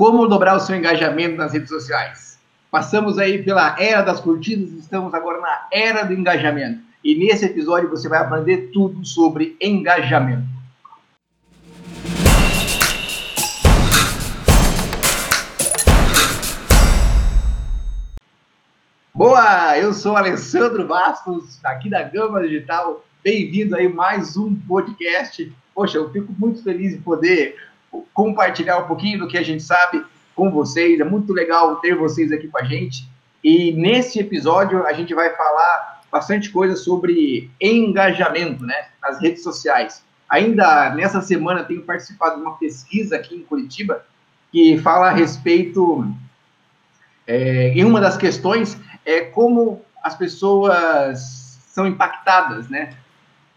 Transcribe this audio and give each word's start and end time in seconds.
Como 0.00 0.26
dobrar 0.26 0.56
o 0.56 0.60
seu 0.60 0.74
engajamento 0.74 1.36
nas 1.36 1.52
redes 1.52 1.68
sociais? 1.68 2.38
Passamos 2.70 3.18
aí 3.18 3.42
pela 3.42 3.78
era 3.78 4.00
das 4.00 4.18
curtidas, 4.18 4.72
estamos 4.72 5.12
agora 5.12 5.42
na 5.42 5.66
era 5.70 6.04
do 6.04 6.14
engajamento. 6.14 6.80
E 7.04 7.14
nesse 7.14 7.44
episódio 7.44 7.90
você 7.90 8.08
vai 8.08 8.20
aprender 8.20 8.70
tudo 8.72 9.04
sobre 9.04 9.58
engajamento. 9.60 10.48
Boa, 19.14 19.76
eu 19.76 19.92
sou 19.92 20.16
Alessandro 20.16 20.88
Bastos, 20.88 21.62
aqui 21.62 21.90
da 21.90 22.02
Gama 22.04 22.40
Digital. 22.40 23.04
Bem-vindo 23.22 23.76
aí 23.76 23.86
mais 23.86 24.34
um 24.34 24.54
podcast. 24.60 25.52
Poxa, 25.74 25.98
eu 25.98 26.10
fico 26.10 26.34
muito 26.38 26.62
feliz 26.62 26.94
em 26.94 27.02
poder 27.02 27.69
compartilhar 28.12 28.78
um 28.78 28.86
pouquinho 28.86 29.20
do 29.20 29.28
que 29.28 29.38
a 29.38 29.42
gente 29.42 29.62
sabe 29.62 30.04
com 30.34 30.50
vocês. 30.50 31.00
É 31.00 31.04
muito 31.04 31.32
legal 31.32 31.76
ter 31.76 31.94
vocês 31.94 32.32
aqui 32.32 32.48
com 32.48 32.58
a 32.58 32.64
gente. 32.64 33.08
E 33.42 33.72
nesse 33.72 34.20
episódio 34.20 34.86
a 34.86 34.92
gente 34.92 35.14
vai 35.14 35.30
falar 35.34 36.02
bastante 36.10 36.50
coisa 36.50 36.76
sobre 36.76 37.50
engajamento, 37.60 38.64
né, 38.64 38.88
nas 39.02 39.20
redes 39.20 39.42
sociais. 39.42 40.04
Ainda 40.28 40.94
nessa 40.94 41.20
semana 41.20 41.64
tenho 41.64 41.82
participado 41.82 42.36
de 42.36 42.42
uma 42.42 42.56
pesquisa 42.56 43.16
aqui 43.16 43.34
em 43.36 43.42
Curitiba 43.42 44.04
que 44.52 44.78
fala 44.78 45.08
a 45.08 45.12
respeito 45.12 46.04
é, 47.26 47.68
em 47.68 47.84
uma 47.84 48.00
das 48.00 48.16
questões 48.16 48.78
é 49.04 49.20
como 49.20 49.82
as 50.02 50.14
pessoas 50.16 51.20
são 51.68 51.86
impactadas, 51.86 52.68
né, 52.68 52.94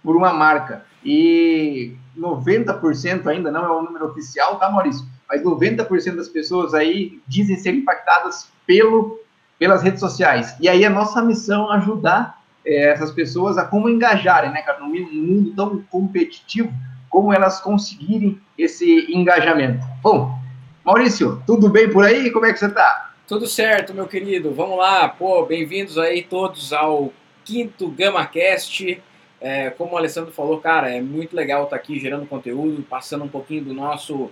por 0.04 0.16
uma 0.16 0.32
marca. 0.32 0.86
E 1.04 1.98
90% 2.18 3.28
ainda 3.28 3.52
não 3.52 3.66
é 3.66 3.70
o 3.70 3.82
número 3.82 4.08
oficial, 4.08 4.58
tá, 4.58 4.70
Maurício? 4.70 5.06
Mas 5.28 5.42
90% 5.42 6.16
das 6.16 6.30
pessoas 6.30 6.74
aí 6.74 7.20
dizem 7.28 7.58
ser 7.58 7.74
impactadas 7.74 8.50
pelo, 8.68 9.20
pelas 9.58 9.82
redes 9.82 10.00
sociais. 10.00 10.56
E 10.60 10.70
aí 10.70 10.86
a 10.86 10.90
nossa 10.90 11.22
missão 11.22 11.72
é 11.72 11.78
ajudar 11.78 12.42
é, 12.66 12.92
essas 12.92 13.12
pessoas 13.12 13.58
a 13.58 13.66
como 13.66 13.90
engajarem, 13.90 14.52
né, 14.52 14.62
cara, 14.62 14.80
num 14.80 14.90
mundo 14.90 15.54
tão 15.56 15.82
competitivo, 15.90 16.72
como 17.10 17.34
elas 17.34 17.60
conseguirem 17.60 18.40
esse 18.58 19.12
engajamento. 19.14 19.86
Bom, 20.02 20.38
Maurício, 20.84 21.42
tudo 21.46 21.70
bem 21.70 21.90
por 21.90 22.06
aí? 22.06 22.32
Como 22.32 22.46
é 22.46 22.54
que 22.54 22.60
você 22.60 22.70
tá? 22.70 23.14
Tudo 23.28 23.48
certo, 23.48 23.94
meu 23.94 24.08
querido. 24.08 24.54
Vamos 24.54 24.78
lá, 24.78 25.08
pô, 25.08 25.46
bem-vindos 25.46 25.98
aí 25.98 26.22
todos 26.22 26.74
ao 26.74 27.12
quinto 27.46 27.90
GamaCast. 27.90 29.02
É, 29.44 29.70
como 29.72 29.94
o 29.94 29.98
Alessandro 29.98 30.32
falou, 30.32 30.62
cara, 30.62 30.90
é 30.90 31.02
muito 31.02 31.36
legal 31.36 31.66
estar 31.66 31.76
aqui 31.76 32.00
gerando 32.00 32.26
conteúdo, 32.26 32.82
passando 32.82 33.26
um 33.26 33.28
pouquinho 33.28 33.66
do 33.66 33.74
nosso 33.74 34.16
uh, 34.24 34.32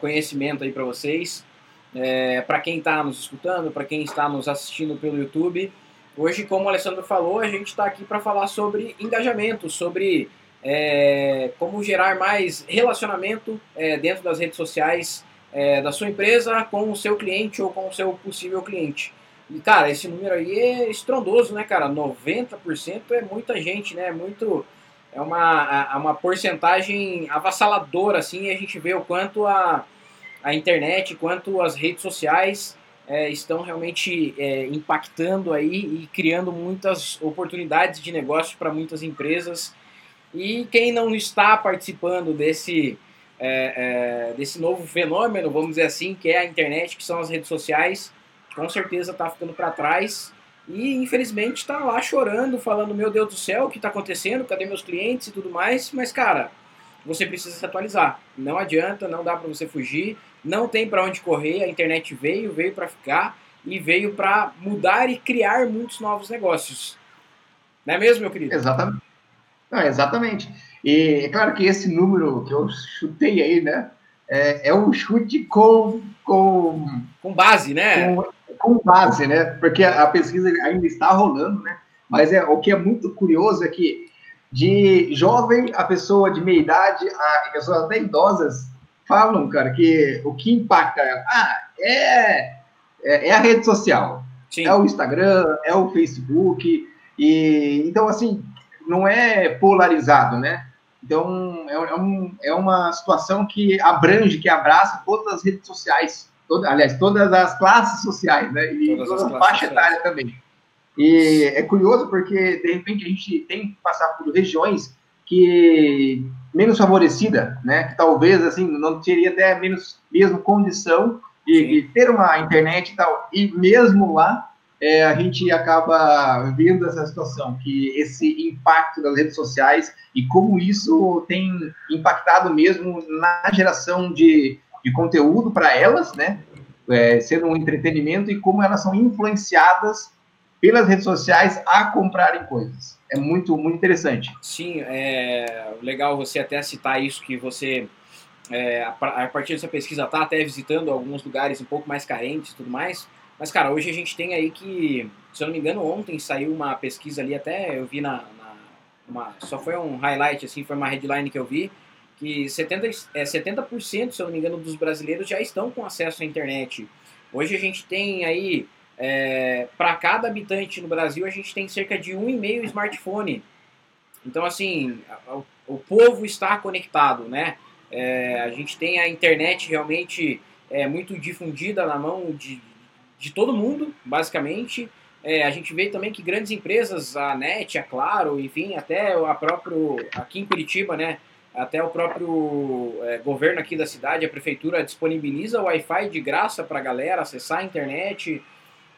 conhecimento 0.00 0.62
aí 0.62 0.70
para 0.70 0.84
vocês. 0.84 1.44
É, 1.92 2.42
para 2.42 2.60
quem 2.60 2.78
está 2.78 3.02
nos 3.02 3.18
escutando, 3.18 3.72
para 3.72 3.84
quem 3.84 4.02
está 4.02 4.28
nos 4.28 4.46
assistindo 4.46 4.96
pelo 4.96 5.18
YouTube. 5.18 5.72
Hoje, 6.16 6.44
como 6.44 6.66
o 6.66 6.68
Alessandro 6.68 7.02
falou, 7.02 7.40
a 7.40 7.48
gente 7.48 7.66
está 7.66 7.86
aqui 7.86 8.04
para 8.04 8.20
falar 8.20 8.46
sobre 8.46 8.94
engajamento, 9.00 9.68
sobre 9.68 10.28
é, 10.62 11.50
como 11.58 11.82
gerar 11.82 12.16
mais 12.16 12.64
relacionamento 12.68 13.60
é, 13.74 13.96
dentro 13.96 14.22
das 14.22 14.38
redes 14.38 14.56
sociais 14.56 15.24
é, 15.52 15.82
da 15.82 15.90
sua 15.90 16.08
empresa 16.08 16.62
com 16.70 16.90
o 16.90 16.94
seu 16.94 17.16
cliente 17.16 17.60
ou 17.60 17.70
com 17.70 17.88
o 17.88 17.92
seu 17.92 18.12
possível 18.12 18.62
cliente. 18.62 19.12
E, 19.48 19.60
cara, 19.60 19.90
esse 19.90 20.08
número 20.08 20.34
aí 20.34 20.58
é 20.58 20.90
estrondoso, 20.90 21.54
né, 21.54 21.62
cara? 21.64 21.88
90% 21.88 23.02
é 23.10 23.22
muita 23.22 23.60
gente, 23.60 23.94
né? 23.94 24.10
Muito. 24.10 24.64
É 25.12 25.20
uma, 25.20 25.96
uma 25.96 26.14
porcentagem 26.14 27.26
avassaladora, 27.30 28.18
assim, 28.18 28.44
e 28.44 28.50
a 28.50 28.56
gente 28.56 28.78
vê 28.78 28.92
o 28.92 29.00
quanto 29.00 29.46
a, 29.46 29.86
a 30.42 30.54
internet, 30.54 31.14
quanto 31.14 31.62
as 31.62 31.74
redes 31.74 32.02
sociais 32.02 32.76
é, 33.06 33.30
estão 33.30 33.62
realmente 33.62 34.34
é, 34.36 34.66
impactando 34.66 35.52
aí 35.52 36.02
e 36.02 36.08
criando 36.12 36.52
muitas 36.52 37.20
oportunidades 37.22 38.00
de 38.00 38.12
negócio 38.12 38.58
para 38.58 38.72
muitas 38.72 39.02
empresas. 39.02 39.74
E 40.34 40.66
quem 40.70 40.92
não 40.92 41.14
está 41.14 41.56
participando 41.56 42.34
desse, 42.34 42.98
é, 43.38 44.30
é, 44.30 44.34
desse 44.34 44.60
novo 44.60 44.86
fenômeno, 44.86 45.50
vamos 45.50 45.70
dizer 45.70 45.84
assim, 45.84 46.14
que 46.14 46.28
é 46.28 46.38
a 46.38 46.44
internet, 46.44 46.96
que 46.96 47.04
são 47.04 47.20
as 47.20 47.30
redes 47.30 47.48
sociais, 47.48 48.12
com 48.56 48.68
certeza 48.68 49.12
está 49.12 49.28
ficando 49.28 49.52
para 49.52 49.70
trás 49.70 50.32
e 50.66 50.96
infelizmente 50.96 51.58
está 51.58 51.78
lá 51.78 52.00
chorando, 52.00 52.58
falando: 52.58 52.94
Meu 52.94 53.10
Deus 53.10 53.28
do 53.28 53.38
céu, 53.38 53.66
o 53.66 53.70
que 53.70 53.78
está 53.78 53.88
acontecendo? 53.88 54.44
Cadê 54.44 54.64
meus 54.66 54.82
clientes 54.82 55.28
e 55.28 55.30
tudo 55.30 55.50
mais? 55.50 55.92
Mas, 55.92 56.10
cara, 56.10 56.50
você 57.04 57.26
precisa 57.26 57.54
se 57.54 57.64
atualizar. 57.64 58.18
Não 58.36 58.58
adianta, 58.58 59.06
não 59.06 59.22
dá 59.22 59.36
para 59.36 59.46
você 59.46 59.68
fugir, 59.68 60.16
não 60.42 60.66
tem 60.66 60.88
para 60.88 61.04
onde 61.04 61.20
correr. 61.20 61.62
A 61.62 61.68
internet 61.68 62.14
veio, 62.14 62.52
veio 62.52 62.72
para 62.72 62.88
ficar 62.88 63.38
e 63.64 63.78
veio 63.78 64.14
para 64.14 64.52
mudar 64.60 65.08
e 65.10 65.18
criar 65.18 65.66
muitos 65.66 66.00
novos 66.00 66.30
negócios. 66.30 66.96
Não 67.84 67.94
é 67.94 67.98
mesmo, 67.98 68.22
meu 68.22 68.30
querido? 68.30 68.54
Exatamente. 68.54 69.02
Não, 69.70 69.82
exatamente. 69.82 70.48
E 70.82 71.24
é 71.24 71.28
claro 71.28 71.54
que 71.54 71.66
esse 71.66 71.92
número 71.92 72.44
que 72.44 72.52
eu 72.52 72.68
chutei 72.68 73.42
aí, 73.42 73.60
né? 73.60 73.90
É, 74.28 74.68
é 74.68 74.74
um 74.74 74.92
chute 74.92 75.44
com, 75.44 76.02
com. 76.24 76.86
Com 77.22 77.32
base, 77.32 77.72
né? 77.74 78.14
Com, 78.14 78.24
com 78.58 78.80
base, 78.84 79.26
né? 79.26 79.44
Porque 79.44 79.84
a, 79.84 80.06
pesquisa 80.06 80.48
ainda 80.64 80.86
está 80.86 81.12
rolando, 81.12 81.62
né? 81.62 81.76
Mas 82.08 82.32
é, 82.32 82.42
o 82.44 82.58
que 82.58 82.70
é 82.70 82.76
muito 82.76 83.10
curioso 83.10 83.64
é 83.64 83.68
que 83.68 84.06
de 84.50 85.14
jovem 85.14 85.72
a 85.74 85.84
pessoa 85.84 86.30
de 86.30 86.40
meia 86.40 86.60
idade, 86.60 87.06
a 87.08 87.50
pessoas 87.50 87.84
até 87.84 87.98
idosas, 87.98 88.68
falam, 89.06 89.48
cara, 89.48 89.70
que 89.72 90.20
o 90.24 90.34
que 90.34 90.52
impacta 90.52 91.02
ah, 91.28 91.62
é, 91.80 92.40
é, 93.02 93.28
é 93.28 93.32
a 93.32 93.38
rede 93.38 93.64
social. 93.64 94.24
Sim. 94.50 94.66
É 94.66 94.74
o 94.74 94.84
Instagram, 94.84 95.44
é 95.64 95.74
o 95.74 95.90
Facebook. 95.90 96.88
E, 97.18 97.82
então, 97.86 98.08
assim, 98.08 98.44
não 98.86 99.06
é 99.06 99.48
polarizado, 99.48 100.38
né? 100.38 100.65
Então, 101.06 101.66
é, 101.68 101.74
é, 101.74 101.94
um, 101.94 102.34
é 102.42 102.52
uma 102.52 102.92
situação 102.92 103.46
que 103.46 103.80
abrange, 103.80 104.38
que 104.38 104.48
abraça 104.48 105.02
todas 105.06 105.34
as 105.34 105.44
redes 105.44 105.64
sociais 105.64 106.28
toda, 106.48 106.70
aliás, 106.70 106.98
todas 106.98 107.32
as 107.32 107.56
classes 107.58 108.02
sociais, 108.02 108.52
né? 108.52 108.72
E 108.72 108.96
todas 108.96 109.22
toda 109.22 109.36
a 109.36 109.38
faixa 109.38 109.66
etária 109.66 110.00
também. 110.02 110.36
E 110.98 111.44
é 111.54 111.62
curioso 111.62 112.08
porque, 112.08 112.56
de 112.56 112.72
repente, 112.72 113.04
a 113.04 113.08
gente 113.08 113.40
tem 113.40 113.68
que 113.68 113.78
passar 113.82 114.08
por 114.16 114.32
regiões 114.32 114.96
que 115.26 116.24
menos 116.54 116.78
favorecida, 116.78 117.60
né? 117.64 117.84
Que 117.84 117.96
talvez, 117.96 118.42
assim, 118.42 118.66
não 118.66 119.00
teria 119.00 119.30
até 119.30 119.58
menos 119.58 119.98
mesmo 120.10 120.38
condição 120.38 121.20
de, 121.46 121.66
de 121.66 121.82
ter 121.88 122.08
uma 122.08 122.38
internet 122.38 122.92
e 122.92 122.96
tal. 122.96 123.28
E 123.32 123.52
mesmo 123.52 124.14
lá, 124.14 124.50
é, 124.86 125.04
a 125.04 125.14
gente 125.14 125.50
acaba 125.50 126.50
vendo 126.56 126.86
essa 126.86 127.06
situação, 127.06 127.58
que 127.62 127.88
esse 127.98 128.48
impacto 128.48 129.02
das 129.02 129.16
redes 129.16 129.34
sociais 129.34 129.94
e 130.14 130.26
como 130.26 130.58
isso 130.58 131.24
tem 131.26 131.50
impactado 131.90 132.52
mesmo 132.52 133.02
na 133.08 133.50
geração 133.52 134.12
de 134.12 134.60
de 134.86 134.92
conteúdo 134.92 135.50
para 135.50 135.76
elas, 135.76 136.14
né? 136.14 136.38
É, 136.88 137.18
sendo 137.18 137.46
um 137.46 137.56
entretenimento 137.56 138.30
e 138.30 138.38
como 138.38 138.62
elas 138.62 138.84
são 138.84 138.94
influenciadas 138.94 140.12
pelas 140.60 140.86
redes 140.86 141.02
sociais 141.02 141.60
a 141.66 141.86
comprarem 141.86 142.44
coisas. 142.44 142.96
É 143.10 143.18
muito, 143.18 143.56
muito 143.56 143.76
interessante. 143.76 144.32
Sim, 144.40 144.82
é 144.82 145.74
legal 145.82 146.16
você 146.16 146.38
até 146.38 146.62
citar 146.62 147.02
isso 147.02 147.20
que 147.24 147.36
você, 147.36 147.88
é, 148.48 148.84
a 148.84 149.26
partir 149.26 149.54
dessa 149.54 149.66
pesquisa, 149.66 150.06
tá 150.06 150.22
até 150.22 150.38
visitando 150.44 150.92
alguns 150.92 151.24
lugares 151.24 151.60
um 151.60 151.64
pouco 151.64 151.88
mais 151.88 152.04
carentes 152.04 152.52
e 152.52 152.56
tudo 152.56 152.70
mais. 152.70 153.08
Mas, 153.38 153.50
cara, 153.50 153.70
hoje 153.70 153.90
a 153.90 153.92
gente 153.92 154.16
tem 154.16 154.34
aí 154.34 154.50
que, 154.50 155.10
se 155.32 155.42
eu 155.42 155.48
não 155.48 155.52
me 155.54 155.60
engano, 155.60 155.84
ontem 155.84 156.18
saiu 156.18 156.52
uma 156.52 156.74
pesquisa 156.74 157.20
ali, 157.20 157.34
até 157.34 157.78
eu 157.78 157.86
vi 157.86 158.00
na, 158.00 158.24
na 158.38 158.56
uma, 159.08 159.34
só 159.40 159.58
foi 159.58 159.76
um 159.76 159.96
highlight, 159.96 160.44
assim, 160.44 160.64
foi 160.64 160.76
uma 160.76 160.88
headline 160.88 161.30
que 161.30 161.38
eu 161.38 161.44
vi, 161.44 161.70
que 162.16 162.48
70, 162.48 162.86
é, 163.14 163.24
70%, 163.24 164.12
se 164.12 164.20
eu 164.20 164.26
não 164.26 164.32
me 164.32 164.38
engano, 164.38 164.56
dos 164.56 164.74
brasileiros 164.74 165.28
já 165.28 165.40
estão 165.40 165.70
com 165.70 165.84
acesso 165.84 166.22
à 166.22 166.26
internet. 166.26 166.88
Hoje 167.32 167.54
a 167.54 167.58
gente 167.58 167.84
tem 167.84 168.24
aí, 168.24 168.66
é, 168.96 169.68
para 169.76 169.94
cada 169.96 170.28
habitante 170.28 170.80
no 170.80 170.88
Brasil, 170.88 171.26
a 171.26 171.30
gente 171.30 171.52
tem 171.54 171.68
cerca 171.68 171.98
de 171.98 172.16
um 172.16 172.28
e 172.28 172.36
meio 172.36 172.64
smartphone. 172.64 173.42
Então, 174.24 174.44
assim, 174.44 174.98
o, 175.28 175.44
o 175.66 175.78
povo 175.78 176.24
está 176.24 176.56
conectado, 176.56 177.24
né? 177.24 177.58
É, 177.90 178.40
a 178.40 178.50
gente 178.50 178.76
tem 178.76 178.98
a 178.98 179.08
internet 179.08 179.68
realmente 179.68 180.40
é, 180.70 180.88
muito 180.88 181.16
difundida 181.18 181.86
na 181.86 181.98
mão 181.98 182.32
de, 182.32 182.60
de 183.18 183.32
todo 183.32 183.52
mundo, 183.52 183.94
basicamente. 184.04 184.88
É, 185.22 185.42
a 185.42 185.50
gente 185.50 185.74
vê 185.74 185.88
também 185.88 186.12
que 186.12 186.22
grandes 186.22 186.50
empresas, 186.50 187.16
a 187.16 187.34
NET, 187.34 187.78
a 187.78 187.82
Claro, 187.82 188.38
enfim, 188.38 188.76
até 188.76 189.12
a 189.12 189.34
próprio 189.34 189.96
aqui 190.14 190.40
em 190.40 190.46
Curitiba, 190.46 190.96
né? 190.96 191.18
Até 191.54 191.82
o 191.82 191.88
próprio 191.88 192.98
é, 193.02 193.18
governo 193.18 193.58
aqui 193.58 193.76
da 193.76 193.86
cidade, 193.86 194.26
a 194.26 194.28
prefeitura 194.28 194.84
disponibiliza 194.84 195.60
o 195.60 195.64
Wi-Fi 195.64 196.10
de 196.10 196.20
graça 196.20 196.62
para 196.62 196.78
a 196.78 196.82
galera 196.82 197.22
acessar 197.22 197.58
a 197.58 197.64
internet. 197.64 198.42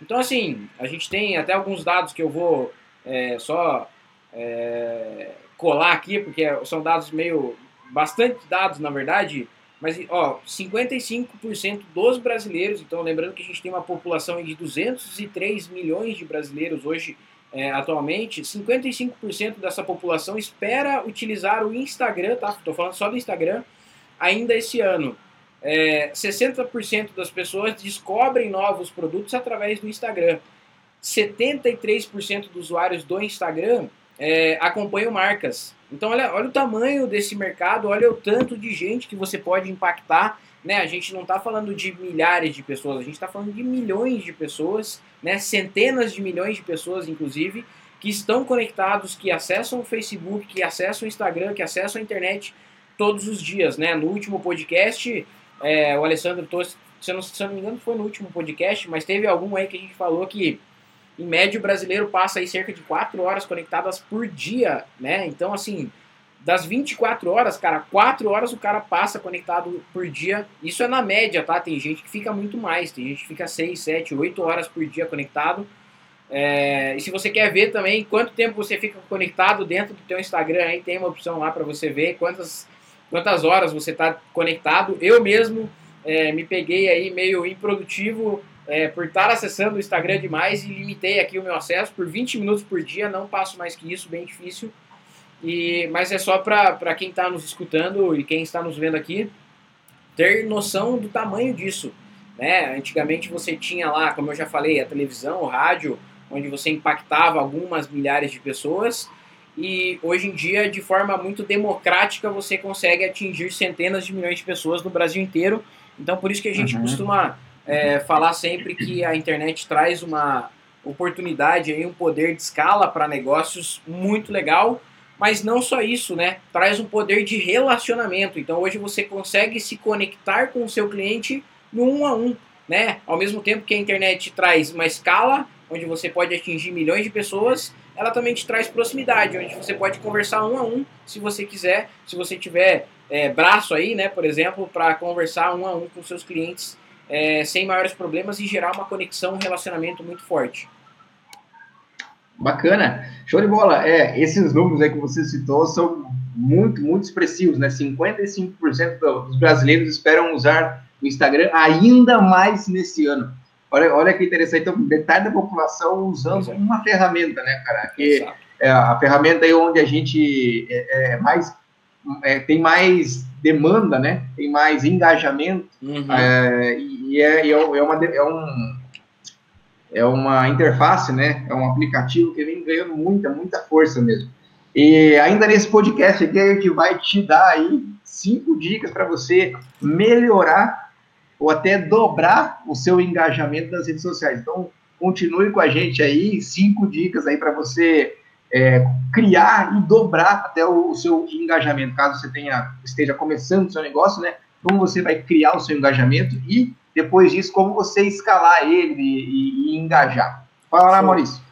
Então, 0.02 0.18
assim, 0.18 0.68
a 0.78 0.86
gente 0.86 1.08
tem 1.08 1.36
até 1.36 1.52
alguns 1.52 1.84
dados 1.84 2.12
que 2.12 2.20
eu 2.20 2.28
vou 2.28 2.72
é, 3.06 3.38
só 3.38 3.88
é, 4.32 5.30
colar 5.56 5.92
aqui, 5.92 6.18
porque 6.18 6.46
são 6.64 6.82
dados 6.82 7.10
meio. 7.10 7.56
bastante 7.90 8.38
dados, 8.48 8.78
na 8.78 8.90
verdade. 8.90 9.48
Mas, 9.80 9.98
ó, 10.08 10.40
55% 10.44 11.82
dos 11.94 12.18
brasileiros, 12.18 12.80
então 12.80 13.00
lembrando 13.00 13.32
que 13.32 13.42
a 13.42 13.46
gente 13.46 13.62
tem 13.62 13.70
uma 13.70 13.82
população 13.82 14.42
de 14.42 14.54
203 14.54 15.68
milhões 15.68 16.16
de 16.16 16.24
brasileiros 16.24 16.84
hoje, 16.84 17.16
é, 17.52 17.70
atualmente, 17.70 18.42
55% 18.42 19.58
dessa 19.58 19.82
população 19.84 20.36
espera 20.36 21.04
utilizar 21.06 21.64
o 21.64 21.72
Instagram, 21.72 22.36
tá? 22.36 22.50
Estou 22.50 22.74
falando 22.74 22.94
só 22.94 23.08
do 23.08 23.16
Instagram, 23.16 23.62
ainda 24.18 24.54
esse 24.54 24.80
ano. 24.80 25.16
É, 25.62 26.10
60% 26.10 27.10
das 27.16 27.30
pessoas 27.30 27.80
descobrem 27.80 28.50
novos 28.50 28.90
produtos 28.90 29.32
através 29.32 29.80
do 29.80 29.88
Instagram. 29.88 30.38
73% 31.02 32.48
dos 32.50 32.66
usuários 32.66 33.04
do 33.04 33.22
Instagram 33.22 33.88
é, 34.18 34.58
acompanham 34.60 35.12
marcas. 35.12 35.74
Então, 35.90 36.10
olha, 36.10 36.32
olha 36.34 36.48
o 36.48 36.52
tamanho 36.52 37.06
desse 37.06 37.34
mercado, 37.36 37.88
olha 37.88 38.10
o 38.10 38.14
tanto 38.14 38.56
de 38.56 38.72
gente 38.72 39.08
que 39.08 39.16
você 39.16 39.38
pode 39.38 39.70
impactar. 39.70 40.40
Né? 40.64 40.76
A 40.76 40.86
gente 40.86 41.14
não 41.14 41.22
está 41.22 41.38
falando 41.38 41.74
de 41.74 41.92
milhares 41.92 42.54
de 42.54 42.62
pessoas, 42.62 42.98
a 42.98 43.02
gente 43.02 43.14
está 43.14 43.28
falando 43.28 43.52
de 43.52 43.62
milhões 43.62 44.22
de 44.22 44.32
pessoas, 44.32 45.00
né? 45.22 45.38
centenas 45.38 46.12
de 46.12 46.20
milhões 46.20 46.56
de 46.56 46.62
pessoas, 46.62 47.08
inclusive, 47.08 47.64
que 48.00 48.08
estão 48.08 48.44
conectados, 48.44 49.14
que 49.14 49.30
acessam 49.30 49.80
o 49.80 49.84
Facebook, 49.84 50.46
que 50.46 50.62
acessam 50.62 51.06
o 51.06 51.08
Instagram, 51.08 51.54
que 51.54 51.62
acessam 51.62 52.00
a 52.00 52.02
internet 52.02 52.54
todos 52.98 53.28
os 53.28 53.40
dias. 53.40 53.78
Né? 53.78 53.94
No 53.94 54.08
último 54.08 54.40
podcast, 54.40 55.26
é, 55.62 55.98
o 55.98 56.04
Alessandro, 56.04 56.46
se 57.00 57.10
eu, 57.10 57.14
não, 57.14 57.22
se 57.22 57.42
eu 57.42 57.46
não 57.46 57.54
me 57.54 57.60
engano, 57.60 57.78
foi 57.78 57.94
no 57.94 58.02
último 58.02 58.30
podcast, 58.30 58.90
mas 58.90 59.04
teve 59.04 59.26
algum 59.26 59.56
aí 59.56 59.66
que 59.68 59.76
a 59.76 59.80
gente 59.80 59.94
falou 59.94 60.26
que 60.26 60.60
em 61.18 61.26
média, 61.26 61.58
o 61.58 61.62
brasileiro 61.62 62.08
passa 62.08 62.38
aí 62.38 62.46
cerca 62.46 62.72
de 62.72 62.80
4 62.82 63.20
horas 63.20 63.44
conectadas 63.44 63.98
por 63.98 64.26
dia, 64.28 64.84
né? 65.00 65.26
Então, 65.26 65.52
assim, 65.52 65.90
das 66.40 66.64
24 66.64 67.30
horas, 67.30 67.56
cara, 67.56 67.80
4 67.90 68.28
horas 68.30 68.52
o 68.52 68.56
cara 68.56 68.80
passa 68.80 69.18
conectado 69.18 69.82
por 69.92 70.08
dia. 70.08 70.46
Isso 70.62 70.82
é 70.82 70.88
na 70.88 71.02
média, 71.02 71.42
tá? 71.42 71.58
Tem 71.60 71.78
gente 71.80 72.02
que 72.02 72.08
fica 72.08 72.32
muito 72.32 72.56
mais, 72.56 72.92
tem 72.92 73.08
gente 73.08 73.22
que 73.22 73.28
fica 73.28 73.48
6, 73.48 73.78
7, 73.80 74.14
8 74.14 74.42
horas 74.42 74.68
por 74.68 74.86
dia 74.86 75.06
conectado. 75.06 75.66
É, 76.30 76.94
e 76.96 77.00
se 77.00 77.10
você 77.10 77.30
quer 77.30 77.52
ver 77.52 77.72
também 77.72 78.04
quanto 78.04 78.32
tempo 78.32 78.54
você 78.54 78.78
fica 78.78 78.98
conectado 79.08 79.64
dentro 79.64 79.94
do 79.94 80.02
teu 80.06 80.18
Instagram, 80.18 80.64
aí 80.64 80.82
tem 80.82 80.98
uma 80.98 81.08
opção 81.08 81.38
lá 81.38 81.50
para 81.50 81.64
você 81.64 81.88
ver 81.90 82.14
quantas, 82.18 82.68
quantas 83.10 83.44
horas 83.44 83.72
você 83.72 83.90
está 83.90 84.18
conectado. 84.32 84.96
Eu 85.00 85.22
mesmo 85.22 85.68
é, 86.04 86.30
me 86.32 86.44
peguei 86.44 86.88
aí 86.88 87.10
meio 87.10 87.44
improdutivo 87.44 88.42
é, 88.68 88.86
por 88.86 89.06
estar 89.06 89.30
acessando 89.30 89.76
o 89.76 89.80
Instagram 89.80 90.20
demais 90.20 90.62
e 90.62 90.68
limitei 90.68 91.18
aqui 91.18 91.38
o 91.38 91.42
meu 91.42 91.54
acesso 91.54 91.90
por 91.96 92.06
20 92.06 92.38
minutos 92.38 92.62
por 92.62 92.82
dia, 92.82 93.08
não 93.08 93.26
passo 93.26 93.56
mais 93.56 93.74
que 93.74 93.90
isso, 93.90 94.10
bem 94.10 94.26
difícil. 94.26 94.70
E, 95.42 95.88
mas 95.90 96.12
é 96.12 96.18
só 96.18 96.36
para 96.38 96.94
quem 96.94 97.08
está 97.08 97.30
nos 97.30 97.44
escutando 97.44 98.14
e 98.14 98.22
quem 98.22 98.42
está 98.42 98.62
nos 98.62 98.76
vendo 98.76 98.96
aqui 98.96 99.30
ter 100.14 100.46
noção 100.46 100.98
do 100.98 101.08
tamanho 101.08 101.54
disso. 101.54 101.92
Né? 102.36 102.76
Antigamente 102.76 103.30
você 103.30 103.56
tinha 103.56 103.90
lá, 103.90 104.12
como 104.12 104.30
eu 104.30 104.34
já 104.34 104.44
falei, 104.44 104.80
a 104.80 104.84
televisão, 104.84 105.42
o 105.42 105.46
rádio, 105.46 105.98
onde 106.30 106.48
você 106.48 106.70
impactava 106.70 107.40
algumas 107.40 107.88
milhares 107.88 108.30
de 108.30 108.38
pessoas. 108.38 109.08
E 109.56 109.98
hoje 110.02 110.28
em 110.28 110.32
dia, 110.32 110.68
de 110.68 110.82
forma 110.82 111.16
muito 111.16 111.42
democrática, 111.42 112.28
você 112.30 112.58
consegue 112.58 113.04
atingir 113.04 113.50
centenas 113.50 114.04
de 114.04 114.12
milhões 114.12 114.38
de 114.38 114.44
pessoas 114.44 114.82
no 114.82 114.90
Brasil 114.90 115.22
inteiro. 115.22 115.64
Então, 115.98 116.16
por 116.16 116.30
isso 116.30 116.42
que 116.42 116.48
a 116.48 116.54
gente 116.54 116.76
uhum. 116.76 116.82
costuma 116.82 117.38
é, 117.68 118.00
falar 118.00 118.32
sempre 118.32 118.74
que 118.74 119.04
a 119.04 119.14
internet 119.14 119.68
traz 119.68 120.02
uma 120.02 120.50
oportunidade, 120.82 121.70
aí, 121.70 121.84
um 121.84 121.92
poder 121.92 122.34
de 122.34 122.40
escala 122.40 122.88
para 122.88 123.06
negócios 123.06 123.82
muito 123.86 124.32
legal, 124.32 124.80
mas 125.18 125.44
não 125.44 125.60
só 125.60 125.82
isso, 125.82 126.16
né? 126.16 126.38
Traz 126.50 126.80
um 126.80 126.86
poder 126.86 127.24
de 127.24 127.36
relacionamento. 127.36 128.38
Então 128.38 128.60
hoje 128.60 128.78
você 128.78 129.02
consegue 129.02 129.60
se 129.60 129.76
conectar 129.76 130.46
com 130.46 130.64
o 130.64 130.68
seu 130.68 130.88
cliente 130.88 131.44
no 131.70 131.84
um 131.84 132.06
a 132.06 132.14
um, 132.14 132.34
né? 132.66 133.00
Ao 133.06 133.18
mesmo 133.18 133.42
tempo 133.42 133.66
que 133.66 133.74
a 133.74 133.78
internet 133.78 134.32
traz 134.32 134.72
uma 134.72 134.86
escala 134.86 135.46
onde 135.68 135.84
você 135.84 136.08
pode 136.08 136.34
atingir 136.34 136.70
milhões 136.70 137.04
de 137.04 137.10
pessoas, 137.10 137.74
ela 137.94 138.10
também 138.10 138.32
te 138.32 138.46
traz 138.46 138.68
proximidade, 138.68 139.36
onde 139.36 139.54
você 139.54 139.74
pode 139.74 139.98
conversar 139.98 140.46
um 140.46 140.56
a 140.56 140.62
um, 140.62 140.86
se 141.04 141.18
você 141.18 141.44
quiser, 141.44 141.90
se 142.06 142.16
você 142.16 142.38
tiver 142.38 142.86
é, 143.10 143.28
braço 143.28 143.74
aí, 143.74 143.94
né, 143.94 144.08
por 144.08 144.24
exemplo, 144.24 144.70
para 144.72 144.94
conversar 144.94 145.54
um 145.54 145.66
a 145.66 145.74
um 145.74 145.88
com 145.88 146.02
seus 146.02 146.22
clientes 146.22 146.78
é, 147.08 147.44
sem 147.44 147.66
maiores 147.66 147.92
problemas 147.92 148.38
e 148.40 148.46
gerar 148.46 148.72
uma 148.74 148.84
conexão, 148.84 149.34
um 149.34 149.38
relacionamento 149.38 150.02
muito 150.02 150.22
forte. 150.22 150.68
Bacana, 152.38 153.04
show 153.26 153.40
de 153.40 153.48
bola. 153.48 153.86
É, 153.86 154.18
esses 154.20 154.54
números 154.54 154.80
aí 154.80 154.90
que 154.90 154.98
você 154.98 155.24
citou 155.24 155.66
são 155.66 156.10
muito, 156.36 156.80
muito 156.80 157.04
expressivos, 157.04 157.58
né? 157.58 157.66
55% 157.68 159.26
dos 159.26 159.38
brasileiros 159.38 159.88
esperam 159.88 160.34
usar 160.34 160.86
o 161.02 161.06
Instagram 161.06 161.50
ainda 161.52 162.20
mais 162.20 162.68
nesse 162.68 163.06
ano. 163.06 163.32
Olha, 163.70 163.92
olha 163.94 164.14
que 164.14 164.24
interessante. 164.24 164.62
Então, 164.62 164.76
metade 164.76 165.24
da 165.24 165.30
população 165.32 166.04
usando 166.04 166.50
uma 166.52 166.82
ferramenta, 166.84 167.42
né, 167.42 167.62
cara? 167.66 167.88
Que 167.88 168.26
é 168.60 168.70
a 168.70 168.96
ferramenta 168.98 169.44
aí 169.44 169.52
onde 169.52 169.80
a 169.80 169.84
gente 169.84 170.66
é, 170.70 171.14
é 171.14 171.16
mais 171.16 171.52
é, 172.22 172.38
tem 172.38 172.60
mais 172.60 173.24
demanda, 173.42 173.98
né? 173.98 174.22
Tem 174.36 174.50
mais 174.50 174.84
engajamento 174.84 175.68
uhum. 175.82 176.12
é, 176.12 176.78
e, 177.08 177.22
é, 177.22 177.46
é, 177.46 177.50
é, 177.50 177.82
uma, 177.82 178.04
é, 178.04 178.22
um, 178.22 178.76
é 179.92 180.04
uma 180.04 180.48
interface, 180.48 181.12
né? 181.12 181.46
É 181.48 181.54
um 181.54 181.70
aplicativo 181.70 182.34
que 182.34 182.44
vem 182.44 182.62
ganhando 182.62 182.94
muita, 182.94 183.30
muita 183.30 183.60
força 183.60 184.00
mesmo. 184.00 184.30
E 184.74 185.16
ainda 185.16 185.46
nesse 185.46 185.66
podcast 185.66 186.22
aqui 186.22 186.38
a 186.38 186.54
gente 186.54 186.68
vai 186.70 186.98
te 186.98 187.22
dar 187.22 187.48
aí 187.48 187.84
cinco 188.04 188.58
dicas 188.58 188.90
para 188.90 189.06
você 189.06 189.54
melhorar 189.80 190.92
ou 191.38 191.50
até 191.50 191.78
dobrar 191.78 192.62
o 192.66 192.74
seu 192.74 193.00
engajamento 193.00 193.72
nas 193.72 193.86
redes 193.86 194.02
sociais. 194.02 194.40
Então 194.40 194.70
continue 194.98 195.50
com 195.50 195.60
a 195.60 195.68
gente 195.68 196.02
aí, 196.02 196.42
cinco 196.42 196.86
dicas 196.86 197.26
aí 197.26 197.36
para 197.36 197.52
você 197.52 198.16
é, 198.52 198.84
criar 199.12 199.76
e 199.76 199.80
dobrar 199.86 200.42
até 200.44 200.64
o, 200.64 200.90
o, 200.90 200.94
seu 200.94 201.26
engajamento, 201.30 201.94
caso 201.94 202.20
você 202.20 202.30
tenha 202.30 202.72
esteja 202.84 203.14
começando 203.14 203.68
o 203.68 203.72
seu 203.72 203.82
negócio, 203.82 204.20
né? 204.20 204.34
Como 204.62 204.78
você 204.78 205.00
vai 205.00 205.22
criar 205.22 205.56
o 205.56 205.60
seu 205.60 205.76
engajamento 205.76 206.34
e 206.48 206.72
depois 207.02 207.32
disso 207.32 207.52
como 207.52 207.74
você 207.74 208.02
escalar 208.02 208.68
ele 208.68 209.00
e, 209.00 209.24
e, 209.24 209.74
e 209.74 209.78
engajar. 209.78 210.44
Fala 210.70 210.90
lá, 210.90 211.02
Maurício. 211.02 211.40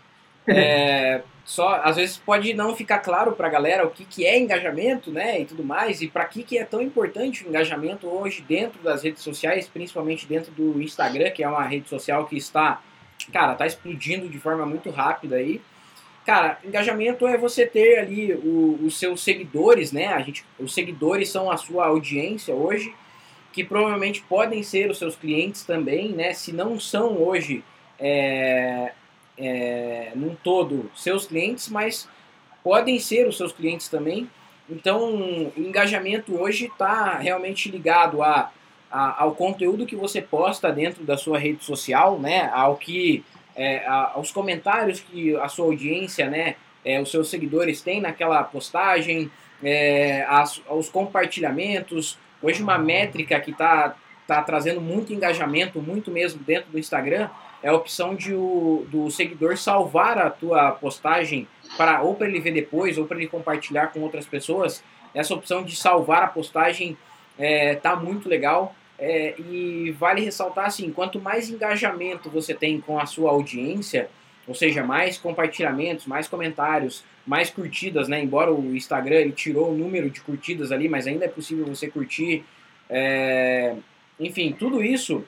É, 0.49 1.23
só 1.45 1.81
às 1.83 1.97
vezes 1.97 2.19
pode 2.19 2.55
não 2.55 2.77
ficar 2.77 3.01
claro 3.01 3.33
para 3.33 3.49
a 3.49 3.51
galera 3.51 3.85
o 3.85 3.91
que, 3.91 4.05
que 4.05 4.25
é 4.25 4.39
engajamento, 4.39 5.11
né, 5.11 5.41
e 5.41 5.45
tudo 5.45 5.65
mais, 5.65 6.01
e 6.01 6.07
para 6.07 6.25
que 6.25 6.45
que 6.45 6.57
é 6.57 6.65
tão 6.65 6.81
importante 6.81 7.45
o 7.45 7.49
engajamento 7.49 8.07
hoje 8.07 8.45
dentro 8.47 8.81
das 8.81 9.03
redes 9.03 9.25
sociais, 9.25 9.67
principalmente 9.67 10.25
dentro 10.25 10.53
do 10.53 10.81
Instagram, 10.81 11.31
que 11.31 11.43
é 11.43 11.49
uma 11.49 11.65
rede 11.65 11.89
social 11.89 12.27
que 12.27 12.37
está, 12.37 12.81
cara, 13.33 13.57
tá 13.57 13.67
explodindo 13.67 14.29
de 14.29 14.39
forma 14.39 14.65
muito 14.65 14.89
rápida 14.91 15.35
aí. 15.35 15.61
Cara, 16.25 16.61
engajamento 16.65 17.27
é 17.27 17.37
você 17.37 17.67
ter 17.67 17.99
ali 17.99 18.33
o, 18.33 18.79
os 18.85 18.97
seus 18.97 19.23
seguidores, 19.25 19.91
né? 19.91 20.07
A 20.07 20.21
gente, 20.21 20.45
os 20.61 20.75
seguidores 20.75 21.29
são 21.29 21.51
a 21.51 21.57
sua 21.57 21.87
audiência 21.87 22.55
hoje, 22.55 22.95
que 23.57 23.65
provavelmente 23.65 24.23
podem 24.29 24.63
ser 24.63 24.91
os 24.91 24.99
seus 24.99 25.17
clientes 25.17 25.65
também, 25.65 26.11
né? 26.11 26.35
Se 26.35 26.53
não 26.53 26.79
são 26.79 27.17
hoje, 27.17 27.65
é, 27.99 28.93
é, 29.39 30.13
num 30.15 30.35
todo, 30.35 30.91
seus 30.95 31.25
clientes, 31.25 31.71
mas 31.71 32.07
podem 32.63 32.99
ser 32.99 33.27
os 33.27 33.39
seus 33.39 33.55
clientes 33.55 33.89
também. 33.89 34.29
Então, 34.69 35.15
o 35.15 35.53
engajamento 35.57 36.39
hoje 36.39 36.67
está 36.67 37.17
realmente 37.17 37.71
ligado 37.71 38.23
a, 38.23 38.53
a, 38.91 39.23
ao 39.23 39.35
conteúdo 39.35 39.87
que 39.87 39.97
você 39.97 40.21
posta 40.21 40.71
dentro 40.71 41.03
da 41.03 41.17
sua 41.17 41.39
rede 41.39 41.65
social, 41.65 42.19
né? 42.19 42.51
Ao 42.53 42.77
que 42.77 43.25
é, 43.57 43.87
aos 43.87 44.31
comentários 44.31 45.01
que 45.01 45.35
a 45.37 45.49
sua 45.49 45.65
audiência, 45.65 46.29
né, 46.29 46.57
é, 46.85 47.01
os 47.01 47.11
seus 47.11 47.31
seguidores 47.31 47.81
têm 47.81 48.03
naquela 48.03 48.45
postagem, 48.45 49.31
é, 49.63 50.27
as, 50.29 50.61
aos 50.69 50.91
compartilhamentos. 50.91 52.19
Hoje 52.43 52.63
uma 52.63 52.79
métrica 52.79 53.41
que 53.41 53.51
está 53.51 53.97
tá 54.27 54.43
trazendo 54.43 54.81
muito 54.81 55.13
engajamento, 55.13 55.81
muito 55.81 56.11
mesmo 56.11 56.43
dentro 56.43 56.71
do 56.71 56.79
Instagram, 56.79 57.29
é 57.63 57.69
a 57.69 57.75
opção 57.75 58.15
de 58.15 58.35
o, 58.35 58.87
do 58.91 59.11
seguidor 59.11 59.57
salvar 59.57 60.19
a 60.19 60.31
tua 60.31 60.73
postagem 60.73 61.49
para 61.77 62.03
ou 62.03 62.15
para 62.15 62.29
ele 62.29 62.41
ver 62.41 62.53
depois 62.53 62.99
ou 62.99 63.07
para 63.07 63.17
ele 63.17 63.29
compartilhar 63.29 63.89
com 63.89 64.01
outras 64.01 64.27
pessoas. 64.27 64.83
Essa 65.15 65.35
opção 65.35 65.65
de 65.65 65.75
salvar 65.75 66.23
a 66.23 66.29
postagem 66.29 66.97
é, 67.39 67.75
tá 67.75 67.97
muito 67.97 68.29
legal. 68.29 68.75
É, 68.99 69.35
e 69.39 69.95
vale 69.99 70.23
ressaltar 70.23 70.67
assim, 70.67 70.91
quanto 70.91 71.21
mais 71.21 71.51
engajamento 71.51 72.31
você 72.31 72.55
tem 72.55 72.81
com 72.81 72.99
a 72.99 73.05
sua 73.05 73.31
audiência, 73.31 74.09
ou 74.47 74.55
seja, 74.55 74.83
mais 74.83 75.19
compartilhamentos, 75.19 76.07
mais 76.07 76.29
comentários, 76.29 77.05
mais 77.27 77.51
curtidas, 77.51 78.09
né? 78.09 78.23
Embora 78.23 78.53
o 78.53 78.77
Instagram 78.77 79.17
ele 79.17 79.33
tirou 79.33 79.73
o 79.73 79.77
número 79.77 80.09
de 80.09 80.21
curtidas 80.21 80.71
ali, 80.71 80.89
mas 80.89 81.07
ainda 81.07 81.25
é 81.25 81.29
possível 81.29 81.67
você 81.67 81.89
curtir. 81.89 82.45
É... 82.89 83.75
Enfim, 84.21 84.55
tudo 84.57 84.83
isso 84.83 85.25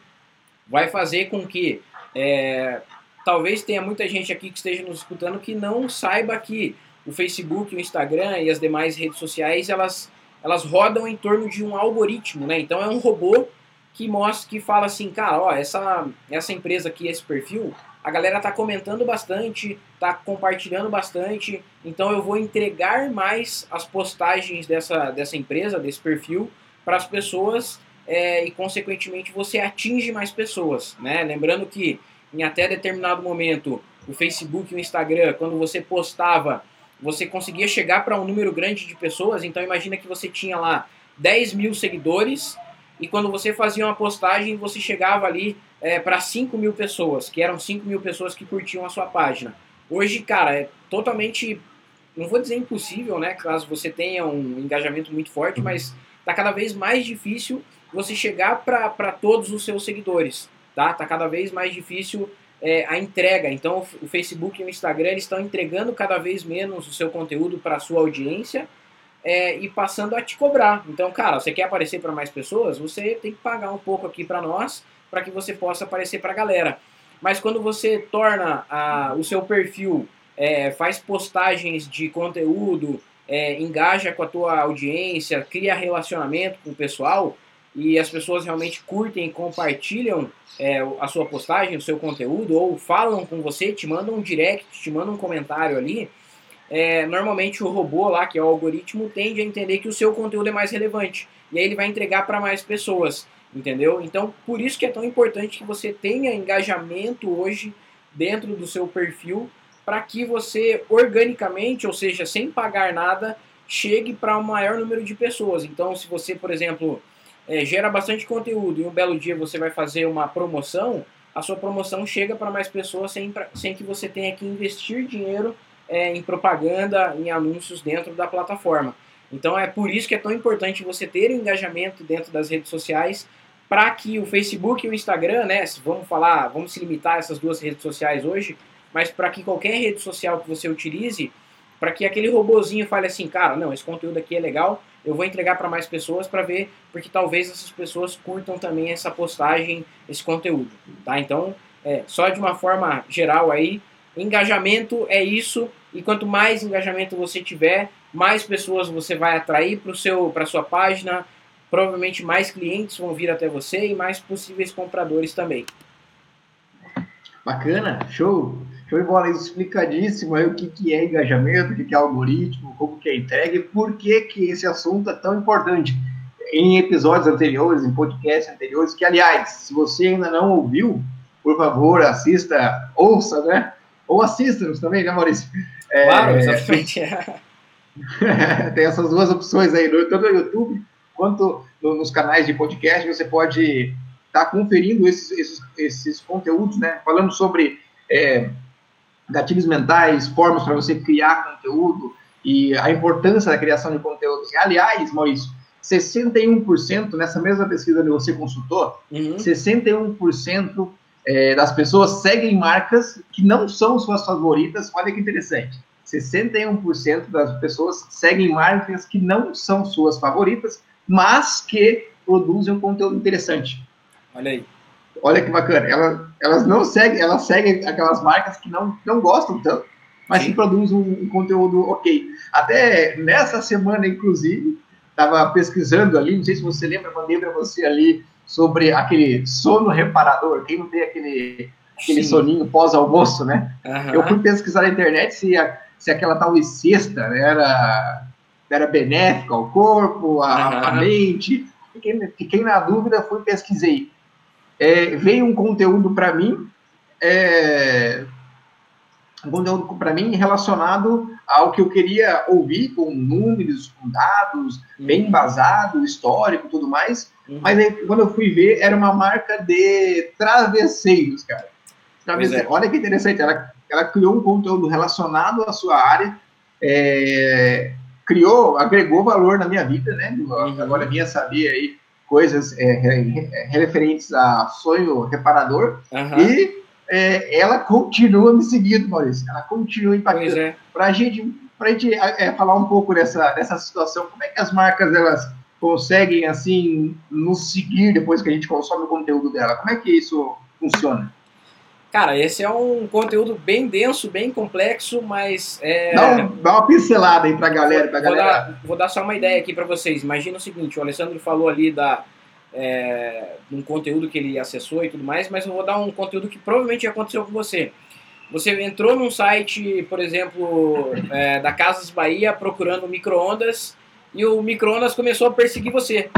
vai 0.67 0.89
fazer 0.89 1.27
com 1.27 1.47
que 1.47 1.83
é... 2.15 2.81
talvez 3.25 3.63
tenha 3.63 3.83
muita 3.83 4.07
gente 4.09 4.33
aqui 4.33 4.51
que 4.51 4.59
esteja 4.59 4.83
nos 4.85 4.99
escutando 4.99 5.41
que 5.41 5.55
não 5.55 5.89
saiba 5.89 6.39
que 6.39 6.77
o 7.05 7.13
Facebook, 7.13 7.75
o 7.75 7.81
Instagram 7.81 8.39
e 8.39 8.51
as 8.51 8.61
demais 8.61 8.97
redes 8.97 9.19
sociais 9.19 9.69
elas 9.69 10.11
elas 10.43 10.65
rodam 10.65 11.07
em 11.09 11.17
torno 11.17 11.49
de 11.49 11.65
um 11.65 11.77
algoritmo, 11.77 12.47
né? 12.47 12.61
Então 12.61 12.81
é 12.81 12.89
um 12.89 12.99
robô 12.99 13.49
que 13.95 14.07
mostra, 14.07 14.49
que 14.49 14.61
fala 14.61 14.87
assim, 14.87 15.11
cara, 15.11 15.41
ó, 15.43 15.51
essa, 15.51 16.07
essa 16.31 16.53
empresa 16.53 16.89
aqui, 16.89 17.09
esse 17.09 17.23
perfil, 17.23 17.75
a 18.03 18.11
galera 18.11 18.41
tá 18.41 18.51
comentando 18.51 19.05
bastante, 19.05 19.79
tá 19.99 20.15
compartilhando 20.15 20.89
bastante, 20.89 21.63
então 21.85 22.13
eu 22.13 22.23
vou 22.23 22.37
entregar 22.37 23.11
mais 23.11 23.67
as 23.71 23.85
postagens 23.85 24.67
dessa, 24.67 25.11
dessa 25.11 25.37
empresa, 25.37 25.79
desse 25.79 26.01
perfil, 26.01 26.51
para 26.85 26.97
as 26.97 27.07
pessoas 27.07 27.79
é, 28.07 28.45
e, 28.45 28.51
consequentemente, 28.51 29.33
você 29.33 29.59
atinge 29.59 30.11
mais 30.11 30.31
pessoas, 30.31 30.97
né? 30.99 31.23
Lembrando 31.23 31.67
que 31.67 32.01
em 32.33 32.43
até 32.43 32.67
determinado 32.67 33.23
momento, 33.23 33.83
o 34.07 34.15
Facebook 34.15 34.73
e 34.73 34.77
o 34.77 34.81
Instagram, 34.81 35.35
quando 35.35 35.59
você 35.59 35.81
postava, 35.81 36.65
você 37.01 37.27
conseguia 37.27 37.69
chegar 37.69 38.05
para 38.05 38.19
um 38.19 38.25
número 38.25 38.53
grande 38.53 38.87
de 38.87 38.97
pessoas, 38.97 39.45
então 39.45 39.63
imagina 39.63 39.97
que 39.97 40.07
você 40.07 40.29
tinha 40.29 40.57
lá 40.57 40.89
10 41.19 41.55
mil 41.55 41.75
seguidores 41.75 42.57
e 43.01 43.07
quando 43.07 43.31
você 43.31 43.53
fazia 43.53 43.85
uma 43.85 43.95
postagem, 43.95 44.57
você 44.57 44.81
chegava 44.81 45.27
ali 45.27 45.57
é, 45.81 45.99
para 46.01 46.21
5 46.21 46.57
mil 46.59 46.73
pessoas, 46.73 47.29
que 47.29 47.43
eram 47.43 47.59
5 47.59 47.87
mil 47.87 48.01
pessoas 48.01 48.35
que 48.35 48.45
curtiam 48.45 48.85
a 48.85 48.89
sua 48.89 49.07
página. 49.07 49.55
Hoje, 49.89 50.21
cara, 50.21 50.55
é 50.55 50.69
totalmente, 50.91 51.61
não 52.17 52.27
vou 52.27 52.41
dizer 52.41 52.57
impossível, 52.57 53.19
né? 53.19 53.35
Caso 53.35 53.67
você 53.69 53.91
tenha 53.91 54.27
um 54.27 54.59
engajamento 54.59 55.13
muito 55.13 55.31
forte, 55.31 55.61
mas 55.61 55.95
tá 56.25 56.35
cada 56.35 56.51
vez 56.51 56.75
mais 56.75 57.07
difícil 57.07 57.63
você 57.93 58.15
chegar 58.15 58.65
para 58.65 59.13
todos 59.13 59.51
os 59.51 59.65
seus 59.65 59.85
seguidores, 59.85 60.49
tá? 60.75 60.93
Tá 60.93 61.07
cada 61.07 61.27
vez 61.27 61.53
mais 61.53 61.73
difícil 61.73 62.29
é, 62.61 62.85
a 62.87 62.99
entrega. 62.99 63.49
Então, 63.49 63.87
o 64.03 64.09
Facebook 64.09 64.61
e 64.61 64.65
o 64.65 64.69
Instagram 64.69 65.13
estão 65.13 65.41
entregando 65.41 65.93
cada 65.93 66.19
vez 66.19 66.45
menos 66.45 66.87
o 66.89 66.93
seu 66.93 67.09
conteúdo 67.09 67.59
para 67.59 67.77
a 67.77 67.81
sua 67.81 68.01
audiência 68.01 68.69
é, 69.25 69.57
e 69.59 69.69
passando 69.69 70.15
a 70.17 70.23
te 70.23 70.37
cobrar. 70.37 70.85
Então, 70.89 71.11
cara, 71.11 71.41
você 71.41 71.53
quer 71.53 71.65
aparecer 71.65 72.01
para 72.01 72.13
mais 72.13 72.31
pessoas? 72.31 72.79
Você 72.79 73.19
tem 73.21 73.33
que 73.33 73.39
pagar 73.39 73.73
um 73.73 73.79
pouco 73.79 74.07
aqui 74.07 74.25
para 74.25 74.41
nós 74.41 74.85
para 75.11 75.23
que 75.23 75.31
você 75.31 75.53
possa 75.53 75.85
aparecer 75.85 76.21
para 76.21 76.33
a 76.33 76.37
galera. 76.37 76.79
Mas 77.21 77.41
quando 77.41 77.61
você 77.61 77.99
torna 77.99 78.65
a, 78.69 79.15
o 79.17 79.25
seu 79.25 79.43
perfil, 79.43 80.09
é, 80.37 80.71
faz 80.71 80.99
postagens 80.99 81.89
de 81.89 82.09
conteúdo, 82.09 83.01
é, 83.27 83.61
engaja 83.61 84.13
com 84.13 84.23
a 84.23 84.27
tua 84.27 84.61
audiência, 84.61 85.47
cria 85.49 85.75
relacionamento 85.75 86.59
com 86.63 86.71
o 86.71 86.75
pessoal 86.75 87.37
e 87.75 87.99
as 87.99 88.09
pessoas 88.09 88.45
realmente 88.45 88.83
curtem 88.83 89.27
e 89.27 89.33
compartilham 89.33 90.31
é, 90.59 90.81
a 91.01 91.07
sua 91.07 91.27
postagem, 91.27 91.77
o 91.77 91.81
seu 91.81 91.99
conteúdo, 91.99 92.55
ou 92.55 92.77
falam 92.79 93.27
com 93.27 93.41
você, 93.43 93.73
te 93.73 93.87
mandam 93.87 94.15
um 94.15 94.23
direct, 94.23 94.67
te 94.73 94.91
mandam 94.91 95.15
um 95.15 95.19
comentário 95.19 95.77
ali, 95.77 96.09
é, 96.71 97.07
normalmente 97.07 97.65
o 97.65 97.69
robô 97.69 98.09
lá, 98.09 98.27
que 98.27 98.39
é 98.39 98.43
o 98.43 98.47
algoritmo, 98.47 99.09
tende 99.09 99.41
a 99.41 99.45
entender 99.45 99.79
que 99.79 99.89
o 99.89 99.93
seu 99.93 100.13
conteúdo 100.13 100.49
é 100.49 100.53
mais 100.53 100.71
relevante. 100.71 101.29
E 101.51 101.59
aí 101.59 101.65
ele 101.65 101.75
vai 101.75 101.87
entregar 101.87 102.27
para 102.27 102.41
mais 102.41 102.63
pessoas, 102.63 103.27
entendeu? 103.55 104.01
Então, 104.03 104.35
por 104.45 104.61
isso 104.61 104.79
que 104.79 104.85
é 104.85 104.91
tão 104.91 105.05
importante 105.05 105.59
que 105.59 105.65
você 105.65 105.93
tenha 105.93 106.35
engajamento 106.35 107.31
hoje 107.31 107.73
dentro 108.13 108.55
do 108.55 108.67
seu 108.67 108.87
perfil, 108.87 109.51
para 109.85 110.01
que 110.03 110.25
você 110.25 110.85
organicamente, 110.91 111.87
ou 111.87 111.93
seja, 111.93 112.27
sem 112.27 112.51
pagar 112.51 112.93
nada, 112.93 113.39
chegue 113.67 114.13
para 114.13 114.37
o 114.37 114.41
um 114.41 114.43
maior 114.43 114.79
número 114.79 115.03
de 115.03 115.15
pessoas. 115.15 115.65
Então, 115.65 115.97
se 115.97 116.07
você, 116.07 116.35
por 116.35 116.51
exemplo, 116.51 117.01
é, 117.47 117.65
gera 117.65 117.89
bastante 117.89 118.27
conteúdo 118.27 118.81
e 118.81 118.85
um 118.85 118.91
belo 118.91 119.19
dia 119.19 119.35
você 119.35 119.59
vai 119.59 119.71
fazer 119.71 120.05
uma 120.05 120.29
promoção, 120.29 121.05
a 121.35 121.41
sua 121.41 121.57
promoção 121.57 122.05
chega 122.07 122.37
para 122.37 122.51
mais 122.51 122.69
pessoas 122.69 123.13
sem, 123.13 123.33
sem 123.55 123.75
que 123.75 123.83
você 123.83 124.09
tenha 124.09 124.35
que 124.35 124.45
investir 124.45 125.07
dinheiro 125.07 125.57
é, 125.89 126.15
em 126.15 126.23
propaganda, 126.23 127.15
em 127.19 127.31
anúncios 127.31 127.81
dentro 127.81 128.13
da 128.15 128.27
plataforma. 128.27 128.95
Então 129.33 129.59
é 129.59 129.67
por 129.67 129.91
isso 129.91 130.09
que 130.09 130.15
é 130.15 130.19
tão 130.19 130.33
importante 130.33 130.85
você 130.85 131.07
ter 131.07 131.31
engajamento 131.31 132.03
dentro 132.03 132.33
das 132.33 132.51
redes 132.51 132.69
sociais 132.69 133.29
para 133.69 133.91
que 133.91 134.19
o 134.19 134.25
Facebook 134.25 134.87
e 134.87 134.91
o 134.91 134.95
Instagram, 134.95 135.45
né, 135.45 135.65
vamos 135.85 136.09
falar, 136.09 136.49
vamos 136.49 136.73
se 136.73 136.81
limitar 136.81 137.17
a 137.17 137.19
essas 137.19 137.39
duas 137.39 137.61
redes 137.61 137.83
sociais 137.83 138.25
hoje, 138.25 138.57
mas 138.93 139.11
para 139.11 139.29
que 139.29 139.45
qualquer 139.45 139.75
rede 139.75 140.01
social 140.01 140.41
que 140.41 140.49
você 140.49 140.69
utilize, 140.69 141.31
para 141.79 141.93
que 141.93 142.07
aquele 142.07 142.31
robozinho 142.31 142.87
fale 142.87 143.07
assim, 143.07 143.29
cara, 143.29 143.57
não, 143.57 143.73
esse 143.73 143.85
conteúdo 143.85 144.19
aqui 144.19 144.35
é 144.35 144.41
legal, 144.41 144.83
eu 145.05 145.15
vou 145.15 145.25
entregar 145.25 145.57
para 145.57 145.69
mais 145.69 145.87
pessoas 145.87 146.27
para 146.27 146.43
ver, 146.43 146.71
porque 146.91 147.09
talvez 147.09 147.51
essas 147.51 147.71
pessoas 147.71 148.17
curtam 148.17 148.59
também 148.59 148.91
essa 148.91 149.11
postagem, 149.11 149.85
esse 150.09 150.25
conteúdo, 150.25 150.71
tá? 151.05 151.21
Então, 151.21 151.55
é, 151.85 152.03
só 152.07 152.29
de 152.31 152.41
uma 152.41 152.55
forma 152.55 153.05
geral 153.09 153.51
aí, 153.51 153.81
engajamento 154.23 155.07
é 155.09 155.23
isso, 155.23 155.69
e 155.93 156.03
quanto 156.03 156.27
mais 156.27 156.63
engajamento 156.63 157.17
você 157.17 157.43
tiver, 157.43 157.91
mais 158.13 158.43
pessoas 158.43 158.89
você 158.89 159.15
vai 159.15 159.37
atrair 159.37 159.79
para 159.79 159.93
para 160.33 160.47
sua 160.47 160.63
página, 160.63 161.25
provavelmente 161.71 162.25
mais 162.25 162.51
clientes 162.51 162.99
vão 162.99 163.15
vir 163.15 163.31
até 163.31 163.49
você 163.49 163.89
e 163.89 163.95
mais 163.95 164.19
possíveis 164.21 164.73
compradores 164.73 165.35
também. 165.35 165.65
Bacana, 167.45 167.99
show. 168.11 168.59
Show 168.89 168.99
de 168.99 169.07
bola, 169.07 169.29
explicadíssimo 169.29 170.35
aí 170.35 170.47
o 170.47 170.55
que, 170.55 170.67
que 170.69 170.95
é 170.95 171.05
engajamento, 171.05 171.73
o 171.73 171.77
que, 171.77 171.85
que 171.85 171.95
é 171.95 171.99
algoritmo, 171.99 172.75
como 172.79 172.99
que 172.99 173.09
é 173.09 173.17
entrega 173.17 173.57
e 173.57 173.63
por 173.63 173.97
que, 173.97 174.23
que 174.23 174.51
esse 174.51 174.67
assunto 174.67 175.11
é 175.11 175.15
tão 175.15 175.39
importante. 175.39 175.95
Em 176.53 176.79
episódios 176.79 177.27
anteriores, 177.27 177.85
em 177.85 177.93
podcasts 177.93 178.53
anteriores, 178.53 178.95
que 178.95 179.05
aliás, 179.05 179.51
se 179.51 179.75
você 179.75 180.09
ainda 180.09 180.31
não 180.31 180.53
ouviu, 180.53 181.03
por 181.43 181.57
favor, 181.59 182.01
assista, 182.01 182.91
ouça, 182.97 183.43
né? 183.45 183.73
Ou 184.09 184.23
assista-nos 184.23 184.81
também, 184.81 185.05
né, 185.05 185.13
Maurício? 185.13 185.49
É, 185.91 186.05
claro, 186.07 186.39
exatamente. 186.39 187.01
tem 188.75 188.85
essas 188.85 189.11
duas 189.11 189.31
opções 189.31 189.75
aí, 189.75 189.89
tanto 190.09 190.33
no 190.33 190.39
YouTube 190.39 190.83
quanto 191.15 191.65
nos 191.83 192.11
canais 192.11 192.47
de 192.47 192.55
podcast, 192.55 193.07
você 193.07 193.25
pode 193.25 193.95
estar 194.29 194.45
tá 194.45 194.47
conferindo 194.47 195.07
esses, 195.07 195.31
esses, 195.33 195.63
esses 195.77 196.21
conteúdos, 196.21 196.79
né? 196.79 197.01
Falando 197.05 197.33
sobre 197.33 197.81
é, 198.11 198.51
gatilhos 199.29 199.67
mentais, 199.67 200.29
formas 200.29 200.63
para 200.63 200.75
você 200.75 200.95
criar 200.95 201.57
conteúdo 201.57 202.15
e 202.45 202.77
a 202.79 202.91
importância 202.91 203.51
da 203.51 203.59
criação 203.59 203.91
de 203.91 203.99
conteúdo. 203.99 204.43
Aliás, 204.57 205.13
Maurício, 205.13 205.51
61% 205.83 207.15
nessa 207.15 207.41
mesma 207.41 207.69
pesquisa 207.69 208.03
que 208.03 208.09
você 208.09 208.33
consultou, 208.33 209.01
uhum. 209.11 209.37
61% 209.37 210.89
é, 211.29 211.55
das 211.55 211.73
pessoas 211.73 212.23
seguem 212.23 212.57
marcas 212.57 213.23
que 213.31 213.45
não 213.45 213.69
são 213.69 213.99
suas 213.99 214.25
favoritas. 214.25 214.91
Olha 214.95 215.13
que 215.13 215.21
interessante. 215.21 215.79
61% 216.07 217.27
das 217.29 217.61
pessoas 217.61 218.07
seguem 218.09 218.51
marcas 218.51 219.05
que 219.05 219.19
não 219.19 219.55
são 219.55 219.85
suas 219.85 220.19
favoritas, 220.19 220.83
mas 221.07 221.61
que 221.61 222.09
produzem 222.25 222.73
um 222.73 222.81
conteúdo 222.81 223.15
interessante. 223.15 223.87
Olha 224.35 224.53
aí. 224.53 224.65
Olha 225.23 225.43
que 225.43 225.51
bacana. 225.51 225.87
Elas, 225.87 226.21
elas 226.43 226.67
não 226.67 226.83
seguem, 226.83 227.21
elas 227.21 227.43
seguem 227.43 227.87
aquelas 227.87 228.23
marcas 228.23 228.57
que 228.57 228.71
não, 228.71 228.97
não 229.05 229.21
gostam 229.21 229.61
tanto, 229.61 229.85
mas 230.27 230.43
Sim. 230.43 230.49
que 230.49 230.55
produzem 230.55 230.97
um, 230.97 231.25
um, 231.25 231.29
conteúdo 231.29 231.91
ok. 231.91 232.27
Até 232.55 233.17
nessa 233.19 233.61
semana, 233.61 234.07
inclusive, 234.07 234.79
estava 235.11 235.51
pesquisando 235.51 236.17
ali, 236.17 236.39
não 236.39 236.45
sei 236.45 236.57
se 236.57 236.63
você 236.63 236.87
lembra, 236.87 237.13
mandei 237.13 237.39
para 237.39 237.51
você 237.51 237.85
ali 237.85 238.25
sobre 238.49 238.91
aquele 238.91 239.47
sono 239.47 239.91
reparador. 239.91 240.65
Quem 240.65 240.81
não 240.81 240.89
tem 240.89 241.03
aquele, 241.03 241.71
aquele 241.97 242.25
soninho 242.25 242.67
pós-almoço, 242.67 243.45
né? 243.45 243.73
Uhum. 243.85 244.15
Eu 244.15 244.27
fui 244.27 244.41
pesquisar 244.41 244.83
na 244.83 244.89
internet 244.89 245.33
se, 245.35 245.57
a, 245.57 245.79
se 245.97 246.11
aquela 246.11 246.35
tal 246.35 246.61
siesta 246.65 247.29
né, 247.29 247.39
era, 247.39 248.27
era 248.69 248.87
benéfica 248.89 249.55
ao 249.55 249.71
corpo, 249.71 250.43
a, 250.43 250.91
uhum. 250.91 251.01
mente. 251.01 251.65
Fiquei, 251.93 252.19
fiquei 252.37 252.63
na 252.63 252.81
dúvida, 252.81 253.23
fui 253.23 253.43
pesquisei 253.43 254.11
é, 254.79 255.17
veio 255.17 255.45
um 255.45 255.55
conteúdo 255.55 256.15
para 256.15 256.33
mim, 256.33 256.71
é, 257.21 258.25
um 259.45 259.51
conteúdo 259.51 259.95
para 259.97 260.15
mim 260.15 260.35
relacionado 260.37 261.31
ao 261.47 261.73
que 261.73 261.81
eu 261.81 261.89
queria 261.89 262.45
ouvir, 262.49 262.91
com 262.91 263.13
números, 263.13 263.93
com 264.01 264.09
dados, 264.09 264.81
bem 264.99 265.27
embasado, 265.27 266.05
histórico 266.05 266.69
tudo 266.69 266.87
mais. 266.87 267.33
Uhum. 267.49 267.61
Mas 267.63 267.79
aí, 267.79 267.93
quando 268.07 268.21
eu 268.21 268.35
fui 268.35 268.51
ver, 268.51 268.81
era 268.81 268.95
uma 268.95 269.13
marca 269.13 269.63
de 269.63 270.31
travesseiros, 270.37 271.45
cara. 271.45 271.67
Travesseiro. 272.25 272.65
É. 272.65 272.71
Olha 272.71 272.91
que 272.91 272.97
interessante, 272.97 273.41
ela, 273.41 273.71
ela 273.91 274.05
criou 274.05 274.37
um 274.37 274.43
conteúdo 274.43 274.87
relacionado 274.87 275.63
à 275.63 275.73
sua 275.73 275.97
área, 275.97 276.37
é, 276.83 277.93
criou, 278.27 278.77
agregou 278.79 279.25
valor 279.25 279.59
na 279.59 279.67
minha 279.67 279.85
vida, 279.85 280.15
né? 280.15 280.37
Uhum. 280.39 280.83
Agora 280.83 281.07
minha 281.07 281.27
saber 281.27 281.69
aí 281.69 281.97
coisas 282.27 282.77
é, 282.79 282.93
referentes 283.71 284.33
a 284.35 284.67
sonho 284.69 285.23
reparador 285.23 286.01
uhum. 286.13 286.39
e 286.39 286.79
é, 287.09 287.59
ela 287.59 287.79
continua 287.79 288.53
me 288.53 288.63
seguindo, 288.63 289.09
Maurício. 289.09 289.49
Ela 289.49 289.63
continua 289.63 290.15
impactando. 290.15 290.61
É. 290.61 290.77
Para 290.93 291.07
a 291.07 291.13
gente, 291.13 291.43
pra 291.79 291.89
gente 291.89 292.13
é, 292.13 292.53
falar 292.53 292.75
um 292.75 292.85
pouco 292.85 293.15
dessa, 293.15 293.53
dessa 293.53 293.79
situação, 293.79 294.27
como 294.27 294.45
é 294.45 294.49
que 294.49 294.61
as 294.61 294.73
marcas 294.73 295.15
elas 295.15 295.51
conseguem 295.81 296.47
assim 296.47 297.17
nos 297.31 297.73
seguir 297.73 298.13
depois 298.13 298.43
que 298.43 298.49
a 298.49 298.53
gente 298.53 298.69
consome 298.69 299.05
o 299.05 299.09
conteúdo 299.09 299.51
dela? 299.51 299.77
Como 299.77 299.91
é 299.91 299.97
que 299.97 300.11
isso 300.11 300.57
funciona? 300.79 301.33
Cara, 302.11 302.39
esse 302.39 302.63
é 302.63 302.71
um 302.71 303.07
conteúdo 303.07 303.55
bem 303.55 303.87
denso, 303.87 304.31
bem 304.31 304.51
complexo, 304.51 305.21
mas. 305.21 305.79
É... 305.83 306.15
Dá, 306.15 306.31
um, 306.31 306.57
dá, 306.57 306.73
uma 306.73 306.87
pincelada 306.87 307.47
aí 307.47 307.57
pra 307.57 307.69
galera. 307.69 308.09
Pra 308.09 308.21
vou, 308.21 308.31
galera. 308.31 308.51
Dar, 308.51 308.81
vou 308.83 308.97
dar 308.97 309.09
só 309.09 309.23
uma 309.23 309.35
ideia 309.35 309.61
aqui 309.61 309.75
para 309.75 309.85
vocês. 309.85 310.23
Imagina 310.23 310.57
o 310.57 310.61
seguinte: 310.61 310.99
o 310.99 311.03
Alessandro 311.03 311.39
falou 311.39 311.69
ali 311.69 311.93
da, 311.93 312.25
é, 312.73 313.57
um 313.71 313.83
conteúdo 313.83 314.29
que 314.29 314.39
ele 314.39 314.59
acessou 314.59 315.05
e 315.05 315.11
tudo 315.11 315.23
mais, 315.23 315.51
mas 315.51 315.67
eu 315.67 315.73
vou 315.73 315.85
dar 315.85 315.99
um 315.99 316.11
conteúdo 316.11 316.49
que 316.49 316.59
provavelmente 316.59 317.07
aconteceu 317.07 317.45
com 317.45 317.53
você. 317.53 317.93
Você 318.51 318.81
entrou 318.83 319.15
num 319.15 319.31
site, 319.31 320.07
por 320.09 320.21
exemplo, 320.21 321.13
é, 321.31 321.61
da 321.61 321.73
Casas 321.73 322.09
Bahia 322.09 322.55
procurando 322.55 323.07
micro-ondas 323.07 323.95
e 324.35 324.45
o 324.45 324.63
micro-ondas 324.63 325.15
começou 325.15 325.49
a 325.49 325.53
perseguir 325.53 325.93
você. 325.93 326.31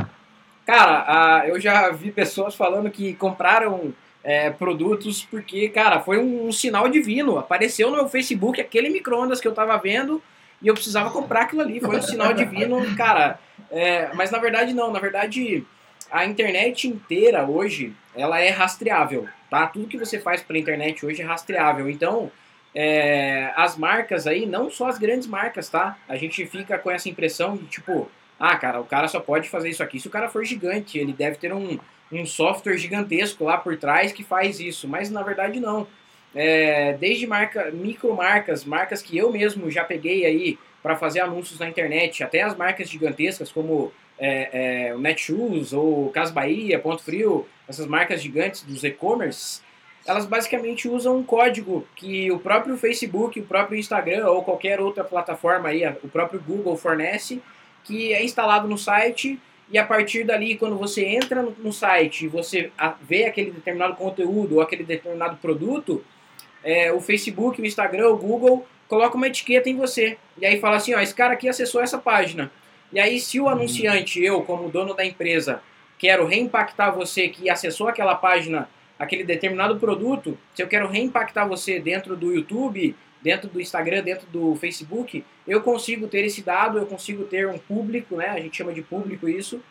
Cara, 0.66 1.04
a, 1.06 1.48
eu 1.48 1.60
já 1.60 1.90
vi 1.90 2.10
pessoas 2.10 2.54
falando 2.54 2.90
que 2.90 3.14
compraram 3.14 3.92
é, 4.22 4.50
produtos 4.50 5.24
porque, 5.24 5.68
cara, 5.68 6.00
foi 6.00 6.18
um, 6.18 6.48
um, 6.48 6.52
sinal 6.52 6.88
divino. 6.88 7.38
Apareceu 7.38 7.90
no 7.90 7.96
meu 7.96 8.08
Facebook 8.08 8.60
aquele 8.60 8.88
micro-ondas 8.88 9.40
que 9.40 9.48
eu 9.48 9.54
tava 9.54 9.76
vendo 9.78 10.22
e 10.62 10.68
eu 10.68 10.74
precisava 10.74 11.10
comprar 11.10 11.42
aquilo 11.42 11.62
ali. 11.62 11.80
Foi 11.80 11.96
um 11.96 12.02
sinal 12.02 12.32
divino, 12.32 12.94
cara. 12.96 13.38
É, 13.70 14.10
mas 14.14 14.30
na 14.30 14.38
verdade 14.38 14.72
não, 14.72 14.92
na 14.92 14.98
verdade 14.98 15.64
a 16.10 16.24
internet 16.24 16.88
inteira 16.88 17.44
hoje 17.44 17.94
ela 18.16 18.40
é 18.40 18.50
rastreável, 18.50 19.28
tá? 19.48 19.66
Tudo 19.66 19.86
que 19.86 19.98
você 19.98 20.18
faz 20.18 20.42
pela 20.42 20.58
internet 20.58 21.06
hoje 21.06 21.22
é 21.22 21.24
rastreável. 21.24 21.88
Então, 21.88 22.30
é, 22.74 23.52
as 23.56 23.76
marcas 23.76 24.26
aí, 24.26 24.46
não 24.46 24.70
só 24.70 24.88
as 24.88 24.98
grandes 24.98 25.26
marcas, 25.26 25.68
tá? 25.68 25.98
A 26.08 26.16
gente 26.16 26.44
fica 26.46 26.78
com 26.78 26.90
essa 26.90 27.08
impressão 27.08 27.56
de 27.56 27.66
tipo, 27.66 28.10
ah, 28.38 28.56
cara, 28.56 28.80
o 28.80 28.84
cara 28.84 29.08
só 29.08 29.20
pode 29.20 29.48
fazer 29.48 29.68
isso 29.68 29.82
aqui 29.82 29.98
se 29.98 30.08
o 30.08 30.10
cara 30.10 30.28
for 30.28 30.44
gigante. 30.44 30.98
Ele 30.98 31.12
deve 31.12 31.36
ter 31.36 31.52
um, 31.52 31.78
um 32.10 32.24
software 32.24 32.78
gigantesco 32.78 33.44
lá 33.44 33.58
por 33.58 33.76
trás 33.76 34.12
que 34.12 34.24
faz 34.24 34.60
isso. 34.60 34.88
Mas 34.88 35.10
na 35.10 35.22
verdade 35.22 35.60
não. 35.60 35.86
É, 36.34 36.92
desde 36.94 37.26
marca, 37.26 37.70
micromarcas, 37.72 38.64
marcas 38.64 39.02
que 39.02 39.18
eu 39.18 39.32
mesmo 39.32 39.68
já 39.70 39.84
peguei 39.84 40.24
aí 40.24 40.58
para 40.80 40.96
fazer 40.96 41.20
anúncios 41.20 41.58
na 41.58 41.68
internet, 41.68 42.22
até 42.22 42.42
as 42.42 42.56
marcas 42.56 42.88
gigantescas 42.88 43.50
como 43.50 43.92
é, 44.18 44.88
é, 44.88 44.94
o 44.94 44.98
Netshoes 44.98 45.72
ou 45.72 46.08
Cas 46.10 46.30
Bahia, 46.30 46.78
Ponto 46.78 47.02
Frio, 47.02 47.46
essas 47.68 47.86
marcas 47.86 48.22
gigantes 48.22 48.62
dos 48.62 48.84
e-commerce, 48.84 49.60
elas 50.06 50.26
basicamente 50.26 50.88
usam 50.88 51.18
um 51.18 51.22
código 51.22 51.86
que 51.94 52.30
o 52.30 52.38
próprio 52.38 52.76
Facebook, 52.76 53.38
o 53.38 53.44
próprio 53.44 53.78
Instagram 53.78 54.26
ou 54.28 54.42
qualquer 54.42 54.80
outra 54.80 55.04
plataforma 55.04 55.68
aí, 55.68 55.86
o 56.02 56.08
próprio 56.08 56.40
Google 56.40 56.76
fornece, 56.76 57.42
que 57.84 58.12
é 58.12 58.24
instalado 58.24 58.66
no 58.66 58.78
site 58.78 59.38
e 59.70 59.78
a 59.78 59.84
partir 59.84 60.24
dali, 60.24 60.56
quando 60.56 60.76
você 60.76 61.04
entra 61.04 61.42
no, 61.42 61.72
site 61.72 62.24
e 62.24 62.28
você 62.28 62.72
vê 63.02 63.24
aquele 63.24 63.52
determinado 63.52 63.94
conteúdo 63.94 64.56
ou 64.56 64.60
aquele 64.60 64.82
determinado 64.82 65.36
produto, 65.36 66.04
é, 66.64 66.92
o 66.92 67.00
Facebook, 67.00 67.60
o 67.60 67.64
Instagram, 67.64 68.08
o 68.08 68.16
Google 68.16 68.66
coloca 68.88 69.16
uma 69.16 69.28
etiqueta 69.28 69.70
em 69.70 69.76
você. 69.76 70.18
E 70.36 70.44
aí 70.44 70.58
fala 70.58 70.76
assim, 70.76 70.92
ó, 70.92 71.00
esse 71.00 71.14
cara 71.14 71.34
aqui 71.34 71.48
acessou 71.48 71.80
essa 71.80 71.98
página. 71.98 72.50
E 72.92 72.98
aí, 72.98 73.20
se 73.20 73.38
o 73.38 73.44
uhum. 73.44 73.50
anunciante, 73.50 74.22
eu, 74.22 74.42
como 74.42 74.68
dono 74.68 74.92
da 74.92 75.04
empresa, 75.04 75.62
quero 75.96 76.26
reimpactar 76.26 76.92
você 76.92 77.28
que 77.28 77.48
acessou 77.48 77.86
aquela 77.86 78.16
página, 78.16 78.68
aquele 79.00 79.24
determinado 79.24 79.80
produto, 79.80 80.36
se 80.54 80.62
eu 80.62 80.68
quero 80.68 80.86
reimpactar 80.86 81.48
você 81.48 81.80
dentro 81.80 82.14
do 82.14 82.34
YouTube, 82.34 82.94
dentro 83.22 83.48
do 83.48 83.58
Instagram, 83.58 84.02
dentro 84.02 84.26
do 84.26 84.54
Facebook, 84.56 85.24
eu 85.48 85.62
consigo 85.62 86.06
ter 86.06 86.22
esse 86.26 86.42
dado, 86.42 86.76
eu 86.76 86.84
consigo 86.84 87.24
ter 87.24 87.48
um 87.48 87.58
público, 87.58 88.16
né? 88.16 88.28
A 88.28 88.38
gente 88.38 88.58
chama 88.58 88.74
de 88.74 88.82
público 88.82 89.26
isso. 89.26 89.62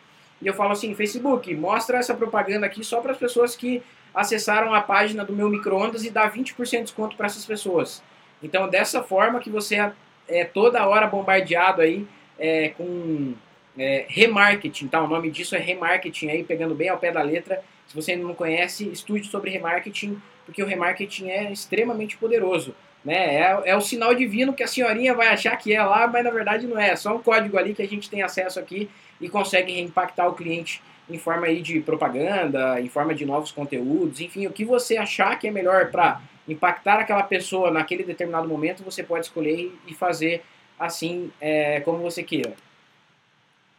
E 0.42 0.48
eu 0.48 0.52
falo 0.54 0.72
assim, 0.72 0.94
Facebook, 0.96 1.54
mostra 1.54 1.98
essa 1.98 2.12
propaganda 2.12 2.66
aqui 2.66 2.82
só 2.82 3.00
para 3.00 3.12
as 3.12 3.18
pessoas 3.18 3.54
que 3.54 3.80
acessaram 4.12 4.74
a 4.74 4.80
página 4.80 5.24
do 5.24 5.32
meu 5.32 5.48
microondas 5.48 6.04
e 6.04 6.10
dá 6.10 6.28
20% 6.28 6.70
de 6.70 6.82
desconto 6.82 7.16
para 7.16 7.26
essas 7.26 7.46
pessoas. 7.46 8.02
Então, 8.42 8.68
dessa 8.68 9.00
forma 9.00 9.38
que 9.38 9.48
você 9.48 9.76
é, 9.76 9.92
é 10.28 10.44
toda 10.44 10.84
hora 10.84 11.06
bombardeado 11.06 11.82
aí 11.82 12.04
é, 12.36 12.70
com 12.70 13.34
é, 13.78 14.06
remarketing, 14.08 14.88
tá? 14.88 15.00
O 15.00 15.06
nome 15.06 15.30
disso 15.30 15.54
é 15.54 15.58
remarketing, 15.58 16.30
aí 16.30 16.42
pegando 16.42 16.74
bem 16.74 16.88
ao 16.88 16.98
pé 16.98 17.12
da 17.12 17.22
letra. 17.22 17.62
Se 17.90 17.96
você 17.96 18.12
ainda 18.12 18.24
não 18.24 18.34
conhece, 18.34 18.88
estude 18.88 19.26
sobre 19.26 19.50
remarketing, 19.50 20.16
porque 20.46 20.62
o 20.62 20.66
remarketing 20.66 21.28
é 21.28 21.50
extremamente 21.50 22.16
poderoso. 22.16 22.72
Né? 23.04 23.34
É, 23.34 23.62
é 23.64 23.76
o 23.76 23.80
sinal 23.80 24.14
divino 24.14 24.52
que 24.52 24.62
a 24.62 24.68
senhorinha 24.68 25.12
vai 25.12 25.26
achar 25.26 25.56
que 25.56 25.74
é 25.74 25.82
lá, 25.82 26.06
mas 26.06 26.22
na 26.22 26.30
verdade 26.30 26.68
não 26.68 26.78
é. 26.78 26.90
É 26.90 26.96
só 26.96 27.16
um 27.16 27.20
código 27.20 27.58
ali 27.58 27.74
que 27.74 27.82
a 27.82 27.88
gente 27.88 28.08
tem 28.08 28.22
acesso 28.22 28.60
aqui 28.60 28.88
e 29.20 29.28
consegue 29.28 29.72
reimpactar 29.72 30.28
o 30.28 30.34
cliente 30.34 30.80
em 31.08 31.18
forma 31.18 31.48
aí 31.48 31.60
de 31.60 31.80
propaganda, 31.80 32.80
em 32.80 32.88
forma 32.88 33.12
de 33.12 33.26
novos 33.26 33.50
conteúdos, 33.50 34.20
enfim, 34.20 34.46
o 34.46 34.52
que 34.52 34.64
você 34.64 34.96
achar 34.96 35.36
que 35.36 35.48
é 35.48 35.50
melhor 35.50 35.90
para 35.90 36.20
impactar 36.46 37.00
aquela 37.00 37.24
pessoa 37.24 37.72
naquele 37.72 38.04
determinado 38.04 38.46
momento, 38.46 38.84
você 38.84 39.02
pode 39.02 39.26
escolher 39.26 39.76
e 39.88 39.94
fazer 39.94 40.44
assim 40.78 41.32
é, 41.40 41.80
como 41.80 41.98
você 41.98 42.22
queira. 42.22 42.54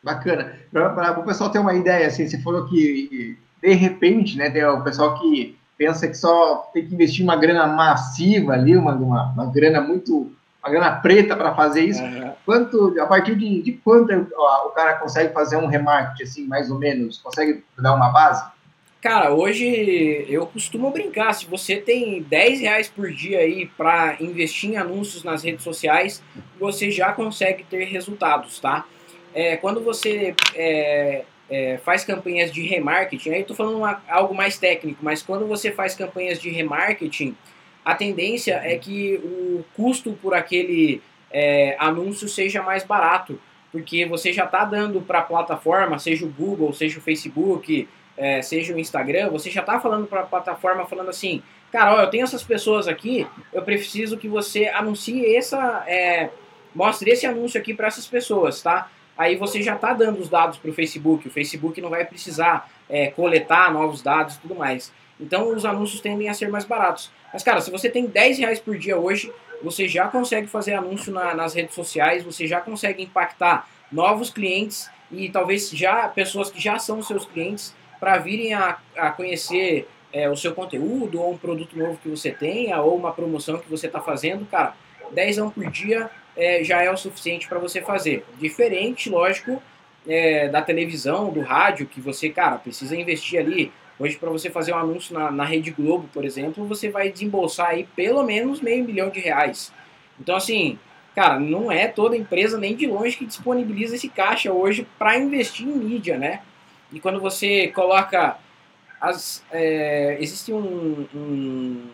Bacana. 0.03 0.59
Para 0.69 1.17
o 1.17 1.23
pessoal 1.23 1.49
ter 1.49 1.59
uma 1.59 1.73
ideia, 1.73 2.07
assim, 2.07 2.27
você 2.27 2.41
falou 2.41 2.67
que 2.67 3.37
de 3.61 3.73
repente, 3.73 4.37
né, 4.37 4.49
tem 4.49 4.65
o 4.65 4.83
pessoal 4.83 5.19
que 5.19 5.57
pensa 5.77 6.07
que 6.07 6.15
só 6.15 6.69
tem 6.73 6.85
que 6.85 6.93
investir 6.93 7.23
uma 7.23 7.35
grana 7.35 7.67
massiva 7.67 8.53
ali, 8.53 8.75
uma, 8.75 8.93
uma, 8.93 9.31
uma 9.31 9.45
grana 9.51 9.81
muito, 9.81 10.31
uma 10.63 10.71
grana 10.71 10.91
preta 10.91 11.35
para 11.35 11.55
fazer 11.55 11.81
isso. 11.81 12.01
Uhum. 12.03 12.31
Quanto, 12.45 12.95
a 12.99 13.05
partir 13.05 13.35
de, 13.35 13.61
de 13.61 13.71
quanto 13.73 14.13
o 14.13 14.69
cara 14.69 14.95
consegue 14.95 15.33
fazer 15.33 15.57
um 15.57 15.67
remarketing, 15.67 16.23
assim, 16.23 16.47
mais 16.47 16.69
ou 16.69 16.77
menos? 16.77 17.19
Consegue 17.19 17.63
dar 17.79 17.95
uma 17.95 18.09
base? 18.09 18.43
Cara, 19.01 19.33
hoje 19.33 20.27
eu 20.29 20.45
costumo 20.45 20.91
brincar, 20.91 21.33
se 21.33 21.47
você 21.47 21.77
tem 21.77 22.21
10 22.21 22.59
reais 22.61 22.87
por 22.87 23.11
dia 23.11 23.39
aí 23.39 23.65
para 23.75 24.17
investir 24.19 24.69
em 24.69 24.77
anúncios 24.77 25.23
nas 25.23 25.43
redes 25.43 25.63
sociais, 25.63 26.21
você 26.59 26.91
já 26.91 27.11
consegue 27.11 27.63
ter 27.63 27.85
resultados, 27.85 28.59
tá? 28.59 28.85
É, 29.33 29.57
quando 29.57 29.81
você 29.81 30.35
é, 30.53 31.23
é, 31.51 31.77
faz 31.83 32.05
campanhas 32.05 32.49
de 32.49 32.61
remarketing, 32.61 33.31
aí 33.31 33.41
estou 33.41 33.55
falando 33.55 33.77
uma, 33.77 34.01
algo 34.07 34.33
mais 34.33 34.57
técnico, 34.57 34.99
mas 35.03 35.21
quando 35.21 35.45
você 35.45 35.69
faz 35.69 35.93
campanhas 35.93 36.39
de 36.39 36.49
remarketing, 36.49 37.35
a 37.83 37.93
tendência 37.93 38.61
é 38.63 38.77
que 38.77 39.19
o 39.21 39.65
custo 39.75 40.13
por 40.13 40.33
aquele 40.33 41.01
é, 41.29 41.75
anúncio 41.77 42.29
seja 42.29 42.63
mais 42.63 42.85
barato, 42.85 43.37
porque 43.69 44.05
você 44.05 44.31
já 44.31 44.45
está 44.45 44.63
dando 44.63 45.01
para 45.01 45.19
a 45.19 45.23
plataforma, 45.23 45.99
seja 45.99 46.25
o 46.25 46.29
Google, 46.29 46.71
seja 46.71 46.99
o 46.99 47.01
Facebook, 47.01 47.87
é, 48.15 48.41
seja 48.41 48.73
o 48.73 48.79
Instagram, 48.79 49.29
você 49.29 49.49
já 49.49 49.61
está 49.61 49.77
falando 49.77 50.07
para 50.07 50.21
a 50.21 50.25
plataforma, 50.25 50.85
falando 50.85 51.09
assim, 51.09 51.43
cara, 51.69 51.95
ó, 51.95 52.01
eu 52.01 52.09
tenho 52.09 52.23
essas 52.23 52.43
pessoas 52.43 52.87
aqui, 52.87 53.27
eu 53.51 53.61
preciso 53.61 54.17
que 54.17 54.29
você 54.29 54.67
anuncie 54.67 55.35
essa, 55.35 55.83
é, 55.85 56.29
mostre 56.73 57.11
esse 57.11 57.25
anúncio 57.25 57.59
aqui 57.59 57.73
para 57.73 57.87
essas 57.87 58.07
pessoas, 58.07 58.61
tá? 58.61 58.89
Aí 59.21 59.35
você 59.35 59.61
já 59.61 59.75
está 59.75 59.93
dando 59.93 60.19
os 60.19 60.27
dados 60.27 60.57
para 60.57 60.71
o 60.71 60.73
Facebook, 60.73 61.27
o 61.27 61.31
Facebook 61.31 61.79
não 61.79 61.91
vai 61.91 62.03
precisar 62.03 62.67
é, 62.89 63.11
coletar 63.11 63.71
novos 63.71 64.01
dados 64.01 64.33
e 64.33 64.39
tudo 64.39 64.55
mais. 64.55 64.91
Então 65.19 65.55
os 65.55 65.63
anúncios 65.63 66.01
tendem 66.01 66.27
a 66.27 66.33
ser 66.33 66.49
mais 66.49 66.65
baratos. 66.65 67.11
Mas 67.31 67.43
cara, 67.43 67.61
se 67.61 67.69
você 67.69 67.87
tem 67.87 68.07
10 68.07 68.39
reais 68.39 68.59
por 68.59 68.75
dia 68.79 68.97
hoje, 68.97 69.31
você 69.61 69.87
já 69.87 70.07
consegue 70.07 70.47
fazer 70.47 70.73
anúncio 70.73 71.13
na, 71.13 71.35
nas 71.35 71.53
redes 71.53 71.75
sociais, 71.75 72.23
você 72.23 72.47
já 72.47 72.59
consegue 72.61 73.03
impactar 73.03 73.69
novos 73.91 74.31
clientes 74.31 74.89
e 75.11 75.29
talvez 75.29 75.69
já 75.69 76.07
pessoas 76.07 76.49
que 76.49 76.59
já 76.59 76.79
são 76.79 76.99
seus 77.03 77.23
clientes 77.23 77.75
para 77.99 78.17
virem 78.17 78.55
a, 78.55 78.79
a 78.97 79.11
conhecer 79.11 79.87
é, 80.11 80.27
o 80.31 80.35
seu 80.35 80.55
conteúdo, 80.55 81.21
ou 81.21 81.33
um 81.33 81.37
produto 81.37 81.77
novo 81.77 81.99
que 82.01 82.09
você 82.09 82.31
tenha, 82.31 82.81
ou 82.81 82.97
uma 82.97 83.11
promoção 83.11 83.59
que 83.59 83.69
você 83.69 83.85
está 83.85 84.01
fazendo, 84.01 84.49
cara, 84.49 84.73
10 85.11 85.37
anos 85.37 85.53
por 85.53 85.69
dia 85.69 86.09
é, 86.35 86.63
já 86.63 86.81
é 86.81 86.91
o 86.91 86.97
suficiente 86.97 87.47
para 87.47 87.59
você 87.59 87.81
fazer. 87.81 88.25
Diferente, 88.39 89.09
lógico, 89.09 89.61
é, 90.07 90.47
da 90.47 90.61
televisão, 90.61 91.31
do 91.31 91.41
rádio, 91.41 91.85
que 91.85 92.01
você, 92.01 92.29
cara, 92.29 92.57
precisa 92.57 92.95
investir 92.95 93.39
ali. 93.39 93.71
Hoje, 93.99 94.17
para 94.17 94.29
você 94.29 94.49
fazer 94.49 94.73
um 94.73 94.77
anúncio 94.77 95.13
na, 95.13 95.29
na 95.29 95.45
Rede 95.45 95.71
Globo, 95.71 96.09
por 96.11 96.25
exemplo, 96.25 96.65
você 96.65 96.89
vai 96.89 97.11
desembolsar 97.11 97.67
aí 97.67 97.87
pelo 97.95 98.23
menos 98.23 98.59
meio 98.59 98.83
milhão 98.83 99.09
de 99.09 99.19
reais. 99.19 99.71
Então, 100.19 100.35
assim, 100.35 100.79
cara, 101.15 101.39
não 101.39 101.71
é 101.71 101.87
toda 101.87 102.17
empresa 102.17 102.57
nem 102.57 102.75
de 102.75 102.87
longe 102.87 103.17
que 103.17 103.25
disponibiliza 103.25 103.95
esse 103.95 104.09
caixa 104.09 104.51
hoje 104.51 104.87
para 104.97 105.17
investir 105.17 105.67
em 105.67 105.75
mídia, 105.75 106.17
né? 106.17 106.41
E 106.91 106.99
quando 106.99 107.19
você 107.19 107.67
coloca. 107.69 108.37
As, 108.99 109.43
é, 109.51 110.17
existe 110.19 110.53
um, 110.53 111.07
um, 111.15 111.87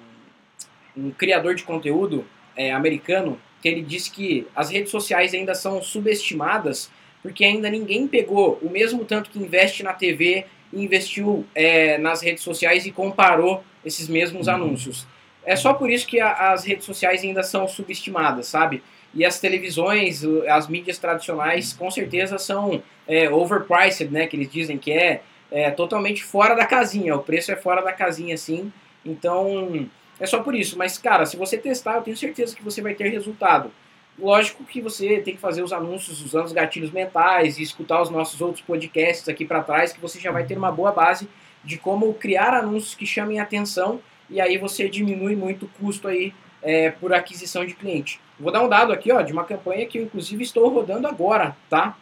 um, 0.98 1.12
criador 1.12 1.56
de 1.56 1.64
conteúdo 1.64 2.26
é, 2.54 2.74
americano 2.74 3.40
que 3.68 3.76
ele 3.76 3.82
disse 3.82 4.12
que 4.12 4.48
as 4.56 4.70
redes 4.70 4.92
sociais 4.92 5.34
ainda 5.34 5.54
são 5.54 5.82
subestimadas 5.82 6.90
porque 7.22 7.44
ainda 7.44 7.70
ninguém 7.70 8.08
pegou 8.08 8.58
o 8.62 8.70
mesmo 8.70 9.04
tanto 9.04 9.30
que 9.30 9.40
investe 9.40 9.84
na 9.84 9.94
TV 9.94 10.46
e 10.72 10.84
investiu 10.84 11.46
é, 11.54 11.98
nas 11.98 12.22
redes 12.22 12.44
sociais 12.44 12.86
e 12.86 12.92
comparou 12.92 13.64
esses 13.84 14.08
mesmos 14.08 14.48
uhum. 14.48 14.54
anúncios. 14.54 15.08
É 15.46 15.56
só 15.56 15.74
por 15.74 15.90
isso 15.90 16.08
que 16.08 16.20
a, 16.20 16.52
as 16.52 16.64
redes 16.64 16.86
sociais 16.86 17.24
ainda 17.24 17.44
são 17.44 17.68
subestimadas, 17.68 18.48
sabe? 18.48 18.84
E 19.14 19.26
as 19.26 19.40
televisões, 19.40 20.24
as 20.50 20.68
mídias 20.68 20.98
tradicionais, 20.98 21.74
com 21.74 21.90
certeza 21.90 22.38
são 22.38 22.84
é, 23.08 23.30
overpriced, 23.30 24.12
né? 24.12 24.28
Que 24.28 24.36
eles 24.36 24.52
dizem 24.52 24.78
que 24.78 24.92
é, 24.92 25.22
é 25.50 25.72
totalmente 25.72 26.24
fora 26.24 26.54
da 26.54 26.66
casinha. 26.66 27.16
O 27.16 27.20
preço 27.20 27.52
é 27.52 27.56
fora 27.56 27.82
da 27.82 27.94
casinha, 27.94 28.36
assim. 28.36 28.72
Então, 29.06 29.90
É 30.20 30.26
só 30.26 30.42
por 30.42 30.56
isso. 30.56 30.78
Mas, 30.78 30.98
cara, 30.98 31.26
se 31.26 31.38
você 31.38 31.58
testar, 31.58 31.96
eu 31.96 32.02
tenho 32.02 32.18
certeza 32.18 32.56
que 32.56 32.64
você 32.64 32.82
vai 32.82 32.94
ter 32.94 33.10
resultado. 33.10 33.72
Lógico 34.18 34.64
que 34.64 34.82
você 34.82 35.20
tem 35.20 35.36
que 35.36 35.40
fazer 35.40 35.62
os 35.62 35.72
anúncios 35.72 36.24
usando 36.24 36.46
os 36.46 36.52
gatilhos 36.52 36.92
mentais 36.92 37.60
e 37.60 37.64
escutar 37.64 38.02
os 38.02 38.10
nossos 38.10 38.42
outros 38.42 38.64
podcasts 38.66 39.30
aqui 39.30 39.46
para 39.46 39.62
trás, 39.62 39.94
que 39.94 40.02
você 40.02 40.20
já 40.20 40.32
vai 40.32 40.44
ter 40.44 40.58
uma 40.58 40.72
boa 40.72 40.92
base 40.92 41.30
de 41.64 41.78
como 41.78 42.12
criar 42.16 42.54
anúncios 42.54 42.96
que 42.96 43.06
chamem 43.06 43.40
atenção 43.40 44.00
e 44.30 44.42
aí 44.42 44.58
você 44.58 44.90
diminui 44.90 45.36
muito 45.36 45.66
o 45.66 45.70
custo 45.80 46.08
aí 46.08 46.34
é, 46.62 46.90
por 46.90 47.14
aquisição 47.14 47.66
de 47.66 47.74
cliente. 47.74 48.20
Vou 48.40 48.52
dar 48.52 48.64
um 48.64 48.70
dado 48.70 48.92
aqui 48.92 49.12
ó, 49.12 49.22
de 49.22 49.32
uma 49.32 49.44
campanha 49.44 49.86
que 49.86 50.00
eu 50.00 50.04
inclusive 50.04 50.44
estou 50.44 50.68
rodando 50.70 51.08
agora, 51.08 51.56
tá? 51.70 51.96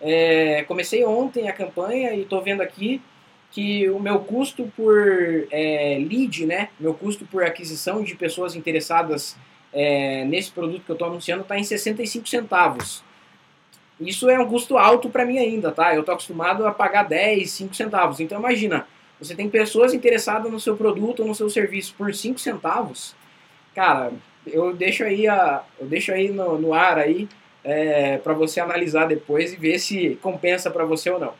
É, 0.00 0.64
comecei 0.68 1.04
ontem 1.04 1.48
a 1.48 1.52
campanha 1.52 2.12
e 2.12 2.22
estou 2.22 2.42
vendo 2.42 2.60
aqui 2.60 3.00
que 3.50 3.88
o 3.88 3.98
meu 3.98 4.20
custo 4.20 4.70
por 4.76 5.46
é, 5.50 5.98
lead, 5.98 6.46
né, 6.46 6.68
meu 6.78 6.92
custo 6.94 7.24
por 7.24 7.42
aquisição 7.42 8.02
de 8.02 8.14
pessoas 8.14 8.54
interessadas 8.54 9.36
é, 9.72 10.24
nesse 10.24 10.50
produto 10.50 10.84
que 10.84 10.90
eu 10.90 10.94
estou 10.94 11.08
anunciando 11.08 11.42
está 11.42 11.58
em 11.58 11.64
65 11.64 12.28
centavos. 12.28 13.04
Isso 14.00 14.28
é 14.28 14.38
um 14.38 14.46
custo 14.46 14.76
alto 14.76 15.08
para 15.08 15.24
mim 15.24 15.38
ainda, 15.38 15.72
tá? 15.72 15.94
Eu 15.94 16.00
estou 16.00 16.12
acostumado 16.12 16.66
a 16.66 16.72
pagar 16.72 17.04
10, 17.04 17.50
5 17.50 17.74
centavos. 17.74 18.20
Então 18.20 18.38
imagina, 18.38 18.86
você 19.18 19.34
tem 19.34 19.48
pessoas 19.48 19.94
interessadas 19.94 20.52
no 20.52 20.60
seu 20.60 20.76
produto 20.76 21.20
ou 21.20 21.28
no 21.28 21.34
seu 21.34 21.48
serviço 21.48 21.94
por 21.96 22.14
5 22.14 22.38
centavos. 22.38 23.14
Cara, 23.74 24.12
eu 24.46 24.74
deixo 24.74 25.02
aí, 25.02 25.26
a, 25.26 25.62
eu 25.80 25.86
deixo 25.86 26.12
aí 26.12 26.30
no, 26.30 26.58
no 26.58 26.74
ar 26.74 26.98
aí 26.98 27.28
é, 27.64 28.18
para 28.18 28.34
você 28.34 28.60
analisar 28.60 29.06
depois 29.06 29.52
e 29.52 29.56
ver 29.56 29.78
se 29.78 30.18
compensa 30.22 30.70
para 30.70 30.84
você 30.84 31.10
ou 31.10 31.18
não. 31.18 31.32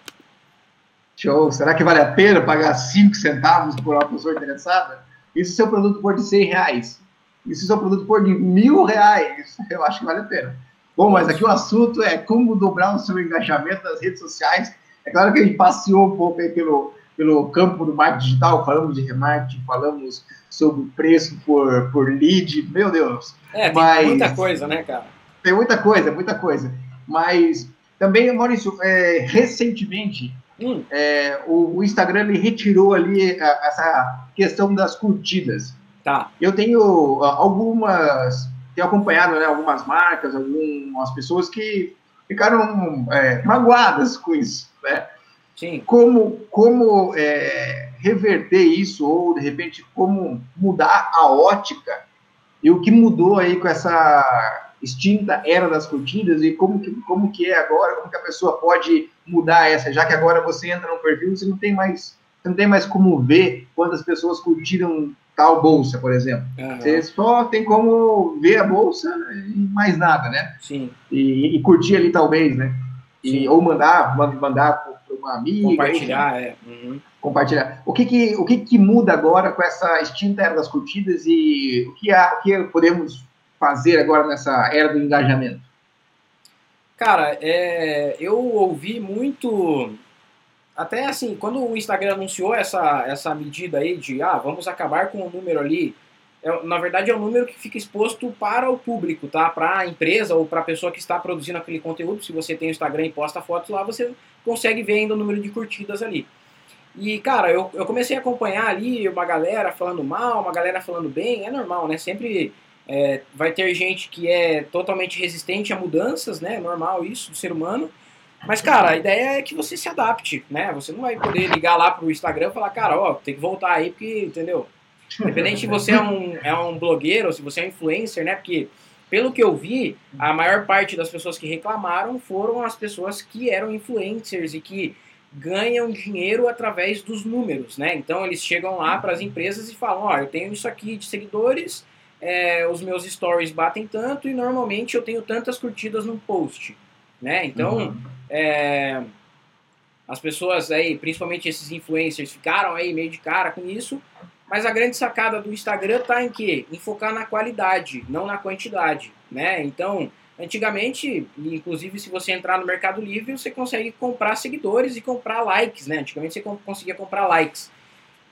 Show. 1.17 1.51
Será 1.51 1.75
que 1.75 1.83
vale 1.83 2.01
a 2.01 2.13
pena 2.13 2.43
pagar 2.43 2.75
5 2.75 3.15
centavos 3.15 3.75
por 3.77 3.95
uma 3.95 4.07
pessoa 4.07 4.35
interessada? 4.35 5.03
E 5.35 5.43
se 5.43 5.53
o 5.53 5.57
seu 5.57 5.69
produto 5.69 6.01
for 6.03 6.15
de 6.15 6.23
100 6.23 6.45
reais? 6.45 7.01
E 7.47 7.55
se 7.55 7.65
o 7.65 7.67
seu 7.67 7.79
produto 7.79 8.07
for 8.07 8.23
de 8.23 8.35
mil 8.35 8.85
reais? 8.85 9.57
Eu 9.71 9.83
acho 9.85 10.01
que 10.01 10.05
vale 10.05 10.21
a 10.21 10.25
pena. 10.25 10.55
Bom, 10.95 11.11
mas 11.11 11.29
aqui 11.29 11.43
o 11.43 11.49
assunto 11.49 12.03
é 12.03 12.19
como 12.19 12.55
dobrar 12.55 12.95
o 12.95 12.99
seu 12.99 13.19
engajamento 13.19 13.83
nas 13.83 14.01
redes 14.03 14.21
sociais. 14.21 14.75
É 15.07 15.11
claro 15.11 15.33
que 15.33 15.41
a 15.41 15.45
gente 15.45 15.57
passeou 15.57 16.13
um 16.13 16.17
pouco 16.17 16.41
aí 16.41 16.51
pelo, 16.51 16.93
pelo 17.17 17.49
campo 17.49 17.87
do 17.87 17.95
marketing 17.95 18.27
digital, 18.27 18.65
falamos 18.67 18.95
de 18.95 19.03
remarketing, 19.03 19.63
falamos 19.67 20.25
sobre 20.51 20.85
preço 20.97 21.39
por, 21.47 21.91
por 21.93 22.11
lead, 22.13 22.63
meu 22.71 22.91
Deus. 22.91 23.35
É, 23.55 23.71
tem 23.71 23.75
mas, 23.75 24.07
muita 24.07 24.35
coisa, 24.35 24.67
né, 24.67 24.83
cara? 24.83 25.07
Tem 25.43 25.55
muita 25.55 25.79
coisa, 25.79 26.11
muita 26.11 26.35
coisa. 26.35 26.73
Mas 27.07 27.71
também, 27.99 28.35
Maurício, 28.35 28.77
é, 28.83 29.27
recentemente 29.29 30.35
Hum. 30.61 30.85
É, 30.91 31.41
o, 31.47 31.77
o, 31.77 31.85
Instagram 31.85 32.33
retirou 32.33 32.95
ali 32.95 33.39
a, 33.41 33.47
essa 33.67 34.27
questão 34.35 34.75
das 34.75 34.97
curtidas. 34.97 35.75
Tá. 36.03 36.31
Eu 36.41 36.53
tenho 36.55 36.81
algumas, 37.23 38.49
tenho 38.75 38.87
acompanhado 38.87 39.39
né, 39.39 39.45
algumas 39.45 39.87
marcas, 39.87 40.35
algumas 40.35 41.11
pessoas 41.11 41.49
que 41.49 41.95
ficaram 42.27 43.07
é, 43.11 43.43
magoadas 43.43 44.17
com 44.17 44.35
isso. 44.35 44.71
Né? 44.83 45.07
Sim. 45.57 45.83
Como, 45.85 46.41
como 46.51 47.15
é, 47.17 47.91
reverter 47.99 48.63
isso 48.63 49.07
ou 49.09 49.35
de 49.35 49.41
repente 49.41 49.85
como 49.95 50.43
mudar 50.57 51.11
a 51.15 51.27
ótica 51.27 52.05
e 52.63 52.71
o 52.71 52.81
que 52.81 52.91
mudou 52.91 53.39
aí 53.39 53.57
com 53.57 53.69
essa 53.69 54.66
extinta 54.87 55.43
era 55.45 55.69
das 55.69 55.87
curtidas 55.87 56.43
e 56.43 56.53
como 56.53 56.81
que, 56.81 56.91
como 57.03 57.31
que 57.33 57.47
é 57.47 57.59
agora, 57.59 57.97
como 57.97 58.11
que 58.11 58.17
a 58.17 58.21
pessoa 58.21 58.59
pode 58.59 59.11
mudar 59.27 59.69
essa, 59.69 59.93
já 59.93 60.07
que 60.07 60.15
agora 60.15 60.41
você 60.41 60.71
entra 60.71 60.91
no 60.91 60.99
perfil, 60.99 61.37
você 61.37 61.45
não 61.45 61.59
tem 61.59 61.75
mais, 61.75 62.17
você 62.41 62.49
não 62.49 62.57
tem 62.57 62.67
mais 62.67 62.87
como 62.87 63.21
ver 63.21 63.67
quantas 63.75 64.03
pessoas 64.03 64.41
curtiram 64.41 65.13
tal 65.37 65.61
bolsa, 65.61 65.99
por 65.99 66.13
exemplo. 66.13 66.47
Uhum. 66.59 66.77
Você 66.77 67.03
só 67.03 67.45
tem 67.45 67.65
como 67.65 68.39
ver 68.41 68.59
a 68.59 68.65
bolsa 68.65 69.15
e 69.55 69.59
mais 69.73 69.99
nada, 69.99 70.31
né? 70.31 70.57
Sim. 70.61 70.91
E, 71.11 71.57
e 71.57 71.63
curtir 71.63 71.97
ali 71.97 72.11
talvez, 72.11 72.57
né? 72.57 72.75
E, 73.23 73.49
ou 73.49 73.61
mandar, 73.61 74.17
mandar 74.17 74.73
para 74.73 75.17
uma 75.17 75.35
amiga. 75.35 75.69
Compartilhar, 75.69 76.41
é. 76.41 76.57
Uhum. 76.65 77.01
Compartilhar. 77.21 77.83
O 77.85 77.93
que 77.93 78.07
que, 78.07 78.37
o 78.37 78.45
que 78.45 78.59
que 78.59 78.79
muda 78.79 79.13
agora 79.13 79.51
com 79.51 79.63
essa 79.63 80.01
extinta 80.01 80.43
era 80.43 80.55
das 80.55 80.69
curtidas 80.69 81.25
e 81.27 81.85
o 81.89 81.95
que, 81.95 82.13
há, 82.13 82.39
o 82.39 82.43
que 82.43 82.57
podemos 82.65 83.27
fazer 83.59 83.99
agora 83.99 84.27
nessa 84.27 84.71
era 84.73 84.93
do 84.93 84.99
engajamento? 84.99 85.61
Cara, 86.97 87.37
é, 87.41 88.17
eu 88.19 88.39
ouvi 88.39 88.99
muito. 88.99 89.95
Até 90.75 91.07
assim, 91.07 91.35
quando 91.37 91.63
o 91.65 91.77
Instagram 91.77 92.15
anunciou 92.15 92.55
essa, 92.55 93.05
essa 93.07 93.35
medida 93.35 93.79
aí 93.79 93.97
de 93.97 94.23
ah, 94.23 94.39
vamos 94.39 94.69
acabar 94.69 95.11
com 95.11 95.19
o 95.27 95.31
número 95.31 95.59
ali, 95.59 95.95
é, 96.43 96.63
na 96.65 96.79
verdade 96.79 97.11
é 97.11 97.17
um 97.17 97.21
número 97.21 97.47
que 97.47 97.59
fica 97.59 97.77
exposto 97.77 98.35
para 98.39 98.71
o 98.71 98.79
público, 98.79 99.27
tá? 99.27 99.49
Para 99.51 99.79
a 99.79 99.87
empresa 99.87 100.35
ou 100.35 100.47
para 100.47 100.61
a 100.61 100.65
pessoa 100.65 100.93
que 100.93 100.99
está 100.99 101.19
produzindo 101.19 101.59
aquele 101.59 101.81
conteúdo. 101.81 102.25
Se 102.25 102.33
você 102.33 102.55
tem 102.55 102.69
o 102.69 102.71
Instagram 102.71 103.07
e 103.07 103.13
posta 103.13 103.43
fotos 103.43 103.71
lá, 103.71 103.83
você 103.83 104.13
consegue 104.45 104.83
ver 104.83 104.95
ainda 104.95 105.15
o 105.15 105.17
número 105.17 105.41
de 105.41 105.51
curtidas 105.51 106.03
ali. 106.03 106.27
E, 106.99 107.19
cara, 107.19 107.51
eu, 107.51 107.71
eu 107.75 107.85
comecei 107.85 108.17
a 108.17 108.21
acompanhar 108.21 108.69
ali 108.69 109.07
uma 109.09 109.25
galera 109.25 109.71
falando 109.71 110.03
mal, 110.03 110.41
uma 110.41 110.53
galera 110.53 110.81
falando 110.81 111.11
bem, 111.11 111.47
é 111.47 111.51
normal, 111.51 111.87
né? 111.89 111.99
Sempre 111.99 112.55
é, 112.89 113.23
vai 113.35 113.53
ter 113.53 113.73
gente 113.75 114.09
que 114.09 114.29
é 114.29 114.63
totalmente 114.63 115.19
resistente 115.19 115.73
a 115.73 115.77
mudanças, 115.77 116.41
né? 116.41 116.59
Normal 116.61 117.05
isso 117.05 117.31
do 117.31 117.37
ser 117.37 117.51
humano. 117.51 117.91
Mas, 118.47 118.61
cara, 118.61 118.91
a 118.91 118.97
ideia 118.97 119.39
é 119.39 119.43
que 119.43 119.55
você 119.55 119.77
se 119.77 119.89
adapte, 119.89 120.45
né? 120.49 120.73
Você 120.73 120.93
não 120.93 121.01
vai 121.01 121.17
poder 121.17 121.49
ligar 121.49 121.77
lá 121.77 121.91
pro 121.91 122.11
Instagram 122.11 122.49
e 122.49 122.53
falar, 122.53 122.71
cara, 122.71 122.99
ó, 122.99 123.15
tem 123.15 123.35
que 123.35 123.41
voltar 123.41 123.73
aí, 123.73 123.91
porque, 123.91 124.25
entendeu? 124.27 124.69
Independente 125.21 125.61
se 125.61 125.67
você 125.67 125.93
é 125.93 126.01
um, 126.01 126.39
é 126.43 126.55
um 126.55 126.79
blogueiro 126.79 127.29
ou 127.29 127.33
se 127.33 127.43
você 127.43 127.61
é 127.61 127.65
um 127.65 127.69
influencer, 127.69 128.25
né? 128.25 128.37
Porque, 128.37 128.69
pelo 129.11 129.33
que 129.33 129.43
eu 129.43 129.57
vi, 129.57 129.97
a 130.19 130.33
maior 130.33 130.67
parte 130.67 130.97
das 130.97 131.09
pessoas 131.09 131.39
que 131.39 131.47
reclamaram 131.47 132.21
foram 132.21 132.63
as 132.63 132.77
pessoas 132.77 133.21
que 133.21 133.51
eram 133.51 133.73
influencers 133.73 134.55
e 134.55 134.61
que 134.61 134.95
ganham 135.33 135.91
dinheiro 135.91 136.49
através 136.49 137.03
dos 137.03 137.25
números, 137.25 137.79
né? 137.79 137.97
Então, 137.97 138.25
eles 138.25 138.45
chegam 138.45 138.77
lá 138.77 138.99
para 138.99 139.13
as 139.13 139.21
empresas 139.21 139.69
e 139.69 139.75
falam, 139.75 140.05
ó, 140.05 140.19
eu 140.19 140.27
tenho 140.27 140.53
isso 140.53 140.69
aqui 140.69 140.97
de 140.97 141.07
seguidores 141.07 141.85
é, 142.21 142.67
os 142.67 142.81
meus 142.81 143.05
stories 143.05 143.51
batem 143.51 143.87
tanto 143.87 144.29
e 144.29 144.35
normalmente 144.35 144.97
eu 144.97 145.03
tenho 145.03 145.23
tantas 145.23 145.59
curtidas 145.59 146.05
no 146.05 146.19
post, 146.19 146.77
né? 147.21 147.45
Então, 147.45 147.79
uhum. 147.79 148.03
é, 148.31 149.03
as 150.09 150.21
pessoas 150.21 150.71
aí, 150.71 150.97
principalmente 150.97 151.49
esses 151.49 151.71
influencers, 151.71 152.33
ficaram 152.33 152.75
aí 152.75 152.93
meio 152.93 153.11
de 153.11 153.19
cara 153.19 153.51
com 153.51 153.69
isso, 153.69 154.01
mas 154.49 154.65
a 154.65 154.71
grande 154.71 154.97
sacada 154.97 155.41
do 155.41 155.53
Instagram 155.53 156.01
tá 156.01 156.23
em 156.23 156.29
quê? 156.29 156.65
Em 156.73 156.79
focar 156.79 157.13
na 157.13 157.27
qualidade, 157.27 158.05
não 158.09 158.27
na 158.27 158.39
quantidade, 158.39 159.13
né? 159.31 159.63
Então, 159.63 160.11
antigamente, 160.39 161.27
inclusive 161.37 161.99
se 161.99 162.09
você 162.09 162.33
entrar 162.33 162.59
no 162.59 162.67
Mercado 162.67 163.01
Livre, 163.01 163.37
você 163.37 163.51
consegue 163.51 163.91
comprar 163.93 164.37
seguidores 164.37 164.97
e 164.97 165.01
comprar 165.01 165.43
likes, 165.43 165.87
né? 165.87 165.99
Antigamente 165.99 166.35
você 166.35 166.41
conseguia 166.41 166.95
comprar 166.95 167.27
likes. 167.27 167.71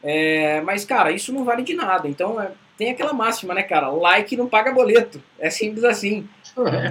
É, 0.03 0.61
mas, 0.61 0.85
cara, 0.85 1.11
isso 1.11 1.33
não 1.33 1.45
vale 1.45 1.63
de 1.63 1.75
nada. 1.75 2.07
Então, 2.07 2.41
é, 2.41 2.53
tem 2.77 2.91
aquela 2.91 3.13
máxima, 3.13 3.55
né, 3.55 3.63
cara? 3.63 3.89
Like 3.89 4.37
não 4.37 4.49
paga 4.49 4.73
boleto. 4.73 5.23
É 5.39 5.51
simples 5.51 5.85
assim. 5.85 6.29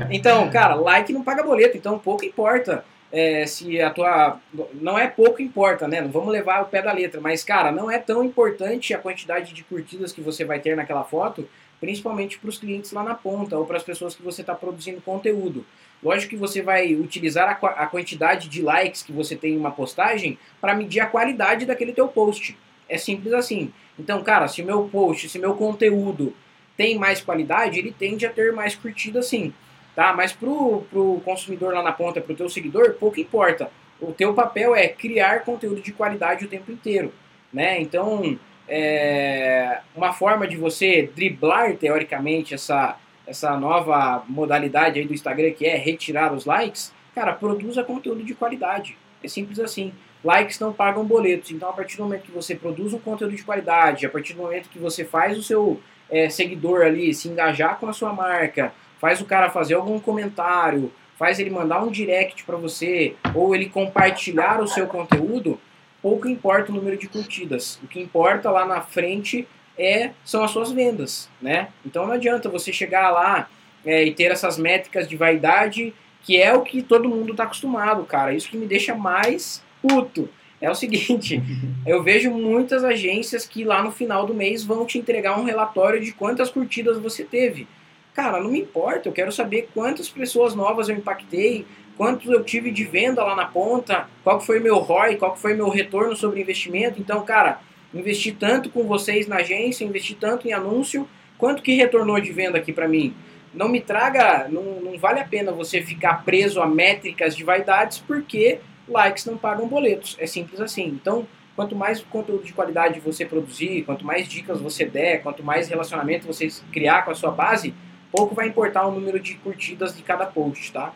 Então, 0.10 0.50
cara, 0.50 0.76
like 0.76 1.12
não 1.12 1.24
paga 1.24 1.43
boleto. 1.43 1.78
Então, 1.78 2.00
pouco 2.00 2.26
importa 2.26 2.84
é, 3.12 3.46
se 3.46 3.80
a 3.80 3.89
tua. 3.89 4.39
Não 4.74 4.98
é 4.98 5.08
pouco 5.08 5.41
importa, 5.41 5.88
né? 5.88 6.02
Não 6.02 6.10
vamos 6.10 6.32
levar 6.32 6.62
o 6.62 6.65
pé 6.65 6.82
da 6.82 6.91
letra. 6.91 7.22
Mas, 7.22 7.43
cara, 7.43 7.72
não 7.72 7.89
é 7.89 8.00
tão 8.00 8.24
importante 8.24 8.93
a 8.93 8.98
quantidade 8.98 9.54
de 9.54 9.63
curtidas 9.63 10.12
que 10.12 10.22
você 10.22 10.43
vai 10.43 10.60
ter 10.60 10.76
naquela 10.76 11.04
foto, 11.04 11.48
principalmente 11.80 12.39
para 12.39 12.50
os 12.50 12.58
clientes 12.58 12.91
lá 12.91 13.04
na 13.04 13.13
ponta 13.13 13.58
ou 13.58 13.65
para 13.65 13.78
as 13.78 13.84
pessoas 13.84 14.15
que 14.15 14.24
você 14.24 14.41
está 14.41 14.56
produzindo 14.56 15.02
conteúdo. 15.02 15.65
Lógico 16.02 16.32
que 16.32 16.36
você 16.38 16.62
vai 16.62 16.96
utilizar 16.96 17.48
a, 17.48 17.67
a 17.67 17.88
quantidade 17.88 18.50
de 18.50 18.62
likes 18.62 19.04
que 19.04 19.13
você 19.13 19.36
tem 19.36 19.54
em 19.54 19.58
uma 19.58 19.72
postagem 19.72 20.38
para 20.60 20.74
medir 20.74 21.00
a 21.00 21.06
qualidade 21.06 21.65
daquele 21.65 21.93
teu 21.93 22.08
post. 22.08 22.58
É 22.89 22.98
simples 22.98 23.34
assim. 23.34 23.72
Então, 23.98 24.24
cara, 24.24 24.48
se 24.48 24.64
meu 24.64 24.90
post, 24.90 25.30
se 25.30 25.40
meu 25.40 25.56
conteúdo 25.56 26.34
tem 26.76 26.98
mais 26.98 27.22
qualidade, 27.22 27.80
ele 27.80 27.92
tende 27.92 28.26
a 28.26 28.30
ter 28.30 28.52
mais 28.52 28.76
curtida 28.76 29.22
sim. 29.22 29.54
Tá? 29.96 30.14
Mas 30.14 30.32
pro, 30.32 30.84
pro 30.90 31.22
consumidor 31.24 31.74
lá 31.74 31.84
na 31.84 31.92
ponta, 31.92 32.20
pro 32.20 32.36
teu 32.36 32.50
seguidor, 32.50 32.94
pouco 32.94 33.20
importa. 33.20 33.70
O 34.02 34.12
teu 34.12 34.34
papel 34.34 34.76
é 34.76 34.88
criar 34.88 35.44
conteúdo 35.44 35.82
de 35.82 35.92
qualidade 35.92 36.46
o 36.46 36.50
tempo 36.50 36.72
inteiro. 36.72 37.14
Né? 37.52 37.80
Então, 37.80 38.38
é 38.68 39.82
uma 39.96 40.12
forma 40.14 40.48
de 40.48 40.58
você 40.58 41.10
driblar, 41.16 41.76
teoricamente, 41.76 42.56
essa, 42.56 42.98
essa 43.28 43.56
nova 43.56 44.24
modalidade 44.28 45.00
aí 45.00 45.06
do 45.06 45.14
Instagram, 45.14 45.52
que 45.52 45.66
é 45.66 45.76
retirar 45.76 46.34
os 46.34 46.46
likes, 46.46 46.92
cara, 47.14 47.34
produza 47.34 47.84
conteúdo 47.84 48.24
de 48.24 48.34
qualidade. 48.34 48.98
É 49.24 49.28
simples 49.28 49.60
assim 49.60 49.94
likes 50.24 50.60
não 50.60 50.72
pagam 50.72 51.04
boletos. 51.04 51.52
Então, 51.52 51.70
a 51.70 51.74
partir 51.74 51.98
do 51.98 52.04
momento 52.04 52.24
que 52.24 52.32
você 52.32 52.56
produz 52.56 52.94
um 52.94 53.00
conteúdo 53.00 53.36
de 53.36 53.44
qualidade, 53.44 54.06
a 54.06 54.10
partir 54.10 54.34
do 54.34 54.42
momento 54.42 54.70
que 54.70 54.80
você 54.80 55.04
faz 55.04 55.38
o 55.38 55.44
seu 55.44 55.80
é, 56.10 56.30
seguidor 56.30 56.84
ali 56.84 57.14
se 57.14 57.28
engajar 57.28 57.78
com 57.78 57.88
a 57.88 57.94
sua 57.94 58.14
marca, 58.14 58.74
faz 59.00 59.20
o 59.20 59.26
cara 59.26 59.50
fazer 59.50 59.74
algum 59.74 60.00
comentário, 60.00 60.92
faz 61.18 61.40
ele 61.40 61.50
mandar 61.50 61.84
um 61.84 61.92
direct 61.92 62.44
para 62.44 62.56
você, 62.56 63.16
ou 63.34 63.54
ele 63.54 63.70
compartilhar 63.70 64.62
o 64.62 64.68
seu 64.68 64.88
conteúdo, 64.88 65.60
pouco 66.02 66.28
importa 66.28 66.72
o 66.72 66.76
número 66.76 66.98
de 66.98 67.08
curtidas. 67.08 67.80
O 67.84 67.88
que 67.88 68.00
importa 68.00 68.50
lá 68.50 68.66
na 68.66 68.82
frente 68.82 69.48
é 69.78 70.12
são 70.24 70.44
as 70.44 70.52
suas 70.52 70.72
vendas, 70.72 71.30
né? 71.42 71.70
Então 71.86 72.06
não 72.06 72.14
adianta 72.14 72.50
você 72.50 72.72
chegar 72.72 73.10
lá 73.10 73.50
é, 73.86 74.04
e 74.04 74.14
ter 74.14 74.32
essas 74.32 74.58
métricas 74.58 75.08
de 75.08 75.16
vaidade, 75.16 75.94
que 76.22 76.40
é 76.42 76.54
o 76.54 76.62
que 76.62 76.82
todo 76.82 77.10
mundo 77.10 77.32
está 77.32 77.44
acostumado, 77.44 78.04
cara. 78.06 78.34
Isso 78.34 78.50
que 78.50 78.58
me 78.58 78.68
deixa 78.68 78.94
mais 78.94 79.62
puto. 79.84 80.30
É 80.62 80.72
o 80.72 80.76
seguinte, 80.76 81.43
eu 81.86 82.02
vejo 82.02 82.32
muitas 82.32 82.86
agências 82.86 83.46
que 83.46 83.65
lá 83.65 83.84
no 83.84 83.91
final 83.91 84.26
do 84.26 84.34
mês 84.34 84.63
vão 84.63 84.86
te 84.86 84.98
entregar 84.98 85.38
um 85.38 85.43
relatório 85.43 86.00
de 86.00 86.13
quantas 86.13 86.50
curtidas 86.50 86.98
você 86.98 87.26
teve. 87.26 87.67
Cara, 88.13 88.39
não 88.39 88.52
me 88.52 88.62
importa, 88.62 89.10
eu 89.10 89.13
quero 89.13 89.32
saber 89.32 89.69
quantas 89.74 90.08
pessoas 90.08 90.56
novas 90.56 90.88
eu 90.88 90.96
impactei, 90.96 91.65
quantos 91.98 92.32
eu 92.32 92.43
tive 92.43 92.72
de 92.72 92.86
venda 92.86 93.24
lá 93.24 93.36
na 93.36 93.46
ponta, 93.46 94.08
qual 94.24 94.39
foi 94.39 94.60
meu 94.60 94.78
ROI, 94.78 95.17
qual 95.17 95.36
foi 95.36 95.54
meu 95.54 95.67
retorno 95.67 96.15
sobre 96.15 96.39
investimento. 96.39 97.02
Então, 97.02 97.26
cara, 97.26 97.60
investi 97.93 98.32
tanto 98.32 98.69
com 98.69 98.84
vocês 98.84 99.28
na 99.28 99.38
agência, 99.38 99.84
investi 99.84 100.15
tanto 100.15 100.48
em 100.48 100.54
anúncio, 100.54 101.08
quanto 101.38 101.62
que 101.62 101.76
retornou 101.76 102.19
de 102.22 102.32
venda 102.32 102.58
aqui 102.58 102.72
para 102.72 102.88
mim? 102.88 103.13
Não 103.54 103.67
me 103.67 103.82
traga, 103.82 104.48
não, 104.50 104.80
não 104.80 104.98
vale 104.98 105.19
a 105.19 105.26
pena 105.26 105.52
você 105.52 105.82
ficar 105.82 106.24
preso 106.24 106.62
a 106.62 106.67
métricas 106.67 107.36
de 107.36 107.43
vaidades, 107.43 108.00
porque 108.00 108.60
likes 108.88 109.26
não 109.26 109.38
pagam 109.38 109.67
boletos. 109.67 110.15
É 110.19 110.28
simples 110.28 110.60
assim. 110.60 110.86
Então, 110.88 111.28
quanto 111.56 111.76
mais 111.76 112.02
conteúdo 112.02 112.43
de 112.43 112.54
qualidade 112.54 113.00
você 113.00 113.26
produzir, 113.26 113.84
quanto 113.84 114.06
mais 114.06 114.28
dicas 114.28 114.60
você 114.60 114.86
der, 114.86 115.22
quanto 115.22 115.43
mais 115.43 115.67
relacionamento 115.67 116.28
você 116.28 116.50
criar 116.72 117.04
com 117.04 117.12
a 117.12 117.15
sua 117.15 117.32
base, 117.32 117.74
pouco 118.12 118.36
vai 118.36 118.48
importar 118.48 118.86
o 118.86 118.91
número 118.91 119.19
de 119.19 119.36
curtidas 119.36 119.96
de 119.96 120.04
cada 120.04 120.26
post, 120.26 120.72
tá? 120.72 120.93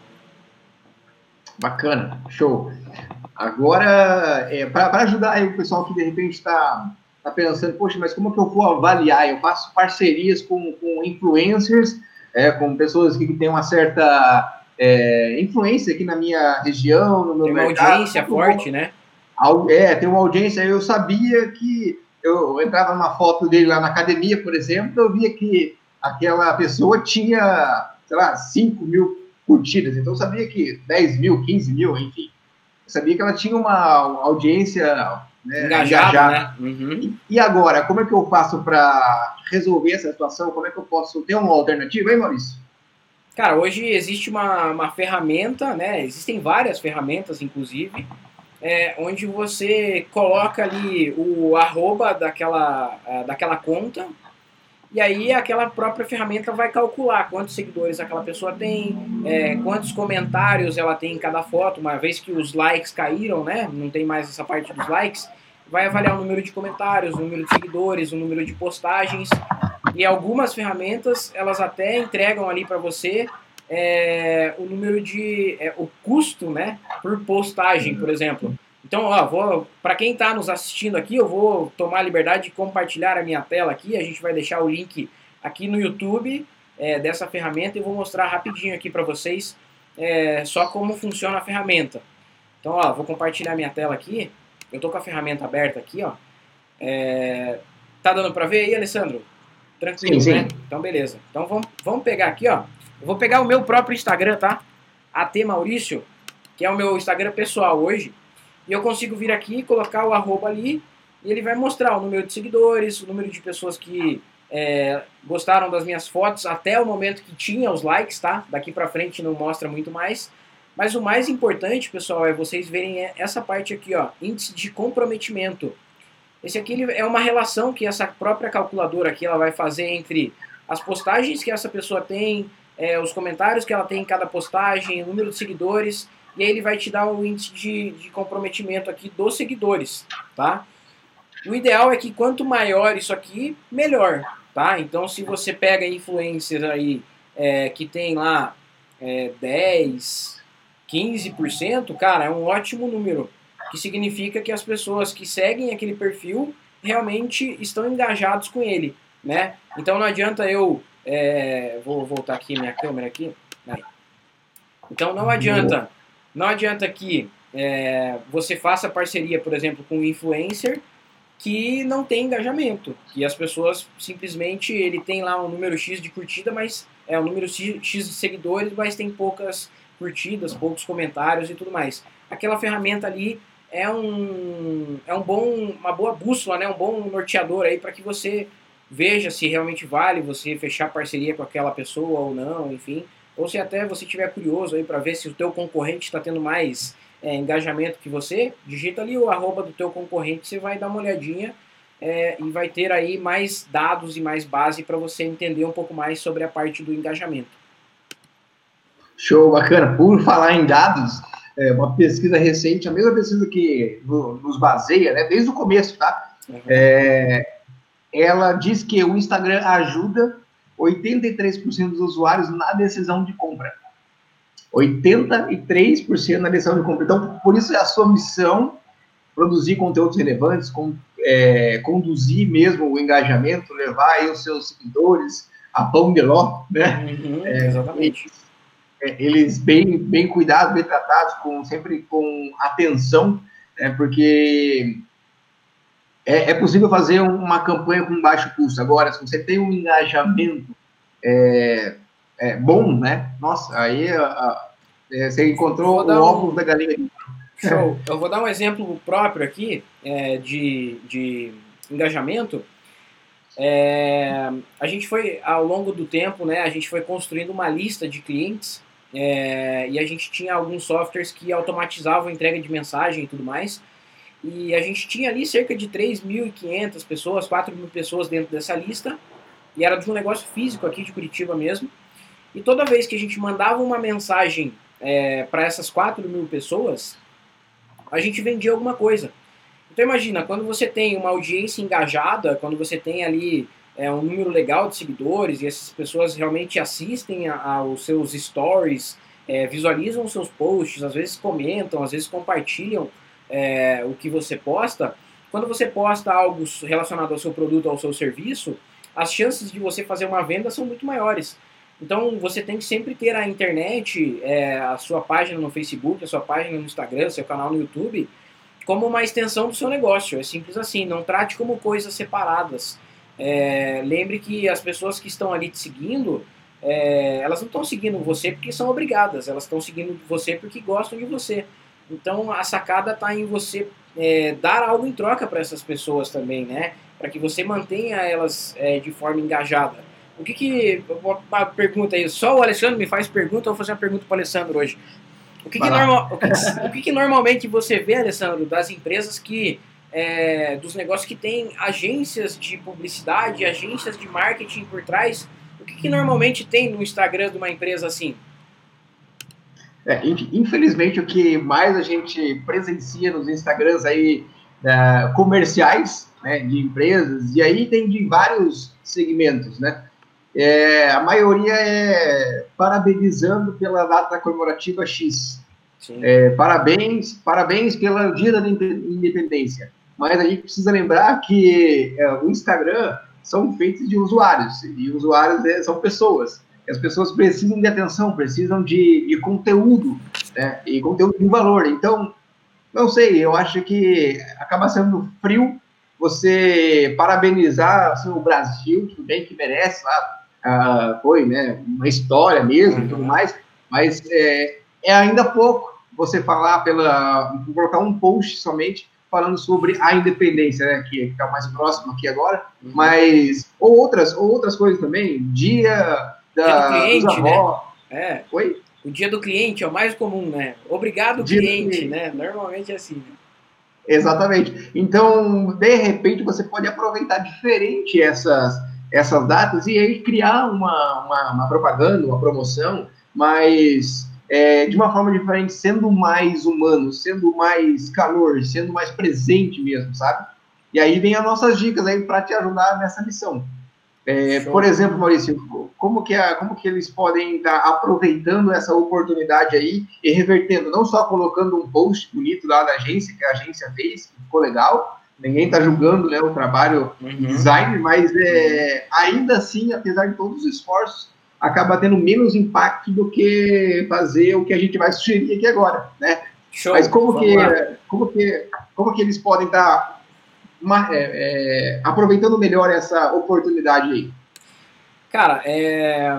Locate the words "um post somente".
408.00-409.08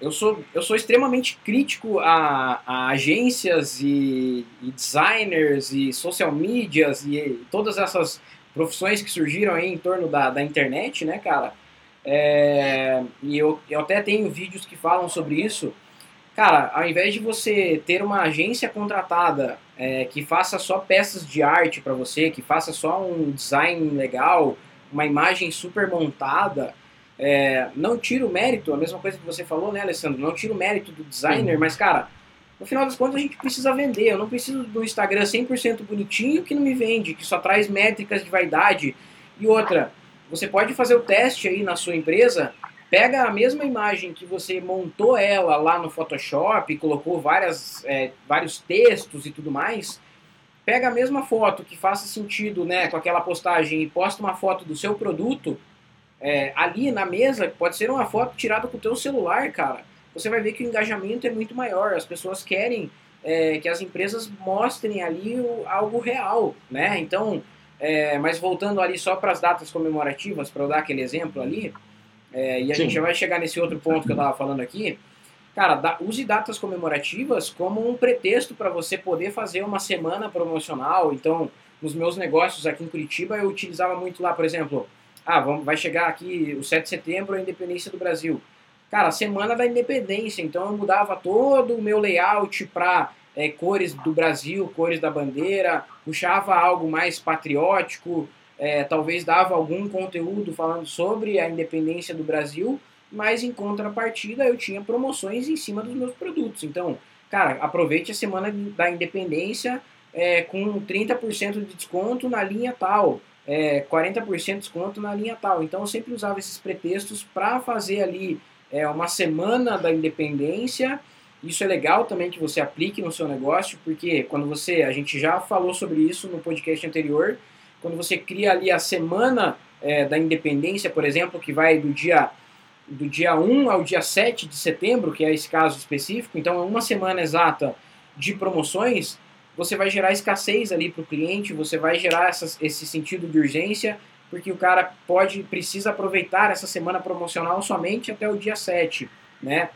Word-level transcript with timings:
eu, 0.00 0.12
sou, 0.12 0.42
eu 0.54 0.62
sou 0.62 0.76
extremamente 0.76 1.38
crítico 1.44 1.98
a, 1.98 2.60
a 2.66 2.88
agências 2.88 3.80
e, 3.80 4.46
e, 4.62 4.70
designers 4.70 5.72
e 5.72 5.92
social 5.92 6.32
medias 6.32 7.04
e 7.04 7.44
todas 7.50 7.76
essas 7.76 8.20
profissões 8.54 9.02
que 9.02 9.10
surgiram 9.10 9.54
aí 9.54 9.72
em 9.72 9.78
torno 9.78 10.08
da, 10.08 10.30
da 10.30 10.42
internet, 10.42 11.04
né, 11.04 11.18
cara? 11.18 11.52
É, 12.04 13.02
e 13.22 13.36
eu, 13.36 13.60
eu 13.68 13.80
até 13.80 14.00
tenho 14.00 14.30
vídeos 14.30 14.64
que 14.64 14.76
falam 14.76 15.08
sobre 15.08 15.36
isso. 15.36 15.72
Cara, 16.34 16.70
ao 16.72 16.88
invés 16.88 17.12
de 17.12 17.20
você 17.20 17.82
ter 17.84 18.02
uma 18.02 18.22
agência 18.22 18.68
contratada 18.68 19.58
é, 19.76 20.04
que 20.04 20.24
faça 20.24 20.58
só 20.58 20.78
peças 20.78 21.26
de 21.26 21.42
arte 21.42 21.80
para 21.80 21.92
você, 21.92 22.30
que 22.30 22.40
faça 22.40 22.72
só 22.72 23.02
um 23.02 23.30
design 23.30 23.90
legal, 23.90 24.56
uma 24.92 25.04
imagem 25.04 25.50
super 25.50 25.88
montada, 25.88 26.74
é, 27.18 27.68
não 27.76 27.98
tira 27.98 28.24
o 28.24 28.30
mérito, 28.30 28.72
a 28.72 28.76
mesma 28.76 28.98
coisa 28.98 29.18
que 29.18 29.26
você 29.26 29.44
falou, 29.44 29.70
né, 29.70 29.82
Alessandro? 29.82 30.20
Não 30.20 30.32
tira 30.34 30.54
o 30.54 30.56
mérito 30.56 30.90
do 30.92 31.04
designer, 31.04 31.52
Sim. 31.54 31.58
mas, 31.58 31.76
cara, 31.76 32.08
no 32.58 32.64
final 32.66 32.84
das 32.84 32.96
contas 32.96 33.16
a 33.16 33.18
gente 33.18 33.36
precisa 33.36 33.74
vender. 33.74 34.08
Eu 34.08 34.18
não 34.18 34.28
preciso 34.28 34.62
do 34.64 34.82
Instagram 34.82 35.22
100% 35.22 35.82
bonitinho 35.82 36.42
que 36.42 36.54
não 36.54 36.62
me 36.62 36.74
vende, 36.74 37.14
que 37.14 37.26
só 37.26 37.38
traz 37.38 37.68
métricas 37.68 38.24
de 38.24 38.30
vaidade. 38.30 38.94
E 39.38 39.46
outra, 39.46 39.92
você 40.30 40.46
pode 40.46 40.74
fazer 40.74 40.94
o 40.94 41.00
teste 41.00 41.48
aí 41.48 41.62
na 41.62 41.76
sua 41.76 41.96
empresa 41.96 42.54
Pega 42.90 43.22
a 43.22 43.30
mesma 43.30 43.64
imagem 43.64 44.12
que 44.12 44.26
você 44.26 44.60
montou 44.60 45.16
ela 45.16 45.56
lá 45.56 45.78
no 45.78 45.88
Photoshop, 45.88 46.76
colocou 46.76 47.20
várias, 47.20 47.84
é, 47.84 48.10
vários 48.26 48.58
textos 48.58 49.26
e 49.26 49.30
tudo 49.30 49.48
mais. 49.48 50.00
Pega 50.66 50.88
a 50.88 50.90
mesma 50.90 51.24
foto 51.24 51.62
que 51.62 51.76
faça 51.76 52.08
sentido 52.08 52.64
né, 52.64 52.88
com 52.88 52.96
aquela 52.96 53.20
postagem 53.20 53.80
e 53.80 53.88
posta 53.88 54.20
uma 54.20 54.34
foto 54.34 54.64
do 54.64 54.76
seu 54.76 54.96
produto 54.96 55.56
é, 56.20 56.52
ali 56.56 56.90
na 56.90 57.06
mesa, 57.06 57.48
pode 57.56 57.76
ser 57.76 57.90
uma 57.92 58.06
foto 58.06 58.36
tirada 58.36 58.66
com 58.66 58.76
o 58.76 58.80
teu 58.80 58.96
celular, 58.96 59.52
cara. 59.52 59.84
Você 60.12 60.28
vai 60.28 60.40
ver 60.40 60.52
que 60.52 60.64
o 60.64 60.66
engajamento 60.66 61.28
é 61.28 61.30
muito 61.30 61.54
maior. 61.54 61.94
As 61.94 62.04
pessoas 62.04 62.42
querem 62.42 62.90
é, 63.22 63.58
que 63.58 63.68
as 63.68 63.80
empresas 63.80 64.28
mostrem 64.40 65.00
ali 65.00 65.38
o, 65.38 65.62
algo 65.68 66.00
real, 66.00 66.56
né? 66.68 66.98
Então, 66.98 67.40
é, 67.80 68.18
mas 68.18 68.38
voltando 68.38 68.80
ali 68.80 68.98
só 68.98 69.16
para 69.16 69.32
as 69.32 69.40
datas 69.40 69.70
comemorativas, 69.70 70.50
para 70.50 70.64
eu 70.64 70.68
dar 70.68 70.78
aquele 70.78 71.00
exemplo 71.00 71.40
ali, 71.40 71.72
é, 72.32 72.60
e 72.60 72.70
a 72.70 72.74
Sim. 72.74 72.82
gente 72.82 72.94
já 72.94 73.00
vai 73.00 73.14
chegar 73.14 73.40
nesse 73.40 73.58
outro 73.58 73.78
ponto 73.78 74.04
que 74.04 74.12
eu 74.12 74.16
estava 74.16 74.36
falando 74.36 74.60
aqui. 74.60 74.98
Cara, 75.54 75.74
da, 75.74 75.96
use 76.00 76.24
datas 76.24 76.58
comemorativas 76.58 77.50
como 77.50 77.88
um 77.88 77.96
pretexto 77.96 78.54
para 78.54 78.70
você 78.70 78.96
poder 78.96 79.32
fazer 79.32 79.62
uma 79.62 79.80
semana 79.80 80.28
promocional. 80.28 81.12
Então, 81.12 81.50
nos 81.82 81.94
meus 81.94 82.16
negócios 82.16 82.66
aqui 82.66 82.84
em 82.84 82.88
Curitiba, 82.88 83.36
eu 83.36 83.48
utilizava 83.48 83.96
muito 83.96 84.22
lá, 84.22 84.32
por 84.32 84.44
exemplo, 84.44 84.86
ah, 85.26 85.40
vamos, 85.40 85.64
vai 85.64 85.76
chegar 85.76 86.08
aqui 86.08 86.56
o 86.58 86.62
7 86.62 86.84
de 86.84 86.88
setembro, 86.88 87.34
a 87.34 87.40
independência 87.40 87.90
do 87.90 87.98
Brasil. 87.98 88.40
Cara, 88.90 89.10
semana 89.10 89.54
da 89.54 89.66
independência, 89.66 90.42
então 90.42 90.66
eu 90.66 90.76
mudava 90.76 91.16
todo 91.16 91.74
o 91.74 91.82
meu 91.82 91.98
layout 91.98 92.66
para 92.66 93.12
é, 93.40 93.48
cores 93.48 93.94
do 93.94 94.12
Brasil, 94.12 94.70
cores 94.76 95.00
da 95.00 95.10
bandeira, 95.10 95.84
puxava 96.04 96.54
algo 96.54 96.90
mais 96.90 97.18
patriótico, 97.18 98.28
é, 98.58 98.84
talvez 98.84 99.24
dava 99.24 99.54
algum 99.54 99.88
conteúdo 99.88 100.52
falando 100.52 100.84
sobre 100.84 101.40
a 101.40 101.48
independência 101.48 102.14
do 102.14 102.22
Brasil, 102.22 102.78
mas 103.10 103.42
em 103.42 103.50
contrapartida 103.50 104.44
eu 104.44 104.58
tinha 104.58 104.82
promoções 104.82 105.48
em 105.48 105.56
cima 105.56 105.82
dos 105.82 105.94
meus 105.94 106.12
produtos. 106.12 106.62
Então, 106.64 106.98
cara, 107.30 107.52
aproveite 107.62 108.12
a 108.12 108.14
semana 108.14 108.52
da 108.76 108.90
independência 108.90 109.80
é, 110.12 110.42
com 110.42 110.78
30% 110.82 111.52
de 111.52 111.74
desconto 111.74 112.28
na 112.28 112.44
linha 112.44 112.74
tal, 112.78 113.22
é, 113.46 113.80
40% 113.90 114.44
de 114.44 114.58
desconto 114.58 115.00
na 115.00 115.14
linha 115.14 115.34
tal. 115.40 115.62
Então 115.62 115.80
eu 115.80 115.86
sempre 115.86 116.12
usava 116.12 116.38
esses 116.38 116.58
pretextos 116.58 117.22
para 117.22 117.58
fazer 117.58 118.02
ali 118.02 118.38
é, 118.70 118.86
uma 118.86 119.08
semana 119.08 119.78
da 119.78 119.90
independência. 119.90 121.00
Isso 121.42 121.64
é 121.64 121.66
legal 121.66 122.04
também 122.04 122.30
que 122.30 122.38
você 122.38 122.60
aplique 122.60 123.00
no 123.00 123.10
seu 123.10 123.26
negócio, 123.26 123.78
porque 123.84 124.24
quando 124.24 124.46
você, 124.46 124.82
a 124.82 124.92
gente 124.92 125.18
já 125.18 125.40
falou 125.40 125.72
sobre 125.72 126.00
isso 126.00 126.28
no 126.28 126.38
podcast 126.38 126.86
anterior, 126.86 127.38
quando 127.80 127.96
você 127.96 128.18
cria 128.18 128.52
ali 128.52 128.70
a 128.70 128.78
semana 128.78 129.56
é, 129.80 130.04
da 130.04 130.18
independência, 130.18 130.90
por 130.90 131.04
exemplo, 131.04 131.40
que 131.40 131.52
vai 131.52 131.78
do 131.78 131.90
dia, 131.90 132.30
do 132.86 133.08
dia 133.08 133.34
1 133.34 133.70
ao 133.70 133.82
dia 133.82 134.02
7 134.02 134.46
de 134.46 134.56
setembro, 134.56 135.12
que 135.12 135.24
é 135.24 135.32
esse 135.32 135.48
caso 135.48 135.78
específico, 135.78 136.36
então 136.36 136.58
é 136.58 136.62
uma 136.62 136.82
semana 136.82 137.22
exata 137.22 137.74
de 138.16 138.34
promoções, 138.34 139.18
você 139.56 139.76
vai 139.76 139.90
gerar 139.90 140.12
escassez 140.12 140.72
ali 140.72 140.90
para 140.90 141.02
o 141.02 141.06
cliente, 141.06 141.54
você 141.54 141.78
vai 141.78 141.98
gerar 141.98 142.28
essas, 142.28 142.58
esse 142.60 142.86
sentido 142.86 143.26
de 143.26 143.38
urgência, 143.38 143.98
porque 144.30 144.52
o 144.52 144.56
cara 144.56 144.92
pode, 145.06 145.42
precisa 145.42 145.90
aproveitar 145.90 146.50
essa 146.50 146.66
semana 146.66 147.00
promocional 147.00 147.60
somente 147.62 148.12
até 148.12 148.28
o 148.28 148.36
dia 148.36 148.54
7, 148.54 149.08
né? 149.42 149.70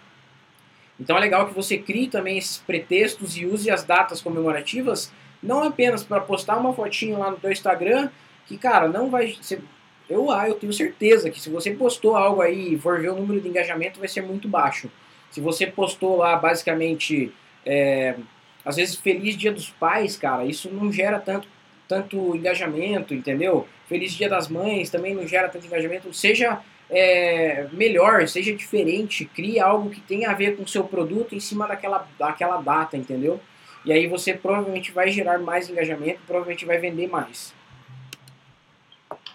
Então 0.98 1.16
é 1.16 1.20
legal 1.20 1.46
que 1.46 1.54
você 1.54 1.76
crie 1.78 2.08
também 2.08 2.38
esses 2.38 2.58
pretextos 2.58 3.36
e 3.36 3.46
use 3.46 3.70
as 3.70 3.82
datas 3.82 4.20
comemorativas 4.20 5.12
não 5.44 5.62
apenas 5.62 6.02
para 6.02 6.20
postar 6.20 6.56
uma 6.56 6.72
fotinho 6.72 7.18
lá 7.18 7.30
no 7.30 7.36
teu 7.36 7.52
Instagram, 7.52 8.08
que, 8.46 8.56
cara, 8.56 8.88
não 8.88 9.10
vai. 9.10 9.36
Ser, 9.42 9.60
eu, 10.08 10.30
ah, 10.30 10.48
eu 10.48 10.54
tenho 10.54 10.72
certeza 10.72 11.30
que 11.30 11.40
se 11.40 11.50
você 11.50 11.70
postou 11.70 12.16
algo 12.16 12.40
aí 12.40 12.74
e 12.74 12.78
for 12.78 13.00
ver 13.00 13.10
o 13.10 13.16
número 13.16 13.40
de 13.40 13.48
engajamento, 13.48 14.00
vai 14.00 14.08
ser 14.08 14.22
muito 14.22 14.48
baixo. 14.48 14.90
Se 15.30 15.40
você 15.40 15.66
postou 15.66 16.16
lá, 16.16 16.36
basicamente, 16.36 17.32
é, 17.66 18.16
às 18.64 18.76
vezes, 18.76 18.96
Feliz 18.96 19.36
Dia 19.36 19.52
dos 19.52 19.68
Pais, 19.68 20.16
cara, 20.16 20.44
isso 20.44 20.70
não 20.70 20.90
gera 20.90 21.18
tanto, 21.18 21.46
tanto 21.86 22.34
engajamento, 22.34 23.12
entendeu? 23.12 23.68
Feliz 23.86 24.12
Dia 24.12 24.28
das 24.28 24.48
Mães 24.48 24.90
também 24.90 25.14
não 25.14 25.26
gera 25.26 25.48
tanto 25.48 25.66
engajamento. 25.66 26.12
Seja 26.14 26.60
é, 26.90 27.66
melhor, 27.72 28.26
seja 28.28 28.54
diferente, 28.54 29.24
crie 29.24 29.58
algo 29.58 29.90
que 29.90 30.00
tenha 30.00 30.30
a 30.30 30.34
ver 30.34 30.56
com 30.56 30.64
o 30.64 30.68
seu 30.68 30.84
produto 30.84 31.34
em 31.34 31.40
cima 31.40 31.66
daquela, 31.66 32.06
daquela 32.18 32.60
data, 32.60 32.96
entendeu? 32.96 33.40
E 33.84 33.92
aí 33.92 34.06
você 34.06 34.32
provavelmente 34.32 34.92
vai 34.92 35.10
gerar 35.10 35.38
mais 35.38 35.68
engajamento, 35.68 36.20
provavelmente 36.26 36.64
vai 36.64 36.78
vender 36.78 37.08
mais. 37.08 37.52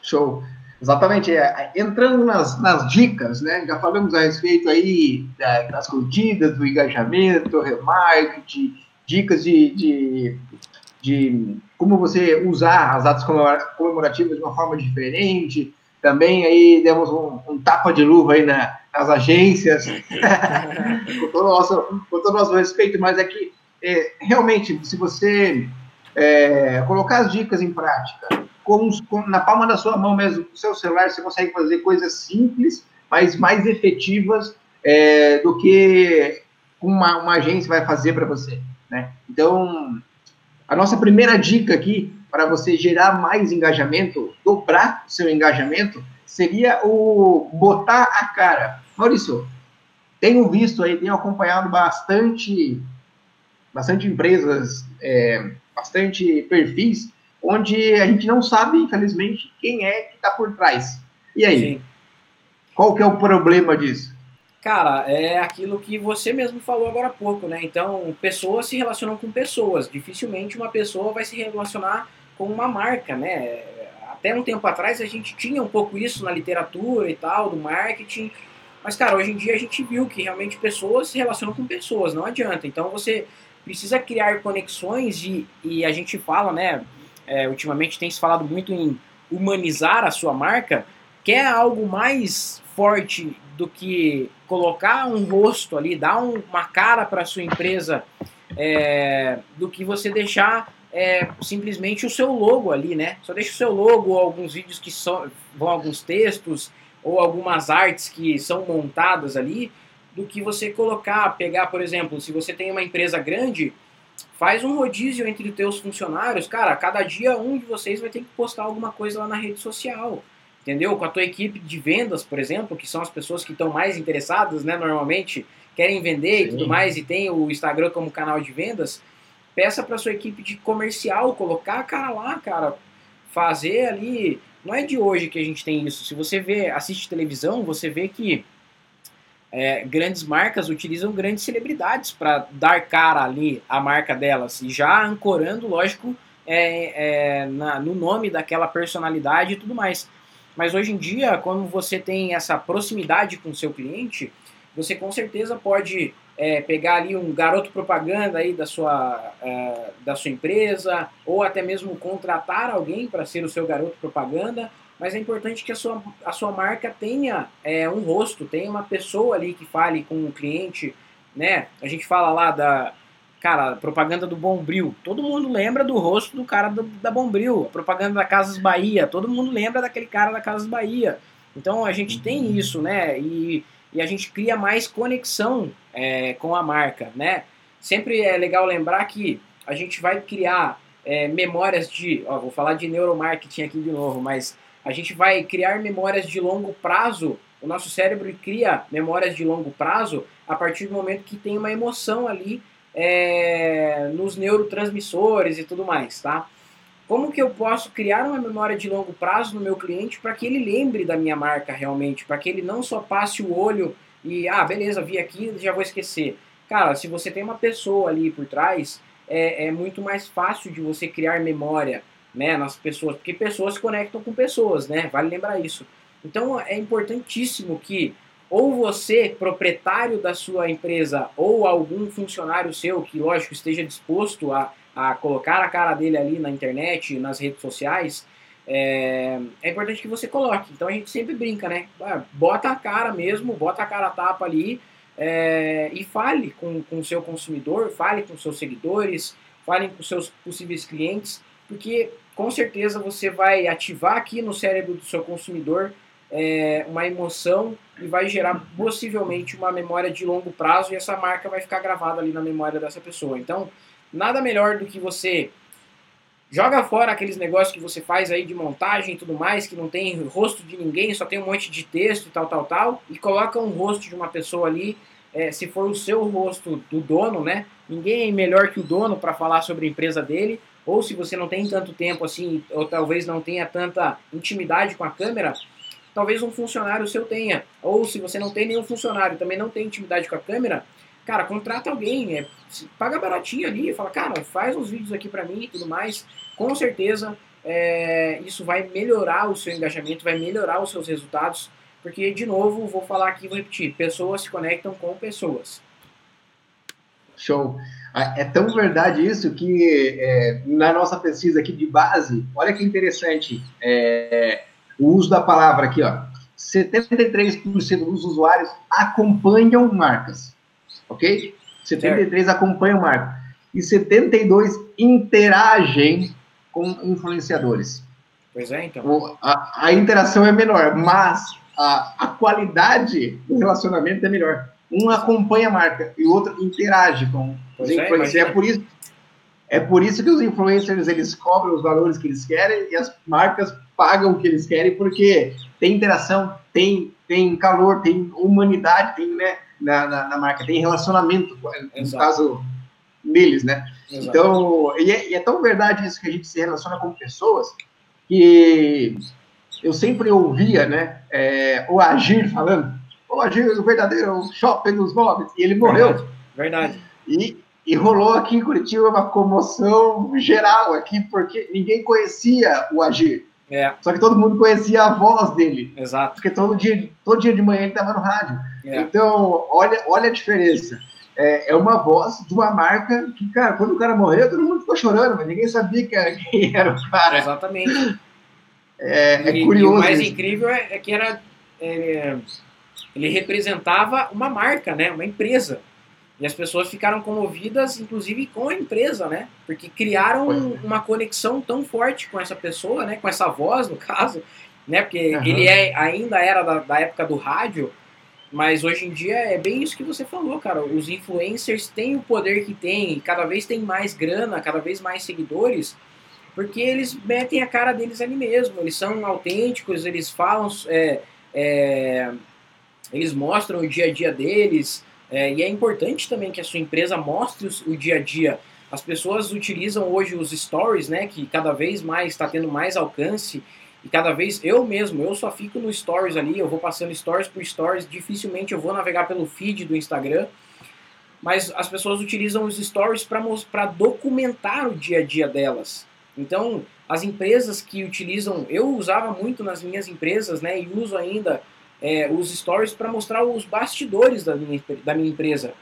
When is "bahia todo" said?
178.57-179.29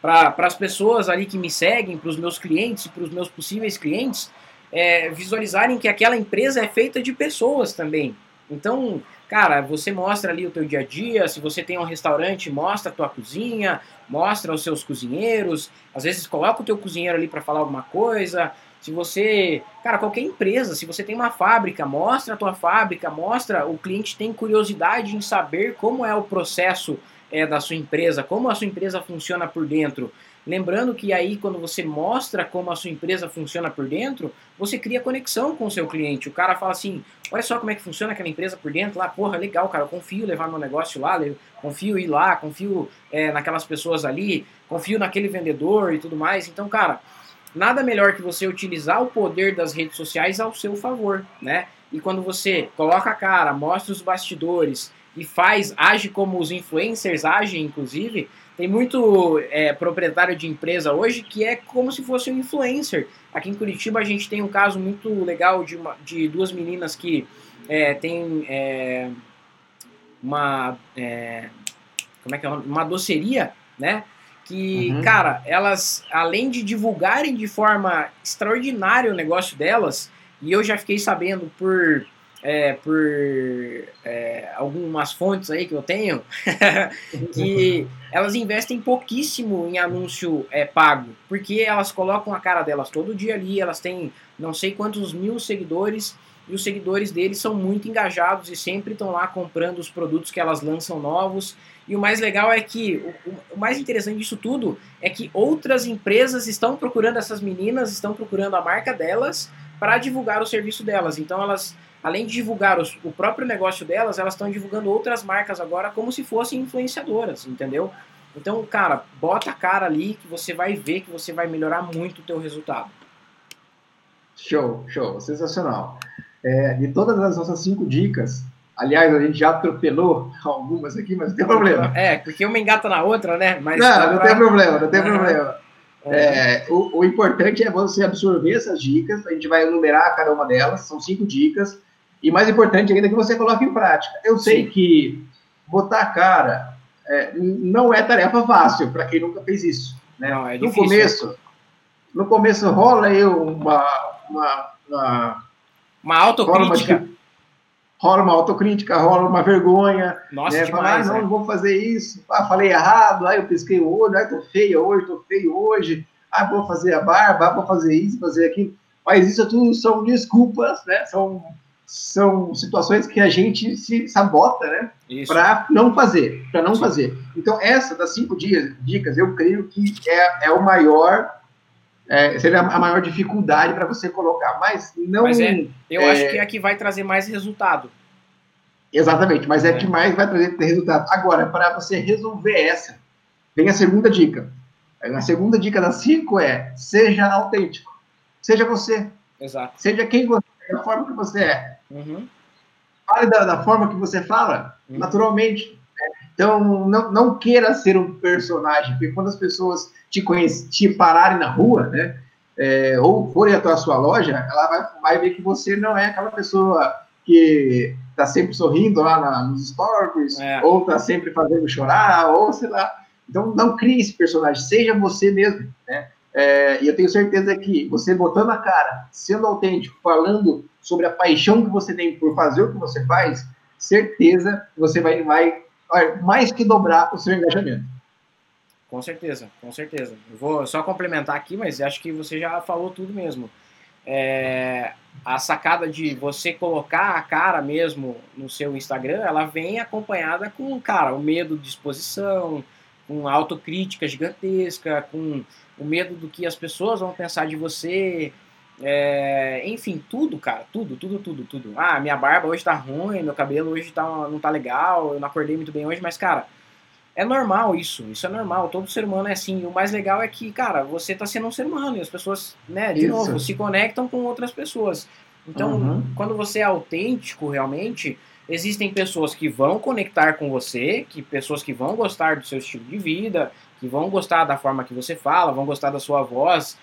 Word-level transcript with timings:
Para 0.00 0.34
as 0.38 0.56
pessoas 0.56 1.08
ali 1.08 1.24
que 1.24 1.38
me 1.38 1.48
seguem, 1.48 1.96
para 1.96 2.10
os 2.10 2.16
meus 2.16 2.38
clientes 2.38 2.88
para 2.88 3.04
os 3.04 3.10
meus 3.10 3.28
possíveis 3.28 3.78
clientes, 3.78 4.30
é, 4.72 5.10
visualizarem 5.10 5.78
que 5.78 5.86
aquela 5.86 6.16
empresa 6.16 6.64
é 6.64 6.68
feita 6.68 7.02
de 7.02 7.12
pessoas 7.12 7.72
também. 7.72 8.16
Então, 8.50 9.02
cara, 9.28 9.60
você 9.60 9.92
mostra 9.92 10.32
ali 10.32 10.46
o 10.46 10.50
teu 10.50 10.64
dia 10.64 10.80
a 10.80 10.84
dia, 10.84 11.28
se 11.28 11.40
você 11.40 11.62
tem 11.62 11.78
um 11.78 11.84
restaurante, 11.84 12.50
mostra 12.50 12.90
a 12.90 12.94
tua 12.94 13.08
cozinha, 13.08 13.80
mostra 14.08 14.52
os 14.52 14.62
seus 14.62 14.82
cozinheiros, 14.82 15.70
às 15.94 16.04
vezes 16.04 16.26
coloca 16.26 16.62
o 16.62 16.64
teu 16.64 16.76
cozinheiro 16.76 17.16
ali 17.16 17.28
para 17.28 17.40
falar 17.40 17.60
alguma 17.60 17.82
coisa, 17.82 18.52
se 18.82 18.90
você, 18.90 19.62
cara, 19.84 19.96
qualquer 19.96 20.22
empresa, 20.22 20.74
se 20.74 20.84
você 20.84 21.04
tem 21.04 21.14
uma 21.14 21.30
fábrica, 21.30 21.86
mostra 21.86 22.34
a 22.34 22.36
tua 22.36 22.52
fábrica, 22.52 23.08
mostra, 23.08 23.64
o 23.64 23.78
cliente 23.78 24.16
tem 24.16 24.32
curiosidade 24.32 25.16
em 25.16 25.20
saber 25.20 25.74
como 25.74 26.04
é 26.04 26.12
o 26.12 26.22
processo 26.22 26.98
é, 27.30 27.46
da 27.46 27.60
sua 27.60 27.76
empresa, 27.76 28.24
como 28.24 28.50
a 28.50 28.56
sua 28.56 28.66
empresa 28.66 29.00
funciona 29.00 29.46
por 29.46 29.64
dentro. 29.66 30.12
Lembrando 30.44 30.92
que 30.92 31.12
aí, 31.12 31.36
quando 31.36 31.58
você 31.58 31.84
mostra 31.84 32.44
como 32.44 32.72
a 32.72 32.76
sua 32.76 32.90
empresa 32.90 33.28
funciona 33.28 33.70
por 33.70 33.86
dentro, 33.86 34.32
você 34.58 34.76
cria 34.76 35.00
conexão 35.00 35.54
com 35.54 35.66
o 35.66 35.70
seu 35.70 35.86
cliente. 35.86 36.28
O 36.28 36.32
cara 36.32 36.56
fala 36.56 36.72
assim: 36.72 37.04
olha 37.30 37.42
só 37.42 37.58
como 37.58 37.70
é 37.70 37.76
que 37.76 37.82
funciona 37.82 38.12
aquela 38.12 38.28
empresa 38.28 38.56
por 38.56 38.72
dentro 38.72 38.98
lá, 38.98 39.08
porra, 39.08 39.38
legal, 39.38 39.68
cara, 39.68 39.84
eu 39.84 39.88
confio 39.88 40.26
levar 40.26 40.48
meu 40.48 40.58
negócio 40.58 41.00
lá, 41.00 41.20
confio 41.60 41.96
ir 41.96 42.08
lá, 42.08 42.34
confio 42.34 42.90
é, 43.12 43.30
naquelas 43.30 43.64
pessoas 43.64 44.04
ali, 44.04 44.44
confio 44.68 44.98
naquele 44.98 45.28
vendedor 45.28 45.94
e 45.94 45.98
tudo 45.98 46.16
mais. 46.16 46.48
Então, 46.48 46.68
cara, 46.68 47.00
nada 47.54 47.84
melhor 47.84 48.14
que 48.14 48.22
você 48.22 48.46
utilizar 48.48 49.00
o 49.00 49.06
poder 49.06 49.54
das 49.54 49.72
redes 49.72 49.96
sociais 49.96 50.40
ao 50.40 50.52
seu 50.52 50.74
favor, 50.74 51.24
né? 51.40 51.68
E 51.92 52.00
quando 52.00 52.20
você 52.20 52.68
coloca 52.76 53.10
a 53.10 53.14
cara, 53.14 53.52
mostra 53.52 53.92
os 53.92 54.02
bastidores 54.02 54.92
e 55.16 55.24
faz, 55.24 55.74
age 55.76 56.08
como 56.08 56.40
os 56.40 56.50
influencers 56.50 57.24
agem, 57.24 57.62
inclusive, 57.62 58.28
tem 58.56 58.68
muito 58.68 59.40
é, 59.50 59.72
proprietário 59.72 60.36
de 60.36 60.46
empresa 60.46 60.92
hoje 60.92 61.22
que 61.22 61.44
é 61.44 61.56
como 61.56 61.90
se 61.90 62.02
fosse 62.02 62.30
um 62.30 62.38
influencer. 62.38 63.08
Aqui 63.32 63.50
em 63.50 63.54
Curitiba 63.54 64.00
a 64.00 64.04
gente 64.04 64.28
tem 64.28 64.42
um 64.42 64.48
caso 64.48 64.78
muito 64.78 65.08
legal 65.24 65.64
de, 65.64 65.76
uma, 65.76 65.96
de 66.04 66.28
duas 66.28 66.52
meninas 66.52 66.94
que 66.94 67.26
é, 67.68 67.94
tem 67.94 68.44
é, 68.48 69.10
uma 70.22 70.76
é, 70.96 71.48
como 72.22 72.34
é 72.34 72.38
que 72.38 72.46
é 72.46 72.48
uma 72.48 72.84
doceria, 72.84 73.52
né? 73.78 74.04
que, 74.44 74.90
uhum. 74.90 75.02
cara, 75.02 75.42
elas, 75.46 76.04
além 76.10 76.50
de 76.50 76.62
divulgarem 76.62 77.34
de 77.34 77.46
forma 77.46 78.08
extraordinária 78.22 79.10
o 79.10 79.14
negócio 79.14 79.56
delas, 79.56 80.10
e 80.40 80.50
eu 80.52 80.62
já 80.64 80.76
fiquei 80.76 80.98
sabendo 80.98 81.50
por, 81.58 82.06
é, 82.42 82.72
por 82.72 82.98
é, 84.04 84.50
algumas 84.56 85.12
fontes 85.12 85.50
aí 85.50 85.66
que 85.66 85.74
eu 85.74 85.82
tenho, 85.82 86.22
que 87.32 87.86
elas 88.10 88.34
investem 88.34 88.80
pouquíssimo 88.80 89.68
em 89.68 89.78
anúncio 89.78 90.46
é, 90.50 90.64
pago, 90.64 91.10
porque 91.28 91.60
elas 91.60 91.92
colocam 91.92 92.34
a 92.34 92.40
cara 92.40 92.62
delas 92.62 92.90
todo 92.90 93.14
dia 93.14 93.34
ali, 93.34 93.60
elas 93.60 93.80
têm 93.80 94.12
não 94.38 94.52
sei 94.52 94.72
quantos 94.72 95.12
mil 95.12 95.38
seguidores, 95.38 96.16
e 96.48 96.54
os 96.54 96.64
seguidores 96.64 97.12
deles 97.12 97.38
são 97.38 97.54
muito 97.54 97.86
engajados 97.86 98.50
e 98.50 98.56
sempre 98.56 98.94
estão 98.94 99.12
lá 99.12 99.28
comprando 99.28 99.78
os 99.78 99.88
produtos 99.88 100.32
que 100.32 100.40
elas 100.40 100.60
lançam 100.60 100.98
novos, 100.98 101.56
e 101.86 101.96
o 101.96 101.98
mais 102.00 102.20
legal 102.20 102.52
é 102.52 102.60
que, 102.60 102.96
o, 103.26 103.54
o, 103.54 103.58
mais 103.58 103.78
interessante 103.78 104.18
disso 104.18 104.36
tudo 104.36 104.78
é 105.00 105.10
que 105.10 105.30
outras 105.32 105.86
empresas 105.86 106.46
estão 106.46 106.76
procurando 106.76 107.18
essas 107.18 107.40
meninas, 107.40 107.92
estão 107.92 108.14
procurando 108.14 108.54
a 108.54 108.60
marca 108.60 108.92
delas 108.92 109.50
para 109.78 109.98
divulgar 109.98 110.40
o 110.40 110.46
serviço 110.46 110.84
delas. 110.84 111.18
Então 111.18 111.42
elas, 111.42 111.76
além 112.02 112.26
de 112.26 112.32
divulgar 112.32 112.78
os, 112.78 112.98
o 113.04 113.12
próprio 113.12 113.46
negócio 113.46 113.86
delas, 113.86 114.18
elas 114.18 114.34
estão 114.34 114.50
divulgando 114.50 114.90
outras 114.90 115.22
marcas 115.22 115.60
agora 115.60 115.90
como 115.90 116.10
se 116.10 116.24
fossem 116.24 116.60
influenciadoras, 116.60 117.46
entendeu? 117.46 117.90
Então, 118.36 118.64
cara, 118.64 119.04
bota 119.20 119.50
a 119.50 119.54
cara 119.54 119.86
ali 119.86 120.14
que 120.14 120.26
você 120.26 120.54
vai 120.54 120.74
ver 120.74 121.02
que 121.02 121.10
você 121.10 121.32
vai 121.32 121.46
melhorar 121.46 121.82
muito 121.82 122.20
o 122.20 122.24
teu 122.24 122.38
resultado. 122.38 122.90
Show, 124.34 124.84
show, 124.88 125.20
sensacional. 125.20 125.98
É, 126.42 126.74
de 126.74 126.88
todas 126.88 127.18
as 127.20 127.36
nossas 127.36 127.60
cinco 127.60 127.86
dicas, 127.86 128.44
Aliás, 128.76 129.14
a 129.14 129.20
gente 129.20 129.38
já 129.38 129.50
atropelou 129.50 130.30
algumas 130.44 130.96
aqui, 130.96 131.14
mas 131.14 131.28
não 131.28 131.36
tem 131.36 131.46
problema. 131.46 131.92
É, 131.94 132.16
porque 132.16 132.44
uma 132.44 132.58
engata 132.58 132.88
na 132.88 133.02
outra, 133.02 133.36
né? 133.36 133.60
Mas 133.60 133.78
não, 133.78 134.12
não 134.12 134.18
pra... 134.18 134.26
tem 134.26 134.36
problema, 134.36 134.78
não 134.78 134.88
tem 134.88 135.02
problema. 135.02 135.56
É, 136.04 136.66
o, 136.68 136.98
o, 136.98 137.04
importante 137.04 137.62
é 137.62 137.70
você 137.70 138.02
absorver 138.02 138.54
essas 138.56 138.82
dicas, 138.82 139.24
a 139.24 139.30
gente 139.34 139.46
vai 139.46 139.62
enumerar 139.62 140.16
cada 140.16 140.32
uma 140.32 140.44
delas, 140.44 140.80
são 140.80 140.98
cinco 141.00 141.24
dicas, 141.24 141.78
e 142.22 142.30
mais 142.30 142.48
importante 142.48 142.92
ainda 142.92 143.06
é 143.06 143.10
que 143.10 143.16
você 143.16 143.36
coloque 143.36 143.64
em 143.64 143.72
prática. 143.72 144.14
Eu 144.24 144.38
sei 144.38 144.64
Sim. 144.64 144.70
que 144.70 145.24
botar 145.66 146.00
a 146.00 146.06
cara 146.06 146.74
é, 147.06 147.32
não 147.36 147.92
é 147.92 148.02
tarefa 148.02 148.46
fácil 148.46 148.90
para 148.90 149.06
quem 149.06 149.20
nunca 149.20 149.42
fez 149.42 149.64
isso. 149.64 149.96
Né? 150.18 150.30
Não, 150.30 150.46
é 150.46 150.56
difícil, 150.56 150.82
no 150.82 150.88
começo, 150.88 151.38
no 152.14 152.26
começo 152.26 152.70
rola 152.70 153.06
aí 153.08 153.24
uma, 153.24 153.84
uma, 154.28 154.70
uma, 154.88 155.44
uma 156.02 156.18
autocrítica 156.18 157.06
rola 158.02 158.24
uma 158.24 158.32
autocrítica, 158.32 158.98
rola 158.98 159.28
uma 159.28 159.44
vergonha. 159.44 160.18
Nossa, 160.32 160.58
né? 160.58 160.64
demais, 160.64 161.06
Falar, 161.06 161.18
ah, 161.18 161.20
não, 161.20 161.22
não 161.22 161.28
vou 161.28 161.44
fazer 161.44 161.76
isso. 161.76 162.22
Ah, 162.28 162.48
falei 162.48 162.70
errado, 162.70 163.26
aí 163.28 163.38
eu 163.38 163.46
pisquei 163.46 163.78
o 163.78 163.88
olho, 163.88 164.18
aí 164.18 164.26
tô 164.26 164.42
feia 164.42 164.80
hoje, 164.80 165.06
tô 165.06 165.22
feio 165.28 165.56
hoje. 165.56 166.04
Ah, 166.30 166.44
vou 166.44 166.66
fazer 166.66 166.94
a 166.94 167.00
barba, 167.00 167.46
ah, 167.46 167.54
vou 167.54 167.64
fazer 167.64 167.94
isso, 167.94 168.18
fazer 168.18 168.46
aquilo. 168.46 168.74
Mas 169.06 169.28
isso 169.28 169.48
tudo 169.48 169.72
são 169.72 170.02
desculpas, 170.02 170.84
né? 170.84 171.06
São, 171.06 171.44
são 171.92 172.54
situações 172.54 173.06
que 173.06 173.20
a 173.20 173.28
gente 173.28 173.76
se 173.76 174.08
sabota, 174.08 174.66
né? 174.66 174.90
Para 175.26 175.66
não 175.68 175.94
fazer, 175.94 176.42
para 176.50 176.62
não 176.62 176.74
Sim. 176.74 176.80
fazer. 176.80 177.18
Então, 177.36 177.60
essa 177.60 177.94
das 177.94 178.14
cinco 178.14 178.34
dias, 178.34 178.74
dicas, 178.80 179.18
eu 179.18 179.34
creio 179.34 179.68
que 179.68 179.92
é, 180.08 180.46
é 180.46 180.50
o 180.50 180.62
maior 180.62 181.30
é, 182.08 182.38
seria 182.38 182.60
a 182.60 182.78
maior 182.78 183.02
dificuldade 183.02 183.74
para 183.74 183.84
você 183.84 184.08
colocar. 184.08 184.58
Mas 184.58 184.94
não. 184.96 185.24
Mas 185.24 185.38
é, 185.38 185.66
eu 185.90 186.00
é, 186.00 186.12
acho 186.12 186.30
que 186.30 186.38
é 186.38 186.40
a 186.40 186.46
que 186.46 186.58
vai 186.58 186.76
trazer 186.76 187.02
mais 187.02 187.28
resultado. 187.28 187.90
Exatamente, 188.90 189.46
mas 189.46 189.62
é, 189.62 189.68
a 189.68 189.76
que 189.76 189.86
mais 189.86 190.14
vai 190.14 190.26
trazer 190.26 190.56
resultado. 190.58 191.06
Agora, 191.10 191.44
para 191.46 191.74
você 191.74 191.98
resolver 191.98 192.58
essa, 192.58 192.96
vem 193.54 193.68
a 193.68 193.74
segunda 193.74 194.08
dica. 194.08 194.50
A 195.02 195.20
segunda 195.20 195.58
dica 195.58 195.78
das 195.78 195.96
cinco 195.96 196.40
é: 196.40 196.72
seja 196.74 197.30
autêntico. 197.30 197.92
Seja 198.40 198.64
você. 198.64 199.06
Exato. 199.38 199.74
Seja 199.76 200.06
quem 200.06 200.26
você 200.26 200.42
é, 200.70 200.76
forma 200.78 201.06
que 201.06 201.12
você 201.12 201.44
é. 201.44 201.81
Uhum. 201.92 202.26
Fale 203.06 203.30
da, 203.30 203.44
da, 203.44 203.62
forma 203.62 203.88
que 203.88 203.96
você 203.96 204.22
fala, 204.22 204.76
uhum. 204.88 204.98
naturalmente. 204.98 205.78
Então, 206.34 206.88
não, 206.88 207.12
não 207.12 207.38
queira 207.38 207.74
ser 207.74 207.96
um 207.96 208.14
personagem, 208.14 208.92
porque 208.92 209.12
quando 209.12 209.28
as 209.28 209.36
pessoas 209.36 209.92
te, 210.10 210.22
conhecem, 210.22 210.68
te 210.68 210.88
pararem 210.88 211.38
na 211.38 211.50
rua, 211.50 211.88
né, 211.88 212.18
é, 212.56 212.98
ou 212.98 213.30
forem 213.32 213.54
até 213.54 213.70
a 213.70 213.76
sua 213.76 213.98
loja, 213.98 214.32
ela 214.50 214.68
vai, 214.68 215.00
vai 215.02 215.18
ver 215.18 215.30
que 215.34 215.42
você 215.42 215.76
não 215.76 215.96
é 215.96 216.06
aquela 216.06 216.30
pessoa 216.30 216.94
que 217.24 217.94
está 218.10 218.26
sempre 218.26 218.54
sorrindo 218.54 219.02
lá 219.02 219.20
na, 219.20 219.44
nos 219.44 219.68
stories, 219.68 220.40
é. 220.40 220.62
ou 220.62 220.80
está 220.80 220.98
sempre 220.98 221.32
fazendo 221.32 221.68
chorar, 221.68 222.30
ou 222.30 222.52
sei 222.52 222.68
lá. 222.68 222.90
Então, 223.28 223.54
não 223.54 223.76
crie 223.76 224.00
esse 224.00 224.12
personagem, 224.14 224.62
seja 224.62 224.98
você 224.98 225.30
mesmo, 225.30 225.72
né? 225.86 226.08
É, 226.34 226.82
e 226.82 226.88
eu 226.88 226.96
tenho 226.96 227.08
certeza 227.08 227.56
que 227.56 227.86
você 227.88 228.14
botando 228.14 228.50
a 228.50 228.56
cara, 228.56 229.06
sendo 229.12 229.46
autêntico, 229.46 229.98
falando 230.02 230.64
sobre 230.80 231.06
a 231.06 231.10
paixão 231.10 231.62
que 231.62 231.70
você 231.70 231.94
tem 231.94 232.18
por 232.18 232.34
fazer 232.34 232.62
o 232.62 232.72
que 232.72 232.78
você 232.78 233.04
faz, 233.06 233.46
certeza 233.78 234.66
você 234.76 235.00
vai, 235.00 235.22
vai 235.22 235.62
mais 236.22 236.50
que 236.50 236.64
dobrar 236.64 237.14
o 237.14 237.18
seu 237.18 237.34
engajamento. 237.34 237.84
Com 238.88 239.00
certeza, 239.00 239.48
com 239.60 239.72
certeza. 239.72 240.14
Eu 240.30 240.36
vou 240.36 240.66
só 240.66 240.82
complementar 240.82 241.36
aqui, 241.36 241.56
mas 241.56 241.80
acho 241.80 242.00
que 242.00 242.12
você 242.12 242.38
já 242.38 242.60
falou 242.60 242.90
tudo 242.90 243.12
mesmo. 243.12 243.48
É, 244.04 244.92
a 245.24 245.38
sacada 245.38 245.88
de 245.88 246.14
você 246.14 246.52
colocar 246.52 247.12
a 247.12 247.22
cara 247.22 247.62
mesmo 247.62 248.16
no 248.36 248.50
seu 248.50 248.76
Instagram, 248.76 249.22
ela 249.22 249.44
vem 249.44 249.78
acompanhada 249.78 250.50
com, 250.50 250.78
cara, 250.80 251.14
o 251.14 251.22
medo 251.22 251.56
de 251.56 251.68
exposição, 251.68 252.64
com 253.06 253.28
autocrítica 253.28 254.06
gigantesca, 254.06 255.06
com 255.10 255.44
o 255.78 255.84
medo 255.84 256.14
do 256.14 256.28
que 256.28 256.46
as 256.46 256.56
pessoas 256.56 257.00
vão 257.00 257.12
pensar 257.12 257.46
de 257.46 257.56
você, 257.56 258.32
é, 258.80 259.62
enfim, 259.66 260.02
tudo, 260.08 260.38
cara, 260.38 260.64
tudo, 260.72 260.96
tudo, 260.96 261.18
tudo, 261.18 261.44
tudo. 261.44 261.72
Ah, 261.76 262.00
minha 262.00 262.16
barba 262.16 262.48
hoje 262.48 262.64
tá 262.64 262.74
ruim, 262.74 263.22
meu 263.22 263.34
cabelo 263.34 263.70
hoje 263.70 263.92
tá, 263.92 264.02
não 264.02 264.38
tá 264.38 264.50
legal, 264.50 265.14
eu 265.14 265.20
não 265.20 265.28
acordei 265.28 265.56
muito 265.56 265.72
bem 265.72 265.86
hoje, 265.86 266.00
mas, 266.00 266.16
cara, 266.16 266.46
é 267.14 267.24
normal 267.24 267.74
isso, 267.74 268.04
isso 268.10 268.26
é 268.26 268.28
normal, 268.28 268.68
todo 268.68 268.90
ser 268.90 269.04
humano 269.04 269.28
é 269.28 269.32
assim. 269.32 269.62
E 269.62 269.66
o 269.66 269.70
mais 269.70 269.92
legal 269.92 270.22
é 270.22 270.28
que, 270.28 270.50
cara, 270.50 270.82
você 270.82 271.14
tá 271.14 271.26
sendo 271.26 271.46
um 271.46 271.52
ser 271.52 271.66
humano 271.66 271.96
e 271.96 272.00
as 272.00 272.08
pessoas, 272.08 272.56
né, 272.68 272.92
de 272.92 273.00
isso. 273.00 273.08
novo, 273.08 273.38
se 273.38 273.54
conectam 273.54 274.08
com 274.08 274.18
outras 274.24 274.50
pessoas. 274.50 275.06
Então, 275.46 275.74
uhum. 275.74 276.02
quando 276.14 276.36
você 276.36 276.60
é 276.60 276.62
autêntico 276.62 277.50
realmente, 277.50 278.18
existem 278.52 278.92
pessoas 278.92 279.34
que 279.34 279.48
vão 279.48 279.78
conectar 279.78 280.34
com 280.34 280.50
você, 280.50 281.06
que 281.08 281.22
pessoas 281.22 281.62
que 281.62 281.72
vão 281.72 281.96
gostar 281.96 282.36
do 282.36 282.46
seu 282.46 282.58
estilo 282.58 282.84
de 282.84 282.98
vida, 282.98 283.50
que 283.80 283.88
vão 283.88 284.10
gostar 284.10 284.44
da 284.44 284.58
forma 284.58 284.84
que 284.84 284.92
você 284.92 285.16
fala, 285.16 285.52
vão 285.52 285.64
gostar 285.64 285.88
da 285.88 285.98
sua 285.98 286.22
voz, 286.22 286.76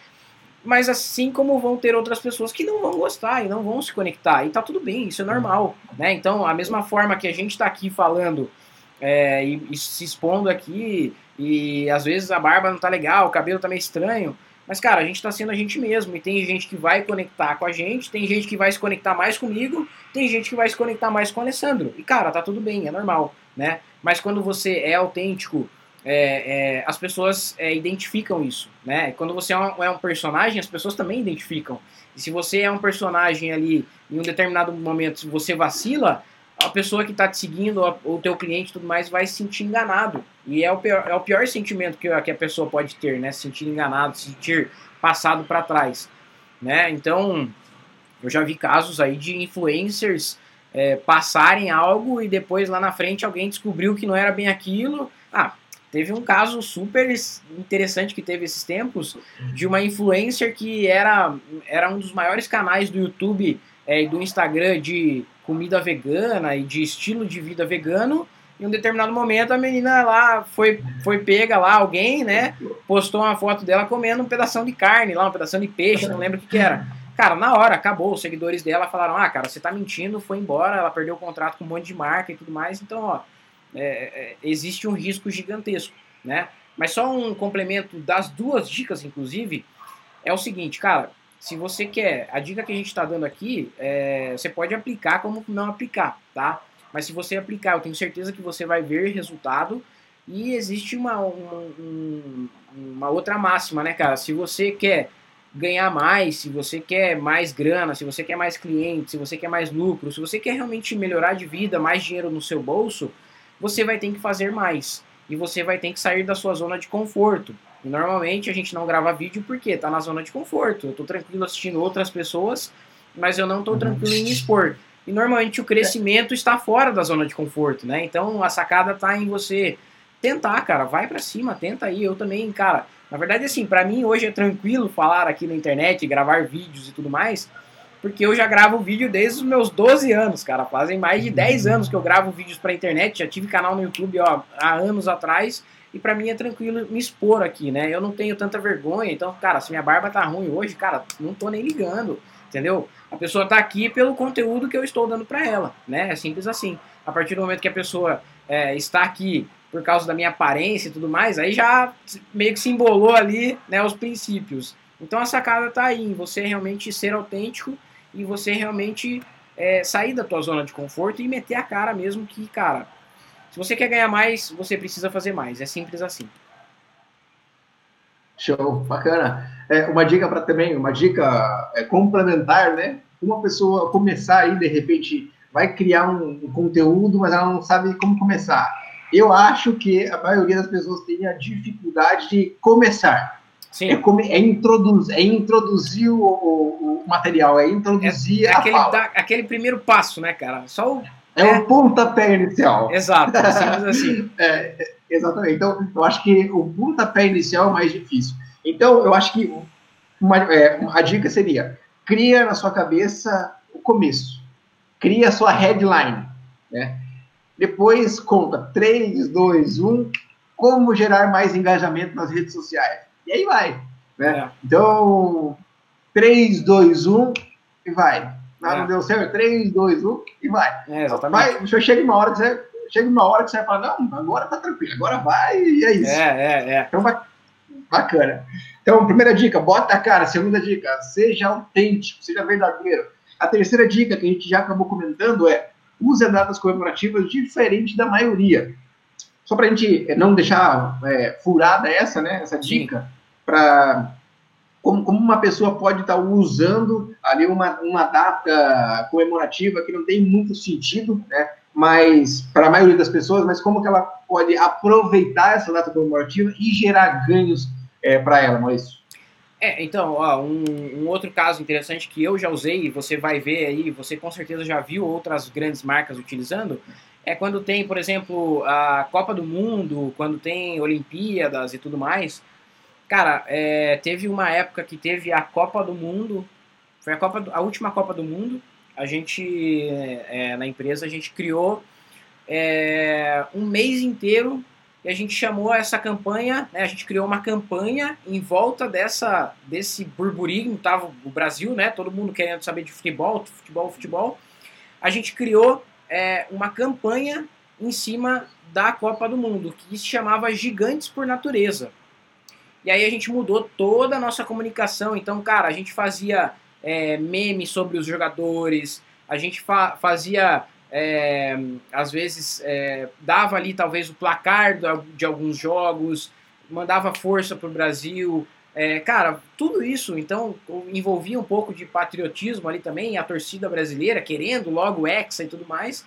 mas 0.65 0.89
assim 0.89 1.31
como 1.31 1.59
vão 1.59 1.77
ter 1.77 1.95
outras 1.95 2.17
pessoas 2.17 2.51
que 2.51 2.63
não 2.63 2.81
vão 2.81 2.97
gostar 2.97 3.45
e 3.45 3.47
não 3.47 3.61
vão 3.61 3.79
se 3.83 3.93
conectar. 3.93 4.43
E 4.45 4.49
tá 4.49 4.63
tudo 4.63 4.79
bem, 4.79 5.07
isso 5.07 5.21
é 5.21 5.25
normal. 5.25 5.75
Né? 5.95 6.11
Então, 6.11 6.43
a 6.43 6.55
mesma 6.55 6.81
forma 6.81 7.15
que 7.15 7.27
a 7.27 7.33
gente 7.33 7.51
está 7.51 7.67
aqui 7.67 7.87
falando 7.91 8.49
é, 8.99 9.45
e, 9.45 9.61
e, 9.69 9.77
se 9.77 10.03
expondo 10.03 10.49
aqui, 10.49 11.15
e 11.37 11.87
às 11.91 12.03
vezes 12.03 12.31
a 12.31 12.39
barba 12.39 12.71
não 12.71 12.79
tá 12.79 12.89
legal, 12.89 13.27
o 13.27 13.31
cabelo 13.31 13.59
tá 13.59 13.67
meio 13.67 13.79
estranho, 13.79 14.35
Mas, 14.69 14.79
cara, 14.79 15.01
a 15.01 15.03
gente 15.03 15.15
está 15.15 15.31
sendo 15.31 15.51
a 15.51 15.55
gente 15.55 15.79
mesmo. 15.79 16.15
E 16.15 16.19
tem 16.19 16.45
gente 16.45 16.67
que 16.67 16.75
vai 16.75 17.01
conectar 17.01 17.55
com 17.55 17.65
a 17.65 17.71
gente, 17.71 18.11
tem 18.11 18.27
gente 18.27 18.47
que 18.47 18.55
vai 18.55 18.71
se 18.71 18.77
conectar 18.77 19.15
mais 19.15 19.35
comigo, 19.35 19.89
tem 20.13 20.27
gente 20.27 20.47
que 20.47 20.55
vai 20.55 20.69
se 20.69 20.77
conectar 20.77 21.09
mais 21.09 21.31
com 21.31 21.39
o 21.39 21.43
Alessandro. 21.43 21.91
E, 21.97 22.03
cara, 22.03 22.29
tá 22.29 22.39
tudo 22.43 22.61
bem, 22.61 22.87
é 22.87 22.91
normal, 22.91 23.33
né? 23.57 23.79
Mas 24.03 24.21
quando 24.21 24.43
você 24.43 24.81
é 24.81 24.93
autêntico, 24.93 25.67
é, 26.05 26.77
é, 26.77 26.83
as 26.85 26.97
pessoas 26.97 27.55
é, 27.57 27.73
identificam 27.75 28.43
isso, 28.43 28.69
né? 28.85 29.11
Quando 29.13 29.33
você 29.33 29.53
é 29.53 29.57
um, 29.57 29.83
é 29.83 29.89
um, 29.89 29.97
personagem, 29.97 30.59
as 30.59 30.67
pessoas 30.67 30.93
também 30.93 31.19
identificam. 31.19 31.79
E 32.15 32.21
se 32.21 32.29
você 32.29 32.61
é 32.61 32.71
um 32.71 32.77
personagem 32.77 33.51
ali, 33.51 33.87
em 34.09 34.19
um 34.19 34.21
determinado 34.21 34.71
momento, 34.71 35.27
você 35.27 35.55
vacila, 35.55 36.23
a 36.61 36.69
pessoa 36.69 37.05
que 37.05 37.11
está 37.11 37.27
te 37.27 37.37
seguindo, 37.37 37.81
o 38.03 38.19
teu 38.21 38.35
cliente 38.35 38.71
e 38.71 38.73
tudo 38.73 38.85
mais, 38.85 39.09
vai 39.09 39.25
se 39.25 39.33
sentir 39.33 39.63
enganado. 39.63 40.23
E 40.45 40.63
é 40.63 40.71
o 40.71 40.77
pior, 40.77 41.05
é 41.07 41.15
o 41.15 41.21
pior 41.21 41.47
sentimento 41.47 41.97
que 41.97 42.07
a, 42.09 42.21
que 42.21 42.31
a 42.31 42.35
pessoa 42.35 42.69
pode 42.69 42.95
ter, 42.95 43.19
né? 43.19 43.31
Se 43.31 43.41
sentir 43.41 43.65
enganado, 43.65 44.17
se 44.17 44.31
sentir 44.31 44.69
passado 45.01 45.43
para 45.45 45.61
trás, 45.61 46.09
né? 46.61 46.89
Então, 46.89 47.49
eu 48.21 48.29
já 48.29 48.43
vi 48.43 48.55
casos 48.55 48.99
aí 48.99 49.15
de 49.15 49.37
influencers 49.37 50.37
é, 50.73 50.97
passarem 50.97 51.69
algo 51.69 52.21
e 52.21 52.27
depois 52.27 52.67
lá 52.69 52.79
na 52.79 52.91
frente 52.91 53.25
alguém 53.25 53.49
descobriu 53.49 53.95
que 53.95 54.05
não 54.05 54.15
era 54.15 54.31
bem 54.31 54.49
aquilo. 54.49 55.09
Ah, 55.31 55.53
teve 55.91 56.11
um 56.11 56.21
caso 56.21 56.61
super 56.61 57.09
interessante 57.57 58.13
que 58.13 58.21
teve 58.21 58.45
esses 58.45 58.63
tempos 58.63 59.17
de 59.53 59.65
uma 59.65 59.81
influencer 59.81 60.53
que 60.53 60.87
era, 60.87 61.35
era 61.65 61.89
um 61.89 61.99
dos 61.99 62.11
maiores 62.11 62.47
canais 62.47 62.89
do 62.89 62.99
YouTube 62.99 63.59
é, 63.87 64.03
e 64.03 64.07
do 64.07 64.21
Instagram 64.21 64.81
de 64.81 65.25
comida 65.49 65.81
vegana 65.81 66.55
e 66.55 66.61
de 66.61 66.83
estilo 66.83 67.25
de 67.25 67.41
vida 67.41 67.65
vegano. 67.65 68.27
Em 68.59 68.67
um 68.67 68.69
determinado 68.69 69.11
momento 69.11 69.51
a 69.51 69.57
menina 69.57 70.03
lá 70.03 70.43
foi, 70.43 70.83
foi 71.03 71.17
pega 71.17 71.57
lá, 71.57 71.73
alguém, 71.73 72.23
né? 72.23 72.55
Postou 72.87 73.21
uma 73.21 73.35
foto 73.35 73.65
dela 73.65 73.85
comendo 73.85 74.21
um 74.21 74.27
pedaço 74.27 74.63
de 74.63 74.71
carne 74.73 75.15
lá, 75.15 75.27
um 75.27 75.31
pedaço 75.31 75.59
de 75.59 75.67
peixe, 75.67 76.07
não 76.07 76.19
lembro 76.19 76.37
o 76.37 76.41
que, 76.41 76.49
que 76.49 76.57
era. 76.59 76.85
Cara, 77.17 77.35
na 77.35 77.55
hora, 77.55 77.73
acabou. 77.73 78.13
Os 78.13 78.21
seguidores 78.21 78.61
dela 78.61 78.87
falaram: 78.87 79.17
Ah, 79.17 79.27
cara, 79.27 79.49
você 79.49 79.59
tá 79.59 79.71
mentindo, 79.71 80.19
foi 80.19 80.37
embora, 80.37 80.77
ela 80.77 80.91
perdeu 80.91 81.15
o 81.15 81.17
contrato 81.17 81.57
com 81.57 81.65
um 81.65 81.67
monte 81.67 81.85
de 81.85 81.95
marca 81.95 82.31
e 82.31 82.37
tudo 82.37 82.51
mais. 82.51 82.79
Então, 82.79 83.01
ó, 83.01 83.21
é, 83.73 83.81
é, 83.81 84.35
existe 84.43 84.87
um 84.87 84.93
risco 84.93 85.31
gigantesco, 85.31 85.95
né? 86.23 86.49
Mas 86.77 86.91
só 86.91 87.11
um 87.11 87.33
complemento 87.33 87.97
das 87.97 88.29
duas 88.29 88.69
dicas, 88.69 89.03
inclusive, 89.03 89.65
é 90.23 90.31
o 90.31 90.37
seguinte, 90.37 90.79
cara, 90.79 91.09
se 91.39 91.55
você 91.55 91.85
quer, 91.85 92.27
a 92.31 92.39
dica 92.39 92.63
que 92.63 92.71
a 92.71 92.75
gente 92.75 92.87
está 92.87 93.05
dando 93.05 93.25
aqui, 93.25 93.71
é, 93.79 94.33
você 94.33 94.49
pode 94.49 94.75
aplicar 94.75 95.21
como 95.21 95.43
não 95.47 95.69
aplicar, 95.69 96.19
tá? 96.33 96.61
Mas 96.91 97.05
se 97.05 97.13
você 97.13 97.37
aplicar, 97.37 97.75
eu 97.75 97.79
tenho 97.79 97.95
certeza 97.95 98.31
que 98.31 98.41
você 98.41 98.65
vai 98.65 98.81
ver 98.81 99.13
resultado. 99.13 99.81
E 100.27 100.53
existe 100.53 100.95
uma, 100.95 101.19
um, 101.21 102.47
uma 102.75 103.09
outra 103.09 103.37
máxima, 103.37 103.83
né, 103.83 103.93
cara? 103.93 104.17
Se 104.17 104.33
você 104.33 104.71
quer 104.71 105.09
ganhar 105.53 105.89
mais, 105.89 106.37
se 106.37 106.49
você 106.49 106.79
quer 106.79 107.17
mais 107.17 107.51
grana, 107.51 107.95
se 107.95 108.03
você 108.03 108.23
quer 108.23 108.35
mais 108.35 108.57
clientes, 108.57 109.11
se 109.11 109.17
você 109.17 109.37
quer 109.37 109.47
mais 109.47 109.71
lucro, 109.71 110.11
se 110.11 110.19
você 110.19 110.39
quer 110.39 110.53
realmente 110.53 110.95
melhorar 110.95 111.33
de 111.33 111.45
vida, 111.45 111.79
mais 111.79 112.03
dinheiro 112.03 112.29
no 112.29 112.41
seu 112.41 112.61
bolso, 112.61 113.11
você 113.59 113.83
vai 113.83 113.97
ter 113.97 114.11
que 114.11 114.19
fazer 114.19 114.51
mais. 114.51 115.03
E 115.29 115.35
você 115.35 115.63
vai 115.63 115.77
ter 115.77 115.93
que 115.93 115.99
sair 115.99 116.23
da 116.23 116.35
sua 116.35 116.53
zona 116.53 116.77
de 116.77 116.87
conforto. 116.87 117.55
E 117.83 117.89
normalmente 117.89 118.49
a 118.49 118.53
gente 118.53 118.73
não 118.73 118.85
grava 118.85 119.13
vídeo 119.13 119.43
porque 119.45 119.77
tá 119.77 119.89
na 119.89 119.99
zona 119.99 120.21
de 120.21 120.31
conforto. 120.31 120.87
Eu 120.87 120.93
tô 120.93 121.03
tranquilo 121.03 121.43
assistindo 121.43 121.81
outras 121.81 122.09
pessoas, 122.09 122.71
mas 123.15 123.37
eu 123.39 123.47
não 123.47 123.63
tô 123.63 123.73
uhum. 123.73 123.79
tranquilo 123.79 124.13
em 124.13 124.23
me 124.23 124.31
expor. 124.31 124.75
E 125.07 125.11
normalmente 125.11 125.61
o 125.61 125.63
crescimento 125.63 126.33
está 126.33 126.57
fora 126.57 126.91
da 126.91 127.03
zona 127.03 127.25
de 127.25 127.33
conforto, 127.33 127.87
né? 127.87 128.03
Então 128.03 128.43
a 128.43 128.49
sacada 128.49 128.93
tá 128.93 129.17
em 129.17 129.27
você 129.27 129.77
tentar, 130.21 130.61
cara, 130.61 130.83
vai 130.83 131.07
para 131.07 131.19
cima, 131.19 131.55
tenta 131.55 131.85
aí. 131.85 132.03
Eu 132.03 132.15
também, 132.15 132.51
cara, 132.51 132.85
na 133.09 133.17
verdade 133.17 133.45
assim, 133.45 133.65
para 133.65 133.85
mim 133.85 134.03
hoje 134.03 134.25
é 134.25 134.31
tranquilo 134.31 134.89
falar 134.89 135.27
aqui 135.27 135.47
na 135.47 135.55
internet, 135.55 136.05
gravar 136.05 136.45
vídeos 136.45 136.89
e 136.89 136.91
tudo 136.91 137.09
mais, 137.09 137.49
porque 138.01 138.25
eu 138.25 138.35
já 138.35 138.45
gravo 138.45 138.77
vídeo 138.79 139.09
desde 139.09 139.39
os 139.39 139.45
meus 139.45 139.69
12 139.69 140.11
anos, 140.11 140.43
cara. 140.43 140.65
Fazem 140.65 140.99
mais 140.99 141.23
de 141.23 141.29
10 141.29 141.65
anos 141.65 141.89
que 141.89 141.95
eu 141.95 142.01
gravo 142.01 142.29
vídeos 142.31 142.57
pra 142.57 142.73
internet, 142.73 143.19
já 143.19 143.27
tive 143.27 143.47
canal 143.47 143.75
no 143.75 143.81
YouTube, 143.81 144.19
ó, 144.19 144.41
há 144.57 144.75
anos 144.75 145.07
atrás 145.07 145.63
e 145.93 145.99
para 145.99 146.15
mim 146.15 146.29
é 146.29 146.35
tranquilo 146.35 146.87
me 146.89 146.99
expor 146.99 147.41
aqui, 147.41 147.71
né? 147.71 147.89
Eu 147.89 148.01
não 148.01 148.11
tenho 148.11 148.35
tanta 148.35 148.59
vergonha, 148.59 149.11
então, 149.11 149.33
cara, 149.41 149.59
se 149.59 149.71
minha 149.71 149.81
barba 149.81 150.09
tá 150.09 150.23
ruim 150.23 150.49
hoje, 150.49 150.75
cara, 150.75 151.03
não 151.19 151.33
tô 151.33 151.49
nem 151.49 151.61
ligando, 151.61 152.19
entendeu? 152.47 152.87
A 153.11 153.15
pessoa 153.17 153.47
tá 153.47 153.57
aqui 153.57 153.89
pelo 153.89 154.15
conteúdo 154.15 154.69
que 154.69 154.77
eu 154.77 154.83
estou 154.83 155.07
dando 155.07 155.25
para 155.25 155.45
ela, 155.45 155.73
né? 155.87 156.09
É 156.11 156.15
simples 156.15 156.47
assim. 156.47 156.77
A 157.05 157.11
partir 157.11 157.35
do 157.35 157.41
momento 157.41 157.61
que 157.61 157.67
a 157.67 157.73
pessoa 157.73 158.21
é, 158.47 158.75
está 158.75 159.01
aqui 159.01 159.47
por 159.71 159.83
causa 159.83 160.07
da 160.07 160.13
minha 160.13 160.29
aparência 160.29 160.89
e 160.89 160.91
tudo 160.91 161.07
mais, 161.07 161.37
aí 161.37 161.51
já 161.51 161.93
meio 162.33 162.53
que 162.53 162.59
simbolou 162.59 163.13
ali, 163.13 163.57
né, 163.67 163.83
os 163.83 163.93
princípios. 163.93 164.75
Então 164.99 165.19
a 165.19 165.25
sacada 165.25 165.69
tá 165.69 165.85
aí, 165.85 166.13
você 166.13 166.41
realmente 166.41 166.91
ser 166.91 167.13
autêntico 167.13 167.77
e 168.13 168.23
você 168.23 168.51
realmente 168.51 169.21
é, 169.55 169.83
sair 169.83 170.13
da 170.13 170.23
tua 170.23 170.41
zona 170.41 170.63
de 170.63 170.73
conforto 170.73 171.21
e 171.21 171.27
meter 171.27 171.55
a 171.55 171.63
cara 171.63 171.93
mesmo 171.93 172.25
que, 172.25 172.47
cara, 172.47 172.87
se 173.51 173.57
você 173.57 173.75
quer 173.75 173.87
ganhar 173.87 174.07
mais, 174.07 174.51
você 174.51 174.77
precisa 174.77 175.09
fazer 175.09 175.33
mais. 175.33 175.59
É 175.59 175.65
simples 175.65 176.01
assim. 176.01 176.27
Show, 178.37 178.75
bacana. 178.87 179.51
É, 179.69 179.85
uma 179.87 180.05
dica 180.05 180.27
para 180.27 180.41
também, 180.41 180.75
uma 180.75 180.91
dica 180.91 181.71
é, 181.75 181.83
complementar, 181.83 182.75
né? 182.75 182.99
Uma 183.21 183.41
pessoa 183.41 183.91
começar 183.91 184.39
aí, 184.39 184.57
de 184.57 184.67
repente, 184.67 185.31
vai 185.51 185.73
criar 185.73 186.09
um, 186.09 186.39
um, 186.43 186.51
conteúdo, 186.51 187.19
mas 187.19 187.33
ela 187.33 187.51
não 187.51 187.61
sabe 187.61 187.93
como 187.95 188.17
começar. 188.17 188.71
Eu 189.11 189.33
acho 189.33 189.73
que 189.73 190.07
a 190.07 190.21
maioria 190.21 190.57
das 190.57 190.67
pessoas 190.67 191.01
tem 191.01 191.25
a 191.27 191.33
dificuldade 191.33 192.29
de 192.29 192.55
começar. 192.61 193.41
Sim. 193.71 193.89
É, 193.89 193.97
come, 193.97 194.31
é, 194.31 194.37
introduz, 194.37 195.09
é 195.09 195.21
introduzir 195.21 196.09
o, 196.09 196.21
o, 196.21 197.03
o, 197.05 197.07
material, 197.07 197.59
é 197.59 197.67
introduzir 197.67 198.45
é, 198.45 198.47
é 198.47 198.55
aquele, 198.55 198.77
da, 198.89 199.03
aquele 199.15 199.43
primeiro 199.43 199.79
passo, 199.79 200.21
né, 200.21 200.33
cara? 200.33 200.63
Só 200.67 200.97
o 200.97 201.03
é, 201.35 201.41
é 201.41 201.59
o 201.59 201.65
pontapé 201.65 202.35
inicial. 202.35 202.91
Exato, 202.91 203.37
assim. 203.87 204.29
é, 204.37 204.93
exatamente. 205.09 205.55
Então, 205.55 205.87
eu 205.95 206.03
acho 206.03 206.23
que 206.23 206.49
o 206.51 206.73
pontapé 206.73 207.27
inicial 207.27 207.65
é 207.65 207.67
o 207.69 207.73
mais 207.73 207.91
difícil. 207.91 208.35
Então, 208.65 209.03
eu 209.05 209.13
acho 209.13 209.33
que 209.33 209.53
uma, 210.19 210.37
é, 210.37 210.79
a 210.91 211.01
dica 211.01 211.29
seria: 211.29 211.79
cria 212.05 212.45
na 212.45 212.53
sua 212.53 212.71
cabeça 212.71 213.55
o 213.73 213.79
começo, 213.79 214.41
cria 214.99 215.29
a 215.29 215.31
sua 215.31 215.51
headline, 215.51 216.27
né? 216.71 216.99
Depois 217.57 218.19
conta 218.19 218.69
3, 218.73 219.27
2, 219.27 219.79
1, 219.79 220.11
como 220.55 220.95
gerar 220.95 221.29
mais 221.29 221.55
engajamento 221.55 222.15
nas 222.15 222.31
redes 222.31 222.53
sociais. 222.53 223.01
E 223.27 223.33
aí 223.33 223.43
vai. 223.43 223.81
Né? 224.17 224.39
É. 224.39 224.49
Então, 224.63 225.57
3, 226.13 226.61
2, 226.61 227.05
1 227.05 227.33
e 227.85 227.91
vai. 227.91 228.33
Ah, 228.61 228.77
não 228.77 228.87
deu 228.87 229.01
certo, 229.01 229.31
3, 229.31 229.71
2, 229.71 230.03
1 230.03 230.23
e 230.43 230.49
vai. 230.49 230.83
É, 230.89 231.05
exatamente. 231.05 231.71
Vai, 231.71 231.81
chega 231.81 232.03
uma 232.03 232.15
hora 232.15 232.31
que 232.31 232.37
você. 232.37 232.69
Chega 232.91 233.07
uma 233.07 233.23
hora 233.23 233.43
que 233.43 233.51
você 233.51 233.57
vai 233.57 233.65
falar, 233.67 233.99
não, 233.99 234.17
agora 234.17 234.47
tá 234.47 234.57
tranquilo, 234.57 234.95
agora 234.95 235.19
vai 235.19 235.61
e 235.61 235.85
é 235.85 235.93
isso. 235.93 236.11
É, 236.11 236.71
é, 236.71 236.73
é. 236.73 236.87
Então, 236.87 237.03
bacana. 237.89 238.43
Então, 238.81 239.05
primeira 239.05 239.33
dica, 239.33 239.59
bota 239.59 239.93
a 239.93 239.99
cara. 239.99 240.25
Segunda 240.25 240.59
dica, 240.59 240.89
seja 241.03 241.49
autêntico, 241.49 242.23
seja 242.23 242.43
verdadeiro. 242.43 243.05
A 243.39 243.47
terceira 243.47 243.87
dica, 243.87 244.17
que 244.17 244.25
a 244.25 244.29
gente 244.29 244.49
já 244.49 244.59
acabou 244.59 244.87
comentando, 244.87 245.47
é 245.47 245.69
use 246.01 246.27
datas 246.31 246.57
comemorativas 246.57 247.29
diferente 247.29 247.95
da 247.95 248.05
maioria. 248.05 248.73
Só 249.45 249.55
para 249.55 249.65
a 249.65 249.69
gente 249.69 250.07
não 250.15 250.33
deixar 250.33 250.99
é, 251.03 251.37
furada 251.43 251.89
essa, 251.89 252.21
né, 252.21 252.41
essa 252.41 252.57
dica, 252.57 253.07
para 253.45 254.13
como, 254.81 255.03
como 255.03 255.19
uma 255.19 255.37
pessoa 255.37 255.77
pode 255.77 256.01
estar 256.01 256.17
usando 256.17 257.15
ali 257.23 257.45
uma, 257.45 257.79
uma 257.81 258.05
data 258.05 259.07
comemorativa 259.11 259.81
que 259.81 259.91
não 259.91 260.05
tem 260.05 260.21
muito 260.21 260.55
sentido, 260.55 261.23
né? 261.27 261.49
Mas 261.73 262.41
para 262.53 262.67
a 262.67 262.69
maioria 262.69 262.97
das 262.97 263.09
pessoas, 263.09 263.45
mas 263.45 263.61
como 263.61 263.81
que 263.81 263.87
ela 263.87 264.01
pode 264.01 264.57
aproveitar 264.57 265.55
essa 265.55 265.71
data 265.71 265.91
comemorativa 265.91 266.51
e 266.59 266.73
gerar 266.73 267.27
ganhos 267.27 267.69
é, 268.01 268.17
para 268.17 268.41
ela, 268.41 268.59
Maurício? 268.59 268.99
É, 269.61 269.83
então, 269.83 270.13
ó, 270.13 270.41
um, 270.41 270.63
um, 271.01 271.07
outro 271.07 271.29
caso 271.29 271.61
interessante 271.61 272.07
que 272.07 272.23
eu 272.23 272.37
já 272.37 272.49
usei, 272.49 272.85
e 272.85 272.89
você 272.89 273.17
vai 273.17 273.39
ver 273.39 273.65
aí, 273.65 273.91
você 273.91 274.15
com 274.15 274.31
certeza 274.31 274.63
já 274.63 274.79
viu 274.79 275.05
outras 275.05 275.49
grandes 275.49 275.83
marcas 275.83 276.17
utilizando, 276.17 276.81
é 277.25 277.35
quando 277.35 277.61
tem, 277.61 277.85
por 277.85 277.97
exemplo, 277.97 278.63
a 278.63 279.07
Copa 279.11 279.33
do 279.33 279.43
Mundo, 279.43 280.13
quando 280.15 280.39
tem 280.39 280.79
Olimpíadas 280.79 281.73
e 281.73 281.77
tudo 281.77 281.97
mais, 281.97 282.41
Cara, 283.09 283.43
é, 283.47 283.97
teve 283.97 284.27
uma 284.27 284.51
época 284.51 284.83
que 284.83 284.95
teve 284.95 285.33
a 285.33 285.41
Copa 285.41 285.83
do 285.83 285.95
Mundo, 285.95 286.47
foi 287.01 287.11
a, 287.11 287.17
Copa 287.17 287.41
do, 287.41 287.51
a 287.51 287.59
última 287.59 287.89
Copa 287.89 288.13
do 288.13 288.23
Mundo, 288.23 288.61
a 288.95 289.07
gente, 289.07 289.89
é, 289.89 290.55
na 290.55 290.67
empresa, 290.67 291.07
a 291.07 291.09
gente 291.09 291.31
criou 291.31 291.83
é, 292.47 293.47
um 293.55 293.65
mês 293.65 294.01
inteiro 294.01 294.63
e 295.03 295.09
a 295.09 295.15
gente 295.15 295.33
chamou 295.33 295.73
essa 295.73 295.97
campanha, 295.97 296.69
né, 296.71 296.83
a 296.83 296.85
gente 296.85 297.03
criou 297.03 297.25
uma 297.25 297.41
campanha 297.41 298.15
em 298.27 298.39
volta 298.39 298.87
dessa, 298.87 299.55
desse 299.65 300.05
burburinho, 300.05 300.77
tava 300.77 301.11
o 301.25 301.29
Brasil, 301.31 301.73
né, 301.73 301.89
todo 301.89 302.11
mundo 302.11 302.31
querendo 302.31 302.61
saber 302.61 302.83
de 302.83 302.91
futebol, 302.91 303.43
futebol, 303.43 303.91
futebol. 303.91 304.39
A 305.01 305.09
gente 305.09 305.33
criou 305.33 305.83
é, 306.07 306.45
uma 306.51 306.69
campanha 306.69 307.47
em 307.81 307.91
cima 307.91 308.45
da 308.71 308.91
Copa 308.91 309.27
do 309.27 309.35
Mundo, 309.35 309.73
que 309.75 309.97
se 309.97 310.05
chamava 310.05 310.53
Gigantes 310.53 311.07
por 311.07 311.25
Natureza. 311.25 311.91
E 312.83 312.91
aí 312.91 313.05
a 313.05 313.09
gente 313.09 313.31
mudou 313.31 313.69
toda 313.77 314.15
a 314.15 314.19
nossa 314.19 314.43
comunicação. 314.43 315.15
Então, 315.15 315.41
cara, 315.41 315.67
a 315.67 315.71
gente 315.71 315.91
fazia 315.91 316.53
é, 316.81 317.17
memes 317.17 317.69
sobre 317.69 317.97
os 317.97 318.05
jogadores, 318.05 319.01
a 319.27 319.37
gente 319.37 319.61
fa 319.61 319.97
fazia, 319.97 320.63
é, 320.91 321.57
às 321.91 322.11
vezes, 322.11 322.61
é, 322.63 323.09
dava 323.19 323.55
ali 323.55 323.73
talvez 323.73 324.09
o 324.09 324.13
placar 324.13 324.79
de 325.15 325.25
alguns 325.25 325.57
jogos, 325.57 326.31
mandava 326.69 327.13
força 327.13 327.55
para 327.55 327.69
o 327.69 327.71
Brasil. 327.71 328.47
É, 328.73 328.99
cara, 328.99 329.39
tudo 329.57 329.83
isso, 329.83 330.17
então, 330.17 330.55
envolvia 330.93 331.39
um 331.39 331.43
pouco 331.43 331.73
de 331.73 331.85
patriotismo 331.85 332.69
ali 332.69 332.79
também, 332.79 333.17
a 333.17 333.23
torcida 333.23 333.67
brasileira 333.67 334.21
querendo 334.21 334.69
logo 334.69 335.07
Hexa 335.07 335.43
e 335.43 335.47
tudo 335.47 335.65
mais. 335.67 336.05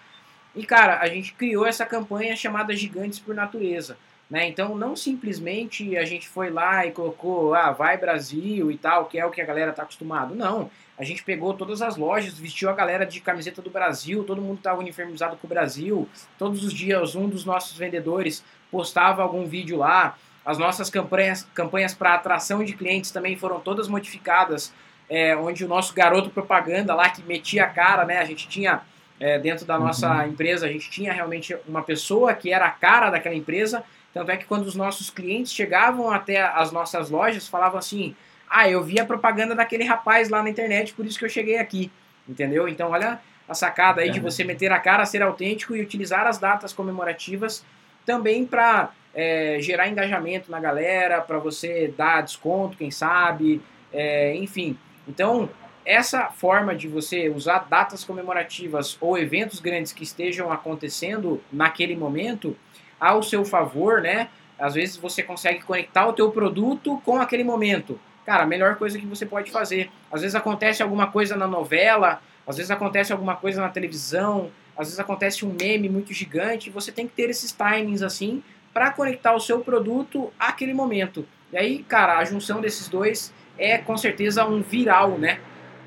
E, 0.55 0.65
cara, 0.65 1.01
a 1.01 1.07
gente 1.07 1.33
criou 1.33 1.67
essa 1.67 1.85
campanha 1.85 2.37
chamada 2.37 2.75
Gigantes 2.75 3.19
por 3.19 3.35
Natureza. 3.35 3.97
Né? 4.33 4.49
Então, 4.49 4.75
não 4.75 4.97
simplesmente 4.97 5.95
a 5.95 6.07
gente 6.07 6.27
foi 6.27 6.49
lá 6.49 6.87
e 6.87 6.91
colocou, 6.91 7.55
ah, 7.55 7.71
vai 7.71 7.99
Brasil 7.99 8.71
e 8.71 8.79
tal, 8.79 9.05
que 9.05 9.19
é 9.19 9.27
o 9.27 9.31
que 9.31 9.43
a 9.43 9.45
galera 9.45 9.73
está 9.73 9.83
acostumado. 9.83 10.35
Não. 10.35 10.71
A 10.97 11.05
gente 11.05 11.23
pegou 11.23 11.53
todas 11.53 11.83
as 11.83 11.99
lojas, 11.99 12.39
vestiu 12.39 12.71
a 12.71 12.73
galera 12.73 13.05
de 13.05 13.21
camiseta 13.21 13.61
do 13.61 13.69
Brasil, 13.69 14.25
todo 14.25 14.41
mundo 14.41 14.57
estava 14.57 14.81
uniformizado 14.81 15.37
com 15.37 15.47
o 15.47 15.51
Brasil. 15.51 16.09
Todos 16.39 16.65
os 16.65 16.73
dias, 16.73 17.15
um 17.15 17.29
dos 17.29 17.45
nossos 17.45 17.77
vendedores 17.77 18.43
postava 18.71 19.23
algum 19.23 19.45
vídeo 19.45 19.77
lá. 19.77 20.17
As 20.47 20.57
nossas 20.57 20.89
campanhas, 20.89 21.47
campanhas 21.53 21.93
para 21.93 22.15
atração 22.15 22.65
de 22.65 22.73
clientes 22.73 23.11
também 23.11 23.37
foram 23.37 23.61
todas 23.61 23.87
modificadas, 23.87 24.73
é, 25.11 25.37
onde 25.37 25.63
o 25.63 25.69
nosso 25.69 25.93
garoto 25.93 26.31
propaganda 26.31 26.95
lá 26.95 27.11
que 27.11 27.23
metia 27.23 27.65
a 27.65 27.69
cara, 27.69 28.07
né? 28.07 28.17
A 28.17 28.25
gente 28.25 28.49
tinha 28.49 28.81
é, 29.21 29.39
dentro 29.39 29.67
da 29.67 29.79
nossa 29.79 30.11
uhum. 30.11 30.29
empresa, 30.29 30.65
a 30.65 30.73
gente 30.73 30.91
tinha 30.91 31.13
realmente 31.13 31.55
uma 31.69 31.83
pessoa 31.83 32.33
que 32.33 32.51
era 32.51 32.65
a 32.65 32.71
cara 32.71 33.11
daquela 33.11 33.35
empresa. 33.35 33.85
Tanto 34.13 34.31
é 34.31 34.37
que 34.37 34.45
quando 34.45 34.67
os 34.67 34.75
nossos 34.75 35.11
clientes 35.11 35.53
chegavam 35.53 36.11
até 36.11 36.43
as 36.43 36.71
nossas 36.71 37.11
lojas, 37.11 37.49
falavam 37.49 37.79
assim: 37.79 38.15
Ah, 38.49 38.69
eu 38.69 38.83
vi 38.83 39.01
a 39.01 39.05
propaganda 39.05 39.55
daquele 39.55 39.85
rapaz 39.85 40.29
lá 40.29 40.43
na 40.43 40.51
internet, 40.51 40.93
por 40.93 41.07
isso 41.07 41.19
que 41.19 41.25
eu 41.25 41.31
cheguei 41.31 41.59
aqui. 41.59 41.91
Entendeu? 42.29 42.69
Então, 42.69 42.91
olha 42.91 43.21
a 43.49 43.55
sacada 43.55 44.01
aí 44.01 44.11
de 44.11 44.21
você 44.21 44.45
meter 44.45 44.71
a 44.71 44.79
cara, 44.79 45.05
ser 45.05 45.23
autêntico 45.23 45.75
e 45.75 45.83
utilizar 45.83 46.27
as 46.27 46.39
datas 46.39 46.73
comemorativas 46.73 47.65
também 48.07 48.47
para 48.47 48.91
é, 49.15 49.59
gerar 49.61 49.89
engajamento 49.89 50.51
na 50.51 50.61
galera, 50.61 51.21
para 51.21 51.39
você 51.39 51.93
dar 51.97 52.23
desconto, 52.23 52.77
quem 52.77 52.91
sabe, 52.91 53.61
é, 53.93 54.35
enfim. 54.37 54.77
Então, 55.07 55.51
essa 55.85 56.27
forma 56.27 56.75
de 56.75 56.89
você 56.89 57.29
usar 57.29 57.67
datas 57.69 58.05
comemorativas 58.05 58.97
ou 59.01 59.19
eventos 59.19 59.61
grandes 59.61 59.93
que 59.93 60.05
estejam 60.05 60.51
acontecendo 60.51 61.43
naquele 61.53 61.97
momento 61.97 62.57
ao 63.03 63.21
seu 63.21 63.45
favor, 63.45 64.01
né? 64.01 64.29
Às 64.57 64.75
vezes 64.75 64.97
você 64.97 65.25
consegue 65.25 65.61
conectar 65.65 66.07
o 66.07 66.13
teu 66.13 66.31
produto 66.31 67.03
com 67.05 67.21
aquele 67.21 67.43
momento. 67.43 67.99
Cara, 68.25 68.45
a 68.45 68.47
melhor 68.47 68.77
coisa 68.77 68.97
que 68.97 69.05
você 69.05 69.27
pode 69.27 69.51
fazer. 69.51 69.91
Às 70.11 70.21
vezes 70.21 70.37
acontece 70.37 70.85
alguma 70.85 71.09
coisa 71.09 71.37
na 71.37 71.49
novela, 71.49 72.23
às 72.47 72.57
vezes 72.57 72.71
acontece 72.71 73.13
alguma 73.13 73.35
coisa 73.35 73.61
na 73.61 73.69
televisão, 73.69 74.53
às 74.77 74.87
vezes 74.87 75.01
acontece 75.01 75.45
um 75.45 75.53
meme 75.61 75.89
muito 75.89 76.15
gigante, 76.15 76.71
você 76.71 76.93
tem 76.93 77.09
que 77.09 77.15
ter 77.15 77.29
esses 77.29 77.51
timings 77.51 78.03
assim 78.03 78.41
para 78.73 78.93
conectar 78.93 79.35
o 79.35 79.41
seu 79.41 79.59
produto 79.59 80.33
àquele 80.39 80.73
momento. 80.73 81.27
E 81.53 81.57
aí, 81.57 81.83
cara, 81.83 82.19
a 82.19 82.25
junção 82.25 82.61
desses 82.61 82.89
dois 82.89 83.35
é 83.59 83.79
com 83.79 83.97
certeza 83.97 84.47
um 84.47 84.63
viral, 84.63 85.19
né? 85.19 85.41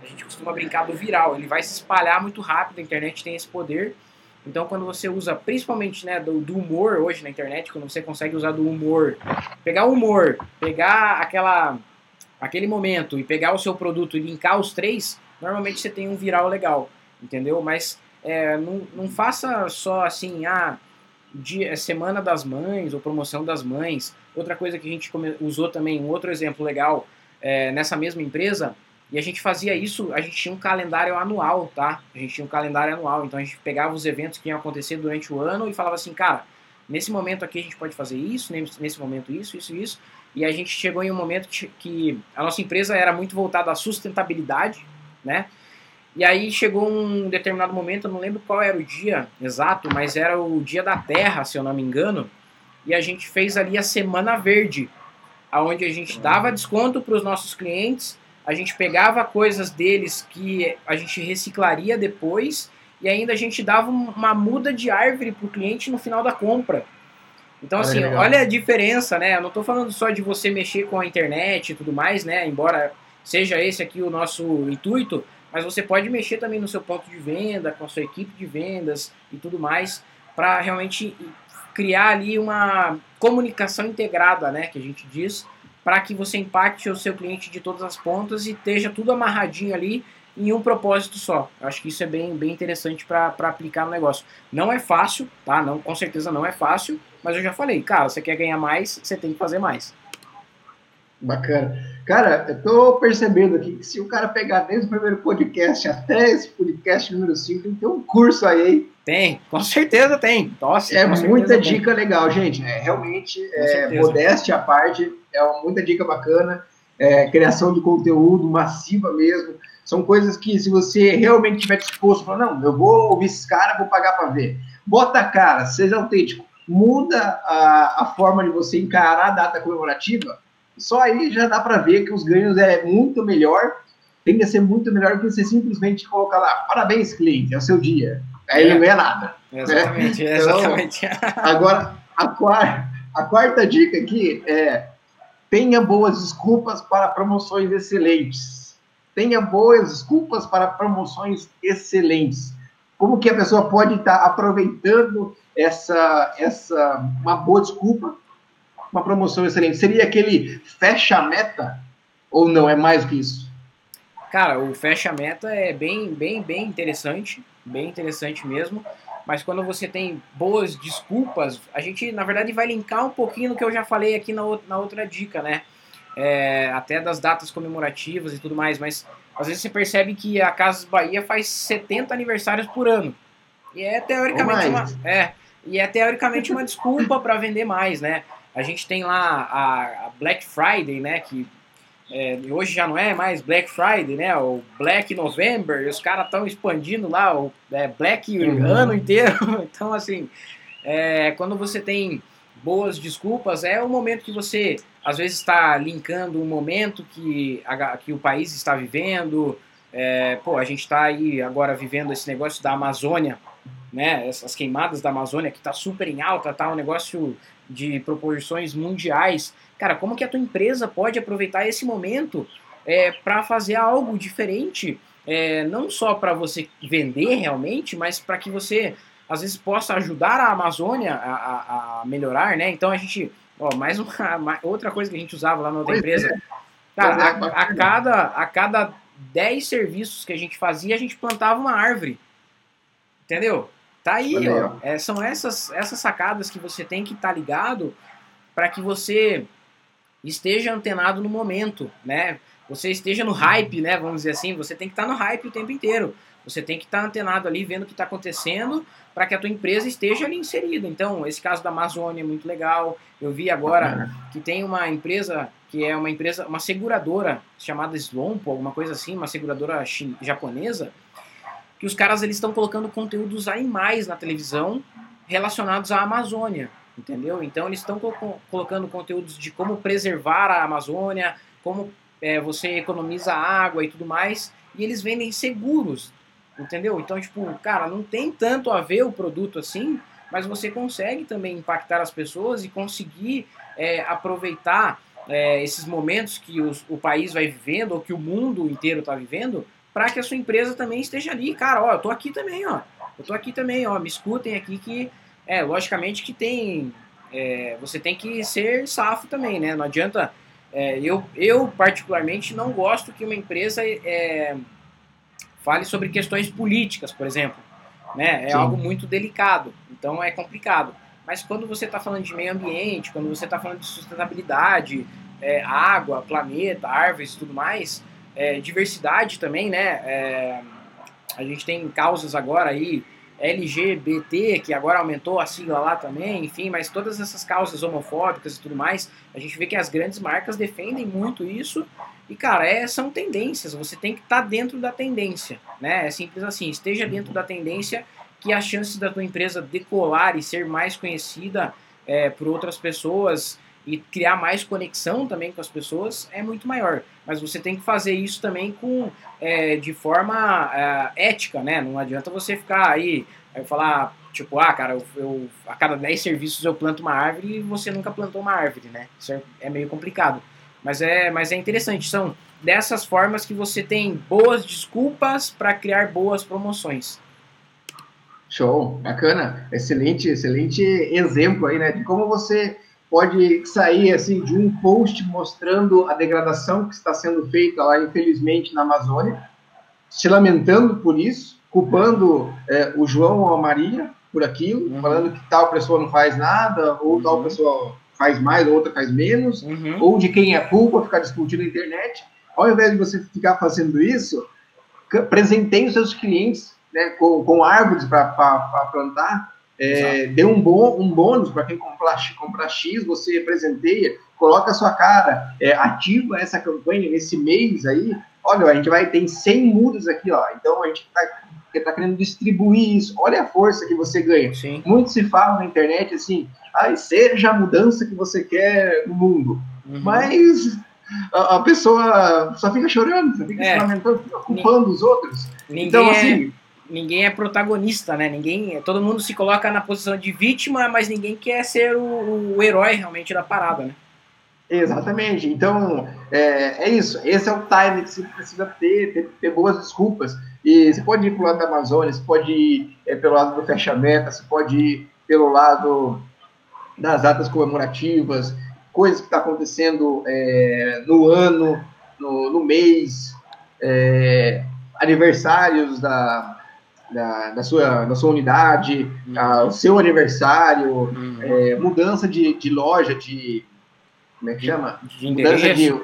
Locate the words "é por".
352.07-352.47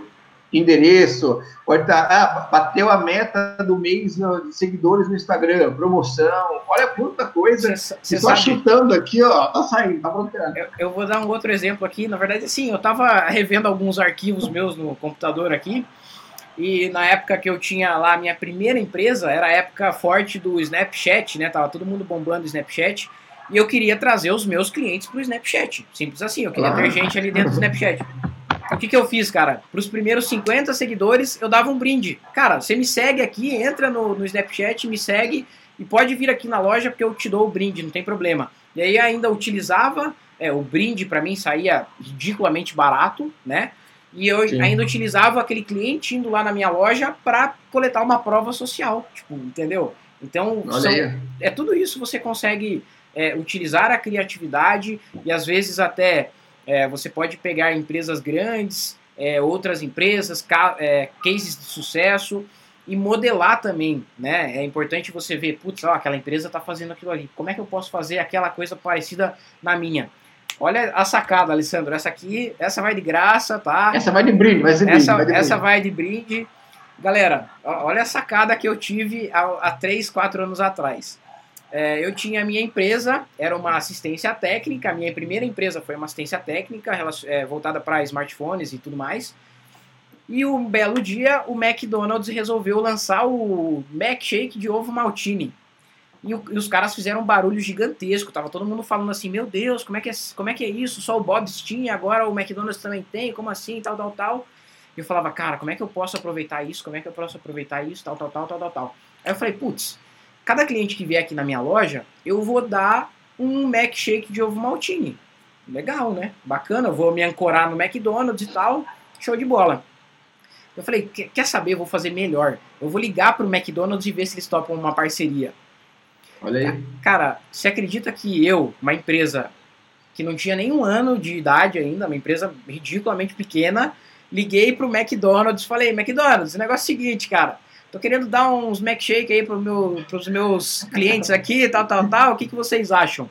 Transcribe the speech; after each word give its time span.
endereço, 0.53 1.41
pode 1.65 1.83
estar, 1.83 2.03
tá, 2.03 2.23
ah, 2.23 2.49
bateu 2.51 2.89
a 2.89 2.97
meta 2.97 3.57
do 3.65 3.77
mês 3.77 4.15
de 4.15 4.53
seguidores 4.53 5.07
no 5.07 5.15
Instagram, 5.15 5.73
promoção, 5.73 6.61
olha 6.67 6.87
quanta 6.87 7.25
coisa. 7.25 7.75
Você 7.75 8.19
só 8.19 8.35
sabe... 8.35 8.41
chutando 8.41 8.93
aqui, 8.93 9.23
ó, 9.23 9.47
tá 9.47 9.63
saindo, 9.63 10.01
tá 10.01 10.09
bloqueando. 10.09 10.57
Eu, 10.57 10.67
eu, 10.77 10.89
vou 10.91 11.07
dar 11.07 11.25
um 11.25 11.29
outro 11.29 11.51
exemplo 11.51 11.85
aqui, 11.85 12.07
na 12.07 12.17
verdade, 12.17 12.49
sim, 12.49 12.69
eu 12.71 12.77
tava 12.77 13.07
revendo 13.27 13.67
alguns 13.67 13.97
arquivos 13.97 14.49
meus 14.49 14.75
no 14.75 14.95
computador 14.95 15.53
aqui, 15.53 15.85
e 16.61 16.89
na 16.89 17.03
época 17.05 17.37
que 17.37 17.49
eu 17.49 17.57
tinha 17.57 17.97
lá 17.97 18.13
a 18.13 18.17
minha 18.17 18.35
primeira 18.35 18.77
empresa, 18.77 19.31
era 19.31 19.47
a 19.47 19.51
época 19.51 19.91
forte 19.91 20.37
do 20.37 20.61
Snapchat, 20.61 21.39
né, 21.39 21.49
tava 21.49 21.67
todo 21.69 21.85
mundo 21.85 22.03
bombando 22.03 22.43
o 22.43 22.45
Snapchat, 22.45 23.09
e 23.49 23.57
eu 23.57 23.67
queria 23.67 23.97
trazer 23.97 24.31
os 24.31 24.45
meus 24.45 24.69
clientes 24.69 25.07
pro 25.07 25.19
Snapchat, 25.19 25.85
simples 25.91 26.21
assim, 26.21 26.45
eu 26.45 26.51
queria 26.51 26.71
ter 26.73 26.91
gente 26.91 27.17
ali 27.17 27.31
dentro 27.31 27.49
do 27.49 27.53
Snapchat. 27.53 28.05
O 28.71 28.77
que, 28.77 28.87
que 28.87 28.95
eu 28.95 29.05
fiz, 29.07 29.29
cara? 29.29 29.61
Para 29.71 29.79
os 29.79 29.87
primeiros 29.87 30.29
50 30.29 30.73
seguidores, 30.73 31.41
eu 31.41 31.49
dava 31.49 31.69
um 31.69 31.77
brinde. 31.77 32.19
Cara, 32.33 32.61
você 32.61 32.73
me 32.75 32.85
segue 32.85 33.21
aqui, 33.21 33.53
entra 33.53 33.89
no, 33.89 34.15
no 34.15 34.25
Snapchat, 34.25 34.87
me 34.87 34.97
segue 34.97 35.45
e 35.77 35.83
pode 35.83 36.15
vir 36.15 36.29
aqui 36.29 36.47
na 36.47 36.59
loja 36.59 36.89
porque 36.89 37.03
eu 37.03 37.13
te 37.13 37.27
dou 37.27 37.47
o 37.47 37.49
brinde, 37.49 37.83
não 37.83 37.89
tem 37.89 38.03
problema. 38.03 38.49
E 38.75 38.81
aí 38.81 38.97
ainda 38.97 39.29
utilizava, 39.29 40.15
é, 40.39 40.53
o 40.53 40.61
brinde 40.61 41.05
para 41.05 41.21
mim 41.21 41.35
saía 41.35 41.85
ridiculamente 41.99 42.73
barato, 42.73 43.33
né? 43.45 43.71
E 44.13 44.27
eu 44.27 44.47
Sim. 44.47 44.61
ainda 44.61 44.83
utilizava 44.83 45.39
aquele 45.39 45.63
cliente 45.63 46.15
indo 46.15 46.29
lá 46.29 46.43
na 46.43 46.51
minha 46.51 46.69
loja 46.69 47.15
para 47.23 47.55
coletar 47.71 48.01
uma 48.01 48.19
prova 48.19 48.51
social, 48.51 49.09
tipo, 49.13 49.33
entendeu? 49.35 49.93
Então, 50.21 50.63
são, 50.71 50.91
é 51.39 51.49
tudo 51.49 51.73
isso 51.73 51.99
você 51.99 52.19
consegue 52.19 52.83
é, 53.15 53.35
utilizar 53.35 53.91
a 53.91 53.97
criatividade 53.97 54.99
e 55.25 55.31
às 55.31 55.45
vezes 55.45 55.79
até 55.79 56.31
é, 56.67 56.87
você 56.87 57.09
pode 57.09 57.37
pegar 57.37 57.73
empresas 57.73 58.19
grandes, 58.19 58.97
é, 59.17 59.41
outras 59.41 59.81
empresas, 59.81 60.41
ca 60.41 60.75
é, 60.79 61.09
cases 61.23 61.57
de 61.57 61.63
sucesso 61.63 62.45
e 62.87 62.95
modelar 62.95 63.61
também, 63.61 64.05
né? 64.17 64.57
É 64.57 64.63
importante 64.63 65.11
você 65.11 65.37
ver, 65.37 65.59
putz, 65.61 65.83
ó, 65.83 65.93
aquela 65.93 66.15
empresa 66.15 66.47
está 66.47 66.59
fazendo 66.59 66.91
aquilo 66.91 67.11
ali. 67.11 67.29
Como 67.35 67.49
é 67.49 67.53
que 67.53 67.59
eu 67.59 67.65
posso 67.65 67.91
fazer 67.91 68.19
aquela 68.19 68.49
coisa 68.49 68.75
parecida 68.75 69.37
na 69.61 69.75
minha? 69.75 70.09
Olha 70.61 70.91
a 70.93 71.03
sacada, 71.03 71.51
Alessandro. 71.51 71.91
Essa 71.91 72.09
aqui, 72.09 72.53
essa 72.59 72.83
vai 72.83 72.93
de 72.93 73.01
graça, 73.01 73.57
tá? 73.57 73.93
Essa 73.95 74.11
vai 74.11 74.23
de 74.23 74.31
brinde, 74.31 74.61
vai 74.61 74.73
de 74.75 74.85
brinde. 74.85 74.97
Essa, 74.97 75.15
vai 75.15 75.25
de, 75.25 75.33
essa 75.33 75.57
vai 75.57 75.81
de 75.81 75.89
brinde. 75.89 76.47
Galera, 76.99 77.49
olha 77.63 78.03
a 78.03 78.05
sacada 78.05 78.55
que 78.55 78.69
eu 78.69 78.77
tive 78.77 79.31
há, 79.33 79.41
há 79.59 79.71
3, 79.71 80.07
4 80.11 80.43
anos 80.43 80.61
atrás. 80.61 81.19
É, 81.71 82.05
eu 82.05 82.13
tinha 82.13 82.43
a 82.43 82.45
minha 82.45 82.61
empresa, 82.61 83.23
era 83.39 83.57
uma 83.57 83.75
assistência 83.75 84.31
técnica, 84.35 84.91
a 84.91 84.93
minha 84.93 85.11
primeira 85.11 85.43
empresa 85.43 85.81
foi 85.81 85.95
uma 85.95 86.05
assistência 86.05 86.37
técnica 86.37 86.91
é, 87.25 87.43
voltada 87.43 87.79
para 87.79 88.03
smartphones 88.03 88.71
e 88.71 88.77
tudo 88.77 88.95
mais. 88.95 89.33
E 90.29 90.45
um 90.45 90.63
belo 90.63 91.01
dia, 91.01 91.43
o 91.47 91.55
McDonald's 91.55 92.27
resolveu 92.27 92.79
lançar 92.79 93.25
o 93.25 93.83
Mac 93.89 94.21
Shake 94.21 94.59
de 94.59 94.69
ovo 94.69 94.91
maltine. 94.91 95.51
E, 96.23 96.35
o, 96.35 96.43
e, 96.51 96.57
os 96.57 96.67
caras 96.67 96.93
fizeram 96.93 97.21
um 97.21 97.25
barulho 97.25 97.59
gigantesco, 97.59 98.31
tava 98.31 98.49
todo 98.49 98.65
mundo 98.65 98.83
falando 98.83 99.09
assim, 99.09 99.29
meu 99.29 99.45
Deus, 99.45 99.83
como 99.83 99.97
é 99.97 100.01
que 100.01 100.09
é, 100.09 100.13
como 100.35 100.49
é, 100.49 100.53
que 100.53 100.63
é 100.63 100.69
isso? 100.69 101.01
Só 101.01 101.17
o 101.17 101.23
Bob's 101.23 101.61
tinha, 101.61 101.93
agora 101.93 102.27
o 102.27 102.39
McDonald's 102.39 102.81
também 102.81 103.05
tem, 103.11 103.33
como 103.33 103.49
assim, 103.49 103.81
tal, 103.81 103.97
tal, 103.97 104.11
tal. 104.11 104.47
E 104.95 104.99
eu 104.99 105.05
falava, 105.05 105.31
cara, 105.31 105.57
como 105.57 105.71
é 105.71 105.75
que 105.75 105.81
eu 105.81 105.87
posso 105.87 106.17
aproveitar 106.17 106.63
isso? 106.63 106.83
Como 106.83 106.95
é 106.95 107.01
que 107.01 107.07
eu 107.07 107.11
posso 107.11 107.37
aproveitar 107.37 107.81
isso? 107.83 108.03
Tal, 108.03 108.15
tal, 108.15 108.29
tal, 108.29 108.45
tal, 108.45 108.59
tal, 108.59 108.71
tal. 108.71 108.95
Aí 109.25 109.31
eu 109.31 109.35
falei, 109.35 109.53
putz, 109.53 109.97
cada 110.45 110.65
cliente 110.65 110.95
que 110.95 111.05
vier 111.05 111.23
aqui 111.23 111.33
na 111.33 111.43
minha 111.43 111.61
loja, 111.61 112.05
eu 112.25 112.41
vou 112.41 112.61
dar 112.61 113.11
um 113.39 113.65
Mac 113.67 113.93
Shake 113.93 114.31
de 114.31 114.43
ovo 114.43 114.59
maltine. 114.59 115.17
Legal, 115.67 116.11
né? 116.11 116.33
Bacana, 116.43 116.89
eu 116.89 116.93
vou 116.93 117.11
me 117.11 117.23
ancorar 117.23 117.69
no 117.69 117.81
McDonald's 117.81 118.47
e 118.47 118.51
tal, 118.51 118.85
show 119.19 119.35
de 119.35 119.45
bola. 119.45 119.83
Eu 120.75 120.83
falei, 120.83 121.03
quer 121.07 121.45
saber, 121.45 121.73
eu 121.73 121.77
vou 121.77 121.87
fazer 121.87 122.11
melhor. 122.11 122.57
Eu 122.79 122.89
vou 122.89 122.99
ligar 122.99 123.35
pro 123.35 123.45
McDonald's 123.45 124.05
e 124.05 124.11
ver 124.11 124.25
se 124.25 124.35
eles 124.35 124.47
topam 124.47 124.75
uma 124.75 124.93
parceria. 124.93 125.53
Olha 126.41 126.71
aí. 126.71 126.83
Cara, 127.01 127.39
você 127.51 127.67
acredita 127.67 128.11
que 128.11 128.45
eu, 128.45 128.73
uma 128.81 128.93
empresa 128.93 129.51
que 130.13 130.23
não 130.23 130.35
tinha 130.35 130.55
nenhum 130.55 130.83
ano 130.83 131.17
de 131.17 131.37
idade 131.37 131.77
ainda, 131.77 132.05
uma 132.05 132.15
empresa 132.15 132.53
ridiculamente 132.67 133.33
pequena, 133.33 133.93
liguei 134.31 134.73
pro 134.73 134.93
McDonald's 134.93 135.65
falei, 135.65 135.89
McDonald's, 135.89 136.55
o 136.55 136.57
negócio 136.57 136.91
é 136.91 136.95
o 136.95 136.97
seguinte, 136.97 137.29
cara, 137.29 137.59
Tô 137.91 137.99
querendo 137.99 138.25
dar 138.25 138.49
uns 138.49 138.79
milkshake 138.79 139.33
aí 139.33 139.43
pro 139.43 139.59
meu, 139.59 140.01
pros 140.07 140.25
meus 140.29 140.83
clientes 140.85 141.29
aqui, 141.29 141.67
tal, 141.67 141.85
tal, 141.85 142.07
tal. 142.07 142.33
O 142.33 142.35
que, 142.37 142.47
que 142.47 142.55
vocês 142.55 142.89
acham? 142.89 143.29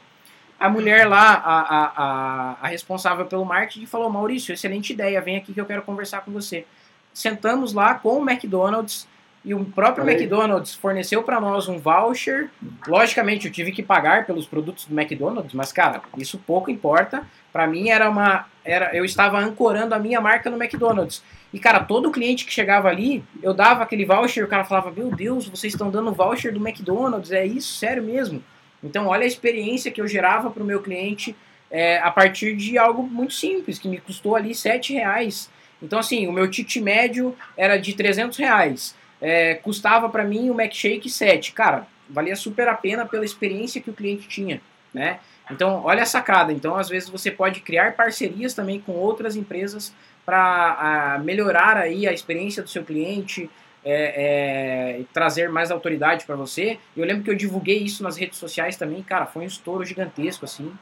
A 0.59 0.69
mulher 0.69 1.09
lá, 1.09 1.33
a, 1.33 1.61
a, 1.61 1.93
a, 1.97 2.57
a 2.61 2.67
responsável 2.67 3.25
pelo 3.25 3.45
marketing, 3.47 3.87
falou: 3.87 4.11
Maurício, 4.11 4.53
excelente 4.53 4.93
ideia, 4.93 5.21
vem 5.23 5.39
aqui 5.39 5.55
que 5.55 5.61
eu 5.61 5.65
quero 5.65 5.81
conversar 5.81 6.21
com 6.21 6.31
você. 6.31 6.67
Sentamos 7.15 7.73
lá 7.73 7.95
com 7.95 8.21
o 8.21 8.31
McDonald's 8.31 9.09
e 9.45 9.55
o 9.55 9.65
próprio 9.65 10.07
Aí. 10.07 10.15
McDonald's 10.15 10.75
forneceu 10.75 11.23
para 11.23 11.41
nós 11.41 11.69
um 11.69 11.79
voucher. 11.79 12.51
Logicamente, 12.87 13.47
eu 13.47 13.53
tive 13.53 13.73
que 13.73 13.83
pagar 13.83 14.27
pelos 14.27 14.47
produtos 14.47 14.85
do 14.85 14.99
McDonald's, 14.99 15.55
mas 15.55 15.73
cara, 15.73 16.03
isso 16.19 16.39
pouco 16.39 16.71
importa. 16.71 17.25
Para 17.53 17.67
mim 17.67 17.89
era 17.89 18.09
uma, 18.09 18.47
era, 18.65 18.95
eu 18.95 19.05
estava 19.05 19.39
ancorando 19.39 19.95
a 19.95 19.99
minha 19.99 20.21
marca 20.21 20.51
no 20.51 20.63
McDonald's. 20.63 21.23
E, 21.53 21.59
cara, 21.59 21.81
todo 21.81 22.13
cliente 22.13 22.45
que 22.45 22.53
chegava 22.53 22.89
ali, 22.89 23.25
eu 23.43 23.53
dava 23.53 23.83
aquele 23.83 24.05
voucher, 24.05 24.45
o 24.45 24.49
cara 24.49 24.63
falava, 24.63 24.91
meu 24.91 25.11
Deus, 25.11 25.49
vocês 25.49 25.73
estão 25.73 25.91
dando 25.91 26.13
voucher 26.13 26.53
do 26.53 26.61
McDonald's, 26.61 27.33
é 27.33 27.45
isso? 27.45 27.75
Sério 27.75 28.03
mesmo? 28.03 28.43
Então, 28.85 29.09
olha 29.09 29.25
a 29.25 29.27
experiência 29.27 29.91
que 29.91 30.01
eu 30.01 30.07
gerava 30.07 30.51
para 30.51 30.63
o 30.63 30.67
meu 30.67 30.81
cliente 30.81 31.35
é, 31.71 31.99
a 31.99 32.11
partir 32.11 32.57
de 32.57 32.79
algo 32.79 33.03
muito 33.03 33.35
simples, 33.35 33.79
que 33.79 33.89
me 33.89 33.99
custou 33.99 34.37
ali 34.37 34.55
7 34.55 34.93
reais. 34.93 35.51
Então, 35.83 35.99
assim, 35.99 36.27
o 36.29 36.33
meu 36.33 36.49
ticket 36.49 36.77
médio 36.83 37.35
era 37.57 37.77
de 37.79 37.95
300 37.95 38.39
reais. 38.39 38.95
É, 39.21 39.55
custava 39.57 40.09
para 40.09 40.25
mim 40.25 40.51
o 40.51 40.61
McShake 40.61 41.11
7. 41.11 41.53
Cara, 41.53 41.87
valia 42.09 42.37
super 42.37 42.69
a 42.69 42.75
pena 42.75 43.05
pela 43.07 43.25
experiência 43.25 43.81
que 43.81 43.91
o 43.91 43.95
cliente 43.95 44.29
tinha, 44.29 44.61
né? 44.93 45.21
Então, 45.51 45.83
olha 45.85 46.03
a 46.03 46.07
sacada. 46.07 46.53
Então, 46.53 46.77
às 46.77 46.89
vezes 46.89 47.09
você 47.09 47.31
pode 47.31 47.61
criar 47.61 47.95
parcerias 47.95 48.55
também 48.55 48.81
com 48.81 48.93
outras 48.93 49.37
empresas 49.37 49.93
para 50.25 51.21
melhorar 51.25 51.77
aí 51.77 52.07
a 52.07 52.13
experiência 52.13 52.63
do 52.63 52.69
seu 52.69 52.85
cliente, 52.85 53.51
é, 53.85 55.01
é, 55.01 55.05
trazer 55.13 55.49
mais 55.49 55.71
autoridade 55.71 56.25
para 56.25 56.37
você. 56.37 56.79
Eu 56.97 57.05
lembro 57.05 57.25
que 57.25 57.31
eu 57.31 57.35
divulguei 57.35 57.79
isso 57.79 58.03
nas 58.03 58.17
redes 58.17 58.39
sociais 58.39 58.77
também, 58.77 59.03
cara, 59.03 59.27
foi 59.27 59.43
um 59.43 59.47
estouro 59.47 59.85
gigantesco 59.85 60.45
assim. 60.45 60.73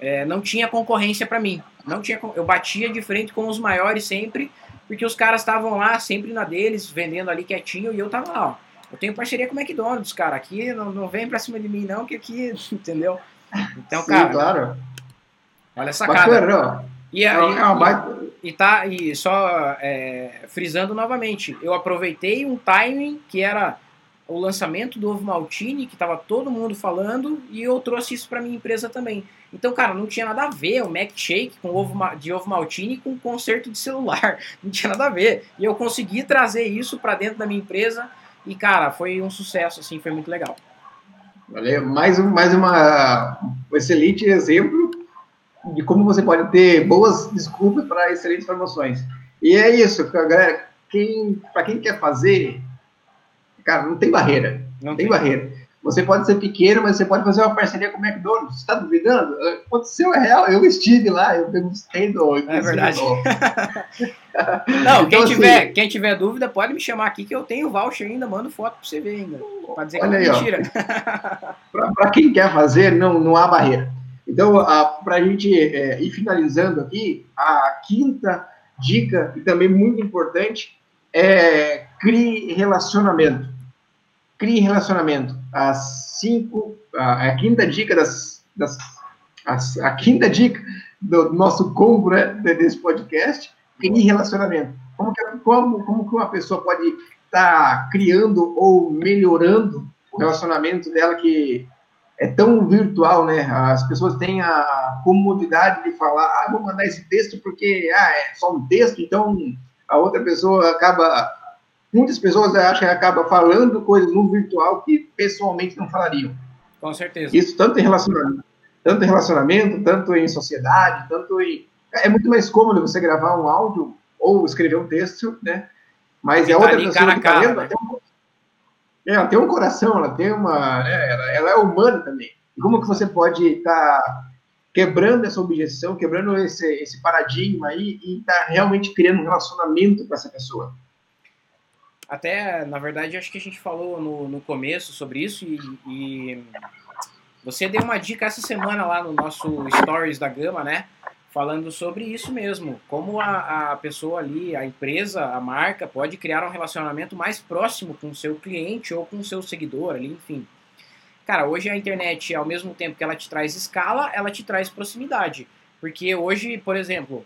É, 0.00 0.24
não 0.24 0.40
tinha 0.40 0.68
concorrência 0.68 1.26
para 1.26 1.40
mim, 1.40 1.60
não 1.84 2.00
tinha, 2.00 2.20
eu 2.36 2.44
batia 2.44 2.88
de 2.88 3.02
frente 3.02 3.32
com 3.32 3.48
os 3.48 3.58
maiores 3.58 4.04
sempre, 4.04 4.50
porque 4.88 5.04
os 5.06 5.14
caras 5.14 5.42
estavam 5.42 5.76
lá 5.76 6.00
sempre 6.00 6.32
na 6.32 6.42
deles, 6.42 6.90
vendendo 6.90 7.30
ali 7.30 7.44
quietinho 7.44 7.92
e 7.92 7.98
eu 7.98 8.10
tava 8.10 8.32
lá, 8.32 8.48
ó. 8.48 8.54
Eu 8.90 8.96
tenho 8.96 9.14
parceria 9.14 9.46
com 9.46 9.54
o 9.54 9.60
McDonald's, 9.60 10.14
cara. 10.14 10.34
Aqui 10.34 10.72
não, 10.72 10.90
não 10.90 11.08
vem 11.08 11.28
pra 11.28 11.38
cima 11.38 11.60
de 11.60 11.68
mim, 11.68 11.84
não, 11.84 12.06
que 12.06 12.16
aqui, 12.16 12.52
entendeu? 12.72 13.20
Então, 13.76 14.02
Sim, 14.02 14.08
cara. 14.10 14.28
Claro. 14.30 14.76
Olha 15.76 15.90
essa 15.90 16.06
cara. 16.06 16.84
E, 17.12 17.24
aí, 17.24 17.36
é 17.36 17.62
uma 17.62 17.74
baita 17.74 18.18
e 18.42 18.52
tá 18.52 18.86
e 18.86 19.14
só 19.16 19.76
é, 19.80 20.42
frisando 20.48 20.94
novamente, 20.94 21.56
eu 21.62 21.74
aproveitei 21.74 22.44
um 22.44 22.56
timing 22.56 23.20
que 23.28 23.42
era 23.42 23.78
o 24.28 24.38
lançamento 24.38 24.98
do 24.98 25.10
ovo 25.10 25.24
maltine 25.24 25.86
que 25.86 25.94
estava 25.94 26.14
todo 26.14 26.50
mundo 26.50 26.74
falando 26.74 27.42
e 27.50 27.62
eu 27.62 27.80
trouxe 27.80 28.12
isso 28.12 28.28
para 28.28 28.42
minha 28.42 28.56
empresa 28.56 28.88
também. 28.88 29.24
Então, 29.50 29.72
cara, 29.72 29.94
não 29.94 30.06
tinha 30.06 30.26
nada 30.26 30.42
a 30.42 30.50
ver 30.50 30.82
o 30.82 30.90
Mac 30.90 31.12
Shake 31.16 31.54
com 31.62 31.74
ovo 31.74 31.98
de 32.16 32.30
ovo 32.30 32.48
maltine 32.48 32.98
com 32.98 33.18
conserto 33.18 33.70
de 33.70 33.78
celular, 33.78 34.38
não 34.62 34.70
tinha 34.70 34.90
nada 34.90 35.06
a 35.06 35.10
ver. 35.10 35.46
E 35.58 35.64
eu 35.64 35.74
consegui 35.74 36.22
trazer 36.22 36.64
isso 36.64 36.98
para 36.98 37.14
dentro 37.14 37.38
da 37.38 37.46
minha 37.46 37.60
empresa 37.60 38.10
e, 38.44 38.54
cara, 38.54 38.90
foi 38.90 39.22
um 39.22 39.30
sucesso, 39.30 39.80
assim, 39.80 39.98
foi 39.98 40.12
muito 40.12 40.30
legal. 40.30 40.54
Valeu, 41.48 41.86
mais 41.86 42.18
um, 42.18 42.28
mais 42.28 42.52
uma 42.52 43.38
um 43.72 43.76
excelente 43.76 44.26
exemplo 44.26 44.90
de 45.74 45.82
como 45.82 46.04
você 46.04 46.20
pode 46.20 46.50
ter 46.50 46.86
boas 46.86 47.30
desculpas 47.32 47.86
para 47.86 48.12
excelentes 48.12 48.44
promoções. 48.44 49.02
E 49.40 49.56
é 49.56 49.74
isso, 49.74 50.06
galera. 50.10 50.68
Quem, 50.90 51.40
para 51.52 51.64
quem 51.64 51.78
quer 51.78 51.98
fazer, 51.98 52.62
cara, 53.68 53.82
não 53.82 53.98
tem 53.98 54.10
barreira. 54.10 54.62
Não 54.82 54.96
tem, 54.96 55.06
tem 55.06 55.08
barreira. 55.08 55.52
Você 55.82 56.02
pode 56.02 56.24
ser 56.24 56.36
pequeno, 56.36 56.82
mas 56.82 56.96
você 56.96 57.04
pode 57.04 57.22
fazer 57.22 57.42
uma 57.42 57.54
parceria 57.54 57.90
com 57.90 58.00
o 58.00 58.04
McDonald's. 58.04 58.56
Você 58.56 58.60
está 58.60 58.74
duvidando? 58.74 59.36
Aconteceu, 59.66 60.14
é 60.14 60.18
real. 60.18 60.46
Eu 60.48 60.64
estive 60.64 61.10
lá, 61.10 61.36
eu 61.36 61.50
gostei 61.62 62.12
do. 62.12 62.36
É 62.36 62.60
verdade. 62.60 62.98
não, 64.84 65.04
então, 65.04 65.08
quem, 65.08 65.22
assim, 65.22 65.34
tiver, 65.34 65.66
quem 65.68 65.88
tiver 65.88 66.16
dúvida, 66.16 66.48
pode 66.48 66.72
me 66.72 66.80
chamar 66.80 67.06
aqui 67.06 67.24
que 67.24 67.34
eu 67.34 67.42
tenho 67.42 67.70
voucher 67.70 68.06
ainda, 68.06 68.26
mando 68.26 68.50
foto 68.50 68.78
para 68.78 68.88
você 68.88 69.00
ver 69.00 69.16
ainda. 69.16 69.38
Para 69.74 69.84
dizer 69.84 69.98
que 70.00 70.06
é 70.06 70.08
mentira. 70.08 70.62
Para 71.70 72.10
quem 72.10 72.32
quer 72.32 72.52
fazer, 72.52 72.92
não, 72.92 73.20
não 73.20 73.36
há 73.36 73.46
barreira. 73.46 73.92
Então, 74.26 74.52
para 75.04 75.16
a 75.16 75.22
gente 75.22 75.58
é, 75.58 76.02
ir 76.02 76.10
finalizando 76.10 76.80
aqui, 76.80 77.26
a 77.36 77.80
quinta 77.86 78.46
dica, 78.78 79.32
e 79.36 79.40
também 79.40 79.68
muito 79.68 80.02
importante, 80.02 80.78
é 81.12 81.86
crie 82.00 82.52
relacionamento. 82.52 83.47
Crie 84.38 84.60
relacionamento. 84.60 85.36
As 85.52 86.18
cinco, 86.20 86.76
a, 86.96 87.28
a 87.28 87.36
quinta 87.36 87.66
dica 87.66 87.94
das, 87.94 88.44
das 88.56 88.78
as, 89.46 89.78
a 89.78 89.92
quinta 89.96 90.28
dica 90.28 90.60
do 91.00 91.32
nosso 91.32 91.72
combo 91.74 92.10
né, 92.10 92.26
desse 92.42 92.76
podcast, 92.78 93.50
crie 93.78 94.04
relacionamento. 94.04 94.72
Como 94.96 95.12
que, 95.12 95.24
como, 95.44 95.84
como 95.84 96.08
que 96.08 96.14
uma 96.14 96.28
pessoa 96.28 96.62
pode 96.62 96.86
estar 97.26 97.84
tá 97.84 97.88
criando 97.90 98.54
ou 98.58 98.90
melhorando 98.90 99.88
o 100.12 100.18
relacionamento 100.18 100.92
dela 100.92 101.14
que 101.14 101.68
é 102.18 102.26
tão 102.26 102.66
virtual, 102.66 103.24
né? 103.24 103.42
As 103.42 103.86
pessoas 103.86 104.16
têm 104.16 104.40
a 104.40 105.00
comodidade 105.04 105.84
de 105.84 105.92
falar, 105.92 106.24
ah, 106.24 106.48
vou 106.50 106.60
mandar 106.60 106.84
esse 106.84 107.08
texto 107.08 107.38
porque 107.42 107.88
ah, 107.94 108.10
é 108.10 108.34
só 108.34 108.52
um 108.52 108.66
texto, 108.66 109.00
então 109.00 109.36
a 109.88 109.96
outra 109.96 110.22
pessoa 110.22 110.70
acaba. 110.70 111.37
Muitas 111.92 112.18
pessoas 112.18 112.54
acham 112.54 112.80
que 112.80 112.94
acaba 112.94 113.28
falando 113.28 113.80
coisas 113.82 114.12
no 114.12 114.30
virtual 114.30 114.82
que 114.82 115.10
pessoalmente 115.16 115.76
não 115.76 115.88
falariam. 115.88 116.34
Com 116.80 116.92
certeza. 116.92 117.36
Isso 117.36 117.56
tanto 117.56 117.78
em 117.78 117.82
relacionamento, 117.82 118.44
tanto 118.84 119.02
em 119.02 119.06
relacionamento, 119.06 119.84
tanto 119.84 120.14
em 120.14 120.28
sociedade, 120.28 121.08
tanto 121.08 121.40
em. 121.40 121.66
É 121.92 122.08
muito 122.08 122.28
mais 122.28 122.50
cômodo 122.50 122.82
você 122.82 123.00
gravar 123.00 123.40
um 123.40 123.48
áudio 123.48 123.96
ou 124.18 124.44
escrever 124.44 124.76
um 124.76 124.86
texto, 124.86 125.38
né? 125.42 125.68
Mas 126.22 126.48
é 126.48 126.56
outra 126.56 126.76
pessoa 126.76 126.92
cara 126.92 127.14
que 127.14 127.20
tá 127.20 127.38
lendo, 127.38 127.60
né? 127.60 127.68
É, 129.06 129.14
ela 129.14 129.26
tem 129.26 129.38
um 129.38 129.48
coração, 129.48 129.96
ela 129.96 130.10
tem 130.10 130.30
uma. 130.30 130.84
Né, 130.84 131.10
ela, 131.10 131.32
ela, 131.32 131.50
é 131.50 131.54
humana 131.56 132.00
também. 132.00 132.30
E 132.56 132.60
como 132.60 132.80
que 132.80 132.86
você 132.86 133.06
pode 133.06 133.46
estar 133.46 134.02
tá 134.02 134.28
quebrando 134.74 135.24
essa 135.24 135.40
objeção, 135.40 135.96
quebrando 135.96 136.36
esse, 136.36 136.66
esse 136.74 137.00
paradigma 137.00 137.68
aí 137.68 137.98
e 138.02 138.18
estar 138.18 138.34
tá 138.34 138.44
realmente 138.48 138.92
criando 138.92 139.20
um 139.20 139.24
relacionamento 139.24 140.06
com 140.06 140.14
essa 140.14 140.28
pessoa? 140.28 140.74
Até, 142.08 142.64
na 142.64 142.78
verdade, 142.78 143.16
acho 143.16 143.30
que 143.30 143.38
a 143.38 143.40
gente 143.40 143.60
falou 143.60 144.00
no, 144.00 144.28
no 144.28 144.40
começo 144.40 144.92
sobre 144.92 145.22
isso 145.22 145.44
e, 145.44 145.58
e 145.86 146.44
você 147.44 147.68
deu 147.68 147.82
uma 147.82 147.98
dica 147.98 148.26
essa 148.26 148.40
semana 148.40 148.86
lá 148.86 149.02
no 149.02 149.12
nosso 149.12 149.66
Stories 149.82 150.18
da 150.18 150.28
Gama, 150.28 150.64
né? 150.64 150.86
falando 151.30 151.70
sobre 151.70 152.04
isso 152.04 152.32
mesmo, 152.32 152.80
como 152.88 153.20
a, 153.20 153.72
a 153.72 153.76
pessoa 153.76 154.20
ali, 154.20 154.56
a 154.56 154.64
empresa, 154.64 155.24
a 155.24 155.40
marca 155.40 155.86
pode 155.86 156.16
criar 156.16 156.44
um 156.44 156.50
relacionamento 156.50 157.14
mais 157.14 157.38
próximo 157.38 157.94
com 157.94 158.10
o 158.10 158.14
seu 158.14 158.36
cliente 158.36 158.94
ou 158.94 159.04
com 159.04 159.18
o 159.18 159.24
seu 159.24 159.42
seguidor 159.42 159.94
ali, 159.94 160.08
enfim. 160.08 160.46
Cara, 161.26 161.46
hoje 161.46 161.68
a 161.68 161.76
internet, 161.76 162.34
ao 162.34 162.44
mesmo 162.44 162.74
tempo 162.74 162.96
que 162.96 163.04
ela 163.04 163.14
te 163.14 163.28
traz 163.28 163.54
escala, 163.54 164.10
ela 164.14 164.30
te 164.30 164.42
traz 164.42 164.70
proximidade. 164.70 165.46
Porque 165.80 166.14
hoje, 166.14 166.58
por 166.58 166.74
exemplo, 166.74 167.24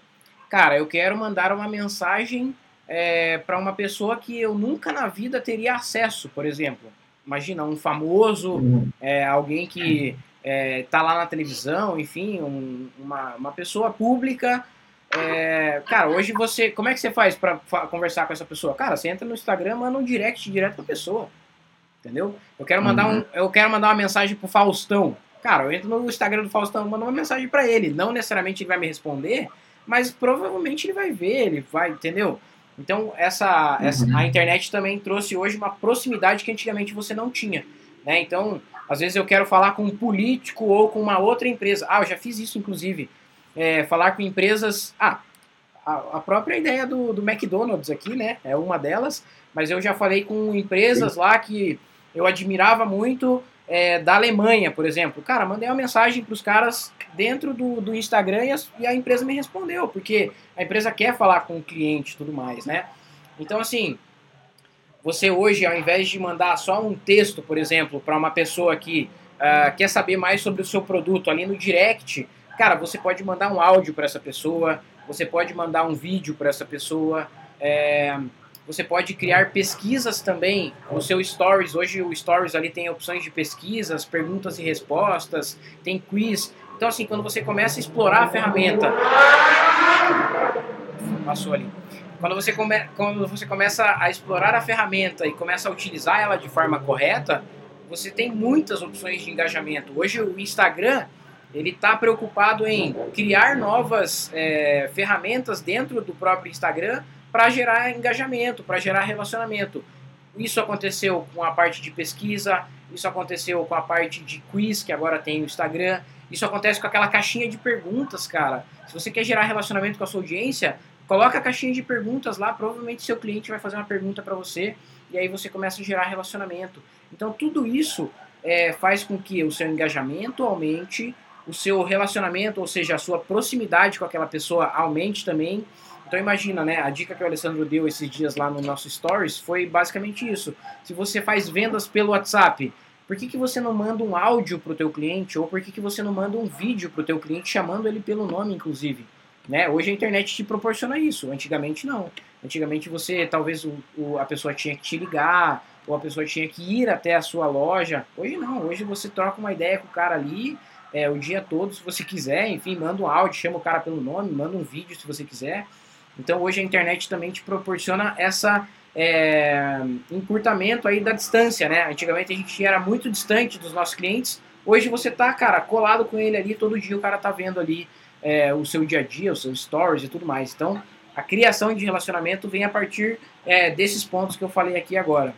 cara, 0.51 0.77
eu 0.77 0.87
quero 0.87 1.17
mandar 1.17 1.53
uma 1.53 1.69
mensagem 1.69 2.55
é, 2.89 3.39
para 3.39 3.59
uma 3.59 3.73
pessoa 3.73 4.17
que 4.17 4.41
eu 4.41 4.55
nunca 4.55 4.93
na 4.93 5.07
vida 5.07 5.41
teria 5.41 5.75
acesso, 5.75 6.29
por 6.29 6.45
exemplo. 6.45 6.91
Imagina, 7.27 7.65
um 7.65 7.77
famoso, 7.77 8.55
uhum. 8.55 8.89
é, 9.01 9.25
alguém 9.25 9.67
que 9.67 10.17
é, 10.43 10.85
tá 10.91 11.03
lá 11.03 11.15
na 11.15 11.27
televisão, 11.27 11.99
enfim, 11.99 12.41
um, 12.41 12.89
uma, 12.99 13.35
uma 13.37 13.53
pessoa 13.53 13.91
pública. 13.91 14.65
É, 15.17 15.83
cara, 15.87 16.09
hoje 16.09 16.33
você. 16.33 16.71
Como 16.71 16.89
é 16.89 16.95
que 16.95 17.01
você 17.01 17.11
faz 17.11 17.37
para 17.37 17.59
conversar 17.91 18.27
com 18.27 18.33
essa 18.33 18.45
pessoa? 18.45 18.75
Cara, 18.75 18.97
você 18.97 19.09
entra 19.09 19.27
no 19.27 19.35
Instagram, 19.35 19.77
manda 19.77 19.99
um 19.99 20.05
direct 20.05 20.51
direto 20.51 20.77
pra 20.77 20.85
pessoa. 20.85 21.29
Entendeu? 22.01 22.35
Eu 22.59 22.67
quero 22.67 22.83
mandar, 22.83 23.07
uhum. 23.07 23.19
um, 23.19 23.25
eu 23.33 23.49
quero 23.49 23.71
mandar 23.71 23.89
uma 23.89 23.95
mensagem 23.95 24.35
pro 24.35 24.49
Faustão. 24.49 25.17
Cara, 25.41 25.65
eu 25.65 25.73
entro 25.73 25.89
no 25.89 26.09
Instagram 26.09 26.43
do 26.43 26.51
Faustão, 26.51 26.89
mando 26.89 27.05
uma 27.05 27.13
mensagem 27.13 27.49
para 27.49 27.67
ele. 27.67 27.91
Não 27.91 28.13
necessariamente 28.13 28.63
ele 28.63 28.69
vai 28.69 28.79
me 28.79 28.87
responder, 28.89 29.49
mas 29.87 30.11
provavelmente 30.11 30.87
ele 30.87 30.93
vai 30.93 31.13
ver, 31.13 31.47
ele 31.47 31.65
vai, 31.71 31.91
entendeu? 31.91 32.41
Então, 32.79 33.13
essa, 33.17 33.79
uhum. 33.81 33.87
essa 33.87 34.17
a 34.17 34.27
internet 34.27 34.71
também 34.71 34.99
trouxe 34.99 35.37
hoje 35.37 35.57
uma 35.57 35.71
proximidade 35.71 36.45
que 36.45 36.51
antigamente 36.51 36.95
você 36.95 37.15
não 37.15 37.31
tinha. 37.31 37.65
Né? 38.05 38.21
Então, 38.21 38.61
às 38.89 39.01
vezes 39.01 39.17
eu 39.17 39.25
quero 39.25 39.47
falar 39.47 39.73
com 39.73 39.85
um 39.85 39.97
político 39.97 40.65
ou 40.65 40.89
com 40.89 41.01
uma 41.01 41.19
outra 41.19 41.49
empresa. 41.49 41.87
Ah, 41.89 42.01
eu 42.01 42.07
já 42.07 42.17
fiz 42.17 42.39
isso, 42.39 42.59
inclusive. 42.59 43.09
É, 43.55 43.85
falar 43.85 44.13
com 44.13 44.23
empresas. 44.23 44.95
Ah, 44.99 45.21
a, 45.85 45.95
a, 45.95 46.21
própria 46.21 46.57
ideia 46.57 46.87
do, 46.87 47.13
do 47.13 47.29
McDonald's 47.29 47.91
aqui, 47.91 48.17
né? 48.17 48.39
É 48.45 48.57
uma 48.57 48.79
delas. 48.79 49.25
Mas 49.55 49.71
eu 49.71 49.81
já 49.81 49.95
falei 49.95 50.25
com 50.25 50.55
empresas 50.55 51.17
lá 51.17 51.39
que 51.39 51.79
eu 52.15 52.27
admirava 52.27 52.85
muito 52.85 53.43
é, 53.73 53.99
da 53.99 54.17
Alemanha, 54.17 54.71
por 54.71 54.85
exemplo. 54.85 55.23
Cara, 55.23 55.47
mandei 55.47 55.67
uma 55.67 55.75
mensagem 55.75 56.23
para 56.23 56.35
os 56.35 56.43
caras 56.43 56.93
dentro 57.15 57.55
do, 57.55 57.81
do 57.81 57.95
Instagram 57.95 58.45
e 58.45 58.53
a, 58.53 58.57
e 58.81 58.87
a 58.87 58.95
empresa 58.95 59.25
me 59.25 59.35
respondeu, 59.35 59.89
porque 59.89 60.31
a 60.55 60.63
empresa 60.63 60.91
quer 60.93 61.17
falar 61.17 61.41
com 61.41 61.57
o 61.57 61.63
cliente 61.63 62.13
e 62.13 62.17
tudo 62.19 62.35
mais, 62.35 62.67
né? 62.67 62.85
Então, 63.41 63.59
assim, 63.59 63.99
você 65.03 65.31
hoje, 65.31 65.65
ao 65.65 65.75
invés 65.75 66.11
de 66.11 66.19
mandar 66.19 66.55
só 66.59 66.87
um 66.87 66.95
texto, 66.95 67.41
por 67.41 67.57
exemplo, 67.57 67.99
para 67.99 68.15
uma 68.15 68.31
pessoa 68.31 68.77
que 68.77 69.09
uh, 69.37 69.75
quer 69.75 69.89
saber 69.89 70.19
mais 70.19 70.43
sobre 70.43 70.61
o 70.61 70.67
seu 70.67 70.83
produto 70.83 71.31
ali 71.31 71.47
no 71.47 71.57
direct, 71.57 72.29
cara, 72.59 72.75
você 72.75 72.99
pode 72.99 73.25
mandar 73.25 73.51
um 73.51 73.59
áudio 73.59 73.95
para 73.95 74.05
essa 74.05 74.21
pessoa, 74.21 74.85
você 75.09 75.25
pode 75.25 75.55
mandar 75.55 75.85
um 75.85 75.95
vídeo 75.95 76.35
para 76.35 76.51
essa 76.51 76.67
pessoa, 76.67 77.27
é, 77.59 78.19
você 78.73 78.83
pode 78.83 79.13
criar 79.15 79.51
pesquisas 79.51 80.21
também 80.21 80.73
no 80.91 81.03
seu 81.03 81.23
Stories. 81.23 81.75
Hoje 81.75 82.01
o 82.01 82.15
Stories 82.15 82.55
ali 82.55 82.71
tem 82.71 82.89
opções 82.89 83.23
de 83.23 83.31
pesquisas, 83.31 84.05
perguntas 84.05 84.59
e 84.59 84.63
respostas, 84.63 85.59
tem 85.85 85.99
quiz. 85.99 86.55
Então 86.77 86.89
assim, 86.89 87.07
quando 87.07 87.23
você 87.23 87.43
começa 87.43 87.79
a 87.79 87.81
explorar 87.81 88.23
a 88.23 88.29
ferramenta, 88.29 88.91
passou 91.25 91.53
ali. 91.53 91.69
Quando 92.19 92.35
você, 92.35 92.53
come, 92.53 92.81
quando 92.97 93.27
você 93.27 93.45
começa 93.45 93.97
a 93.99 94.09
explorar 94.09 94.55
a 94.55 94.61
ferramenta 94.61 95.27
e 95.27 95.33
começa 95.33 95.69
a 95.69 95.73
utilizar 95.73 96.21
ela 96.21 96.37
de 96.37 96.49
forma 96.49 96.79
correta, 96.79 97.45
você 97.91 98.11
tem 98.11 98.31
muitas 98.31 98.81
opções 98.81 99.23
de 99.23 99.31
engajamento. 99.31 99.93
Hoje 99.95 100.21
o 100.23 100.39
Instagram 100.39 101.05
ele 101.53 101.71
está 101.71 101.95
preocupado 101.97 102.67
em 102.67 102.95
criar 103.13 103.57
novas 103.57 104.31
é, 104.33 104.89
ferramentas 104.95 105.61
dentro 105.61 106.01
do 106.01 106.15
próprio 106.15 106.51
Instagram 106.51 107.03
para 107.33 107.49
gerar 107.49 107.91
engajamento, 107.91 108.63
para 108.63 108.79
gerar 108.79 109.01
relacionamento. 109.01 109.83
Isso 110.37 110.61
aconteceu 110.61 111.27
com 111.35 111.43
a 111.43 111.51
parte 111.51 111.83
de 111.83 111.91
pesquisa, 111.91 112.65
isso 112.93 113.09
aconteceu 113.09 113.65
com 113.65 113.75
a 113.75 113.83
parte 113.83 114.23
de 114.23 114.39
quiz 114.53 114.83
que 114.83 114.93
agora 114.93 115.19
tem 115.19 115.43
o 115.43 115.47
Instagram, 115.47 116.01
isso 116.31 116.45
acontece 116.45 116.81
com 116.81 116.87
aquela 116.87 117.09
caixinha 117.09 117.49
de 117.49 117.57
perguntas, 117.57 118.27
cara. 118.27 118.65
Se 118.87 118.95
você 118.95 119.11
quer 119.11 119.25
gerar 119.25 119.43
relacionamento 119.43 119.99
com 119.99 120.05
a 120.05 120.07
sua 120.07 120.21
audiência, 120.21 120.79
Coloca 121.13 121.37
a 121.37 121.41
caixinha 121.43 121.75
de 121.75 121.83
perguntas 121.83 122.39
lá, 122.39 122.55
provavelmente 122.55 123.03
seu 123.03 123.19
cliente 123.19 123.51
vai 123.51 123.59
fazer 123.59 123.77
uma 123.77 123.85
pergunta 123.85 124.23
para 124.23 124.35
você 124.35 124.75
e 125.11 125.19
aí 125.19 125.29
você 125.29 125.49
começa 125.49 125.83
a 125.83 125.85
gerar 125.85 126.05
relacionamento. 126.05 126.83
Então 127.13 127.31
tudo 127.33 127.67
isso 127.67 128.11
é, 128.43 128.73
faz 128.73 129.05
com 129.05 129.19
que 129.19 129.45
o 129.45 129.51
seu 129.51 129.69
engajamento 129.69 130.43
aumente, 130.43 131.15
o 131.47 131.53
seu 131.53 131.83
relacionamento, 131.83 132.61
ou 132.61 132.67
seja, 132.67 132.95
a 132.95 132.99
sua 132.99 133.19
proximidade 133.19 133.99
com 133.99 134.05
aquela 134.05 134.27
pessoa 134.27 134.67
aumente 134.69 135.23
também. 135.23 135.67
Então 136.13 136.21
imagina, 136.21 136.63
né? 136.63 136.79
A 136.79 136.91
dica 136.91 137.15
que 137.15 137.23
o 137.23 137.27
Alessandro 137.27 137.65
deu 137.65 137.89
esses 137.89 138.11
dias 138.11 138.37
lá 138.37 138.51
no 138.51 138.61
nosso 138.61 138.91
Stories 138.91 139.39
foi 139.39 139.65
basicamente 139.65 140.31
isso. 140.31 140.55
Se 140.85 140.93
você 140.93 141.23
faz 141.23 141.49
vendas 141.49 141.89
pelo 141.89 142.11
WhatsApp, 142.11 142.71
por 143.09 143.17
que, 143.17 143.27
que 143.27 143.39
você 143.39 143.63
não 143.63 143.73
manda 143.73 144.05
um 144.05 144.15
áudio 144.15 144.59
para 144.59 144.73
o 144.73 144.75
teu 144.75 144.91
cliente? 144.91 145.39
Ou 145.39 145.47
por 145.47 145.63
que, 145.63 145.73
que 145.73 145.81
você 145.81 146.03
não 146.03 146.13
manda 146.13 146.37
um 146.37 146.45
vídeo 146.45 146.91
para 146.91 147.01
o 147.01 147.05
teu 147.05 147.19
cliente 147.19 147.49
chamando 147.49 147.89
ele 147.89 147.99
pelo 147.99 148.27
nome, 148.27 148.53
inclusive? 148.53 149.07
Né? 149.49 149.71
Hoje 149.71 149.91
a 149.91 149.95
internet 149.95 150.37
te 150.37 150.45
proporciona 150.45 150.99
isso, 150.99 151.33
antigamente 151.33 151.87
não. 151.87 152.11
Antigamente 152.45 152.91
você, 152.91 153.27
talvez 153.27 153.65
o, 153.65 153.73
o, 153.97 154.19
a 154.19 154.27
pessoa 154.27 154.53
tinha 154.53 154.77
que 154.77 154.83
te 154.83 154.99
ligar, 154.99 155.67
ou 155.87 155.97
a 155.97 155.99
pessoa 155.99 156.27
tinha 156.27 156.47
que 156.47 156.63
ir 156.63 156.91
até 156.91 157.15
a 157.15 157.23
sua 157.23 157.47
loja. 157.47 158.05
Hoje 158.19 158.37
não, 158.37 158.67
hoje 158.67 158.85
você 158.85 159.09
troca 159.09 159.41
uma 159.41 159.51
ideia 159.51 159.79
com 159.79 159.87
o 159.87 159.91
cara 159.91 160.17
ali 160.17 160.59
é, 160.93 161.09
o 161.09 161.19
dia 161.19 161.41
todo, 161.41 161.75
se 161.75 161.83
você 161.83 162.05
quiser, 162.05 162.51
enfim, 162.51 162.77
manda 162.77 163.03
um 163.03 163.07
áudio, 163.07 163.41
chama 163.41 163.57
o 163.57 163.61
cara 163.61 163.81
pelo 163.81 163.99
nome, 163.99 164.31
manda 164.31 164.55
um 164.55 164.63
vídeo 164.63 164.95
se 164.95 165.07
você 165.07 165.25
quiser. 165.25 165.67
Então 166.19 166.43
hoje 166.43 166.61
a 166.61 166.65
internet 166.65 167.09
também 167.09 167.31
te 167.31 167.43
proporciona 167.43 168.15
essa 168.19 168.67
é, 168.95 169.81
encurtamento 170.11 170.87
aí 170.87 171.01
da 171.01 171.13
distância, 171.13 171.69
né? 171.69 171.91
Antigamente 171.91 172.33
a 172.33 172.37
gente 172.37 172.65
era 172.65 172.79
muito 172.79 173.11
distante 173.11 173.59
dos 173.59 173.73
nossos 173.73 173.95
clientes, 173.95 174.41
hoje 174.65 174.89
você 174.89 175.11
tá, 175.11 175.33
cara, 175.33 175.61
colado 175.61 176.05
com 176.05 176.19
ele 176.19 176.37
ali, 176.37 176.55
todo 176.55 176.79
dia 176.79 176.97
o 176.97 177.01
cara 177.01 177.19
tá 177.19 177.31
vendo 177.31 177.59
ali 177.59 177.89
é, 178.23 178.55
o 178.55 178.65
seu 178.65 178.85
dia 178.85 179.01
a 179.01 179.03
dia, 179.03 179.33
os 179.33 179.43
seus 179.43 179.63
stories 179.63 180.05
e 180.05 180.09
tudo 180.09 180.25
mais. 180.25 180.55
Então, 180.55 180.81
a 181.15 181.23
criação 181.23 181.75
de 181.75 181.85
relacionamento 181.85 182.49
vem 182.49 182.65
a 182.65 182.69
partir 182.69 183.19
é, 183.45 183.71
desses 183.71 184.05
pontos 184.05 184.37
que 184.37 184.45
eu 184.45 184.49
falei 184.49 184.77
aqui 184.77 184.97
agora. 184.97 185.35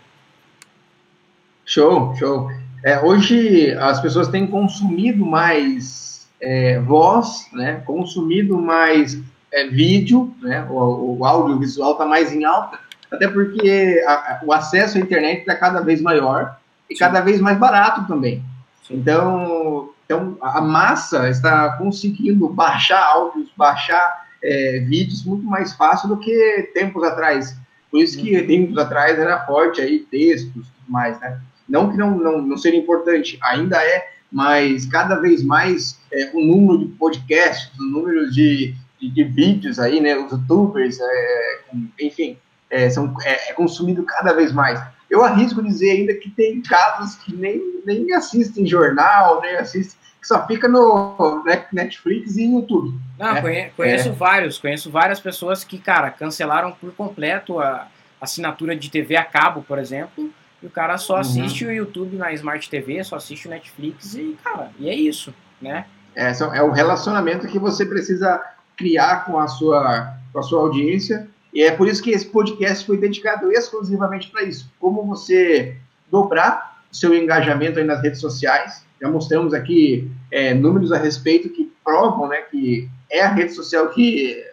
Show, 1.65 2.15
show. 2.17 2.51
É, 2.85 3.01
hoje 3.01 3.73
as 3.79 4.01
pessoas 4.01 4.29
têm 4.29 4.47
consumido 4.47 5.25
mais 5.25 6.29
é, 6.41 6.79
voz, 6.81 7.49
né? 7.53 7.83
Consumido 7.87 8.59
mais 8.59 9.19
é, 9.55 9.69
vídeo, 9.69 10.35
né? 10.43 10.67
O, 10.69 11.19
o 11.19 11.25
audiovisual 11.25 11.93
está 11.93 12.05
mais 12.05 12.33
em 12.33 12.45
alta, 12.45 12.79
até 13.11 13.29
porque 13.29 14.03
a, 14.07 14.41
o 14.45 14.53
acesso 14.53 14.99
à 14.99 15.01
internet 15.01 15.41
está 15.41 15.55
cada 15.55 15.81
vez 15.81 16.03
maior 16.03 16.59
e 16.91 16.95
Sim. 16.95 16.99
cada 16.99 17.21
vez 17.21 17.41
mais 17.41 17.57
barato 17.57 18.07
também. 18.09 18.43
Sim. 18.83 18.97
Então, 18.97 19.91
então, 20.05 20.37
a 20.43 20.61
massa 20.61 21.31
está 21.31 21.77
conseguindo 21.79 22.49
baixar 22.49 23.01
áudios, 23.01 23.49
baixar 23.57 24.27
é, 24.43 24.81
vídeos 24.81 25.25
muito 25.25 25.45
mais 25.45 25.73
fácil 25.73 26.09
do 26.09 26.19
que 26.19 26.71
tempos 26.75 27.03
atrás. 27.05 27.57
Por 27.91 28.01
isso 28.01 28.19
que 28.19 28.37
uhum. 28.37 28.47
tempos 28.47 28.77
atrás 28.77 29.19
era 29.19 29.47
forte 29.47 29.81
aí 29.81 30.01
textos 30.01 30.53
tudo 30.53 30.91
mais, 30.91 31.19
né? 31.21 31.41
Não 31.69 31.91
que 31.91 31.97
não, 31.97 32.19
não, 32.19 32.43
não 32.43 32.57
seja 32.59 32.77
importante, 32.77 33.39
ainda 33.41 33.83
é, 33.83 34.07
mas 34.31 34.85
cada 34.85 35.15
vez 35.15 35.43
mais 35.43 35.99
é, 36.13 36.31
o 36.35 36.41
número 36.41 36.79
de 36.81 36.87
podcasts, 36.97 37.71
o 37.79 37.85
número 37.85 38.31
de 38.31 38.75
de, 39.01 39.11
de 39.11 39.25
vídeos 39.25 39.79
aí, 39.79 40.01
né? 40.01 40.16
Os 40.16 40.33
youtubers, 40.33 40.99
é, 41.01 41.61
enfim, 42.01 42.39
é, 42.71 42.91
são, 42.91 43.15
é, 43.23 43.51
é, 43.51 43.53
consumido 43.53 44.05
cada 44.05 44.33
vez 44.33 44.53
mais. 44.53 44.83
Eu 45.11 45.23
arrisco 45.23 45.62
dizer 45.62 45.93
ainda 45.93 46.15
que 46.15 46.31
tem 46.31 46.61
casos 46.62 47.16
que 47.16 47.35
nem, 47.35 47.81
nem 47.85 48.12
assistem 48.12 48.66
jornal, 48.66 49.41
nem 49.41 49.57
assistem, 49.57 49.99
que 50.21 50.27
só 50.27 50.47
fica 50.47 50.66
no 50.66 51.45
Netflix 51.73 52.37
e 52.37 52.45
YouTube. 52.45 52.99
Não, 53.19 53.35
né? 53.35 53.71
conheço, 53.77 54.09
é. 54.09 54.12
vários, 54.12 54.59
conheço 54.59 54.91
várias 54.91 55.21
pessoas 55.21 55.62
que, 55.62 55.79
cara, 55.79 56.11
cancelaram 56.11 56.73
por 56.73 56.93
completo 56.93 57.61
a 57.61 57.87
assinatura 58.21 58.75
de 58.75 58.91
TV 58.91 59.16
a 59.16 59.25
cabo, 59.25 59.62
por 59.62 59.79
exemplo, 59.79 60.31
e 60.62 60.66
o 60.66 60.71
cara 60.71 60.97
só 60.97 61.15
uhum. 61.15 61.21
assiste 61.21 61.65
uhum. 61.65 61.71
o 61.71 61.75
YouTube 61.75 62.16
na 62.16 62.33
Smart 62.33 62.69
TV, 62.69 63.05
só 63.05 63.16
assiste 63.16 63.47
o 63.47 63.51
Netflix 63.51 64.15
e, 64.15 64.37
cara, 64.43 64.71
e 64.79 64.89
é 64.89 64.95
isso, 64.95 65.33
né? 65.61 65.85
É, 66.16 66.31
é 66.31 66.62
o 66.62 66.71
relacionamento 66.71 67.47
que 67.47 67.59
você 67.59 67.85
precisa 67.85 68.41
criar 68.77 69.25
com 69.25 69.39
a 69.39 69.47
sua, 69.47 70.15
com 70.33 70.39
a 70.39 70.43
sua 70.43 70.61
audiência 70.61 71.29
e 71.55 71.63
é 71.63 71.71
por 71.71 71.87
isso 71.87 72.03
que 72.03 72.11
esse 72.11 72.27
podcast 72.27 72.85
foi 72.85 72.99
dedicado 72.99 73.53
exclusivamente 73.53 74.29
para 74.29 74.43
isso. 74.43 74.69
Como 74.81 75.07
você 75.07 75.77
dobrar 76.11 76.75
seu 76.95 77.15
engajamento 77.15 77.79
aí 77.79 77.85
nas 77.85 78.03
redes 78.03 78.21
sociais. 78.21 78.85
Já 79.01 79.09
mostramos 79.09 79.53
aqui 79.53 80.11
é, 80.31 80.55
números 80.55 80.93
a 80.93 80.99
respeito 80.99 81.49
que 81.49 81.73
provam 81.85 82.29
né, 82.29 82.37
que 82.43 82.89
é 83.11 83.23
a 83.23 83.33
rede 83.33 83.53
social 83.53 83.89
que, 83.91 84.45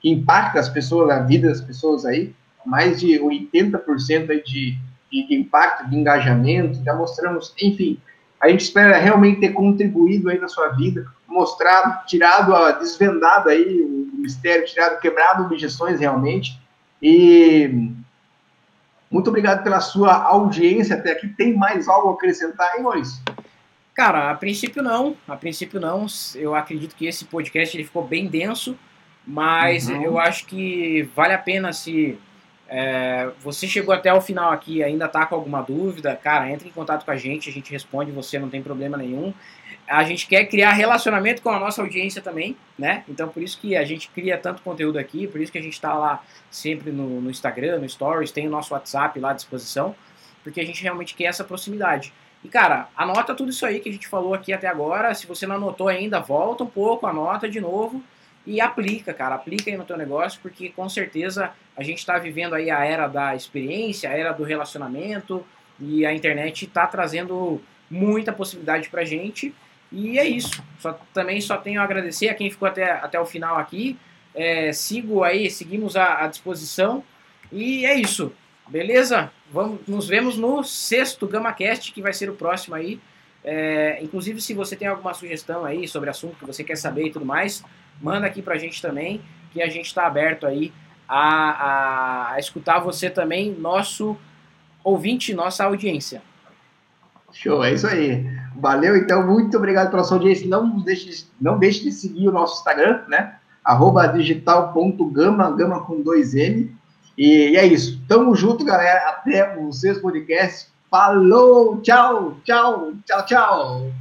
que 0.00 0.08
impacta 0.08 0.58
as 0.58 0.68
pessoas, 0.68 1.10
a 1.10 1.20
vida 1.20 1.48
das 1.48 1.60
pessoas 1.60 2.04
aí. 2.04 2.32
Mais 2.64 3.00
de 3.00 3.18
80% 3.20 4.30
aí 4.30 4.42
de, 4.42 4.78
de, 5.10 5.28
de 5.28 5.34
impacto, 5.34 5.88
de 5.88 5.96
engajamento. 5.96 6.82
Já 6.84 6.94
mostramos, 6.94 7.52
enfim, 7.60 8.00
a 8.40 8.48
gente 8.48 8.60
espera 8.60 8.98
realmente 8.98 9.40
ter 9.40 9.52
contribuído 9.52 10.30
aí 10.30 10.38
na 10.38 10.48
sua 10.48 10.68
vida, 10.68 11.06
mostrado, 11.26 12.06
tirado, 12.06 12.54
a, 12.54 12.72
desvendado 12.72 13.48
aí 13.48 13.82
o 13.82 14.10
mistério, 14.18 14.66
tirado, 14.66 15.00
quebrado 15.00 15.44
objeções 15.44 16.00
realmente. 16.00 16.58
E 17.02 17.90
muito 19.10 19.28
obrigado 19.28 19.62
pela 19.62 19.80
sua 19.80 20.12
audiência 20.12 20.96
até 20.96 21.12
aqui. 21.12 21.28
Tem 21.28 21.56
mais 21.56 21.88
algo 21.88 22.10
a 22.10 22.12
acrescentar, 22.14 22.76
hein, 22.76 22.82
Maurício? 22.82 23.22
Cara, 23.94 24.30
a 24.30 24.34
princípio 24.34 24.82
não. 24.82 25.16
A 25.26 25.36
princípio 25.36 25.80
não. 25.80 26.06
Eu 26.34 26.54
acredito 26.54 26.94
que 26.94 27.06
esse 27.06 27.24
podcast 27.24 27.76
ele 27.76 27.84
ficou 27.84 28.06
bem 28.06 28.28
denso, 28.28 28.78
mas 29.26 29.88
uhum. 29.88 30.02
eu 30.02 30.18
acho 30.18 30.46
que 30.46 31.08
vale 31.16 31.32
a 31.32 31.38
pena 31.38 31.72
se 31.72 32.16
é, 32.68 33.30
você 33.40 33.66
chegou 33.66 33.94
até 33.94 34.12
o 34.12 34.20
final 34.20 34.52
aqui 34.52 34.82
ainda 34.82 35.06
está 35.06 35.24
com 35.24 35.34
alguma 35.34 35.62
dúvida, 35.62 36.14
cara, 36.14 36.50
entre 36.50 36.68
em 36.68 36.72
contato 36.72 37.04
com 37.04 37.10
a 37.10 37.16
gente, 37.16 37.48
a 37.48 37.52
gente 37.52 37.72
responde 37.72 38.12
você, 38.12 38.38
não 38.38 38.50
tem 38.50 38.62
problema 38.62 38.96
nenhum. 38.96 39.32
A 39.86 40.04
gente 40.04 40.26
quer 40.26 40.44
criar 40.44 40.72
relacionamento 40.72 41.40
com 41.40 41.48
a 41.48 41.58
nossa 41.58 41.80
audiência 41.80 42.20
também, 42.20 42.54
né? 42.78 43.04
Então 43.08 43.26
por 43.28 43.42
isso 43.42 43.58
que 43.58 43.74
a 43.74 43.84
gente 43.84 44.10
cria 44.10 44.36
tanto 44.36 44.60
conteúdo 44.60 44.98
aqui, 44.98 45.26
por 45.26 45.40
isso 45.40 45.50
que 45.50 45.56
a 45.56 45.62
gente 45.62 45.72
está 45.72 45.94
lá 45.94 46.22
sempre 46.50 46.92
no, 46.92 47.22
no, 47.22 47.30
Instagram, 47.30 47.78
no 47.78 47.88
Stories, 47.88 48.30
tem 48.30 48.46
o 48.46 48.50
nosso 48.50 48.74
WhatsApp 48.74 49.18
lá 49.18 49.30
à 49.30 49.34
disposição, 49.34 49.96
porque 50.44 50.60
a 50.60 50.66
gente 50.66 50.82
realmente 50.82 51.14
quer 51.14 51.24
essa 51.24 51.44
proximidade. 51.44 52.12
E 52.44 52.48
cara, 52.48 52.88
anota 52.94 53.34
tudo 53.34 53.50
isso 53.50 53.64
aí 53.64 53.80
que 53.80 53.88
a 53.88 53.92
gente 53.92 54.06
falou 54.06 54.34
aqui 54.34 54.52
até 54.52 54.68
agora. 54.68 55.14
Se 55.14 55.26
você 55.26 55.46
não 55.46 55.56
anotou 55.56 55.88
ainda, 55.88 56.20
volta 56.20 56.64
um 56.64 56.68
pouco, 56.68 57.06
anota 57.06 57.48
de 57.48 57.60
novo 57.60 58.04
e 58.48 58.62
aplica, 58.62 59.12
cara, 59.12 59.34
aplica 59.34 59.70
aí 59.70 59.76
no 59.76 59.84
teu 59.84 59.94
negócio, 59.94 60.40
porque 60.40 60.70
com 60.70 60.88
certeza 60.88 61.50
a 61.76 61.82
gente 61.82 61.98
está 61.98 62.16
vivendo 62.18 62.54
aí 62.54 62.70
a 62.70 62.82
era 62.82 63.06
da 63.06 63.36
experiência, 63.36 64.08
a 64.08 64.14
era 64.14 64.32
do 64.32 64.42
relacionamento, 64.42 65.44
e 65.78 66.06
a 66.06 66.14
internet 66.14 66.64
está 66.64 66.86
trazendo 66.86 67.60
muita 67.90 68.32
possibilidade 68.32 68.88
pra 68.88 69.04
gente. 69.04 69.54
E 69.92 70.18
é 70.18 70.26
isso. 70.26 70.64
Só, 70.78 70.98
também 71.12 71.42
só 71.42 71.58
tenho 71.58 71.78
a 71.78 71.84
agradecer 71.84 72.30
a 72.30 72.34
quem 72.34 72.50
ficou 72.50 72.66
até, 72.66 72.90
até 72.90 73.20
o 73.20 73.26
final 73.26 73.58
aqui. 73.58 73.98
É, 74.34 74.72
sigo 74.72 75.22
aí, 75.22 75.50
seguimos 75.50 75.94
à, 75.94 76.24
à 76.24 76.26
disposição. 76.26 77.04
E 77.52 77.84
é 77.84 77.94
isso. 77.96 78.32
Beleza? 78.66 79.30
Vamos, 79.52 79.80
nos 79.86 80.08
vemos 80.08 80.38
no 80.38 80.64
sexto 80.64 81.26
GamaCast, 81.26 81.92
que 81.92 82.00
vai 82.00 82.14
ser 82.14 82.30
o 82.30 82.34
próximo 82.34 82.74
aí. 82.74 82.98
É, 83.44 83.98
inclusive, 84.02 84.40
se 84.40 84.54
você 84.54 84.74
tem 84.74 84.88
alguma 84.88 85.12
sugestão 85.12 85.66
aí 85.66 85.86
sobre 85.86 86.08
assunto 86.08 86.36
que 86.38 86.46
você 86.46 86.64
quer 86.64 86.76
saber 86.76 87.06
e 87.06 87.12
tudo 87.12 87.26
mais, 87.26 87.62
manda 88.00 88.26
aqui 88.26 88.42
pra 88.42 88.58
gente 88.58 88.80
também, 88.80 89.20
que 89.52 89.62
a 89.62 89.68
gente 89.68 89.86
está 89.86 90.06
aberto 90.06 90.46
aí 90.46 90.72
a, 91.08 91.50
a, 91.50 92.32
a, 92.34 92.38
escutar 92.38 92.78
você 92.80 93.08
também, 93.08 93.54
nosso 93.58 94.16
ouvinte, 94.84 95.34
nossa 95.34 95.64
audiência. 95.64 96.22
Show, 97.32 97.64
é 97.64 97.72
isso 97.72 97.86
aí. 97.86 98.26
Valeu, 98.56 98.96
então, 98.96 99.26
muito 99.26 99.56
obrigado 99.56 99.90
pela 99.90 100.04
sua 100.04 100.16
audiência. 100.16 100.48
Não 100.48 100.80
deixe, 100.80 101.26
não 101.40 101.58
deixe 101.58 101.84
de 101.84 101.92
seguir 101.92 102.28
o 102.28 102.32
nosso 102.32 102.58
Instagram, 102.58 103.02
né? 103.08 103.36
Arroba 103.64 104.06
digital.gama, 104.06 105.50
gama 105.52 105.84
com 105.84 106.02
dois 106.02 106.34
M. 106.34 106.74
E, 107.16 107.50
e 107.50 107.56
é 107.56 107.66
isso. 107.66 108.00
Tamo 108.08 108.34
junto, 108.34 108.64
galera. 108.64 109.10
Até 109.10 109.58
o 109.58 109.72
sexto 109.72 110.02
podcast. 110.02 110.68
Falou, 110.90 111.80
tchau, 111.82 112.38
tchau, 112.44 112.92
tchau, 113.04 113.26
tchau. 113.26 113.92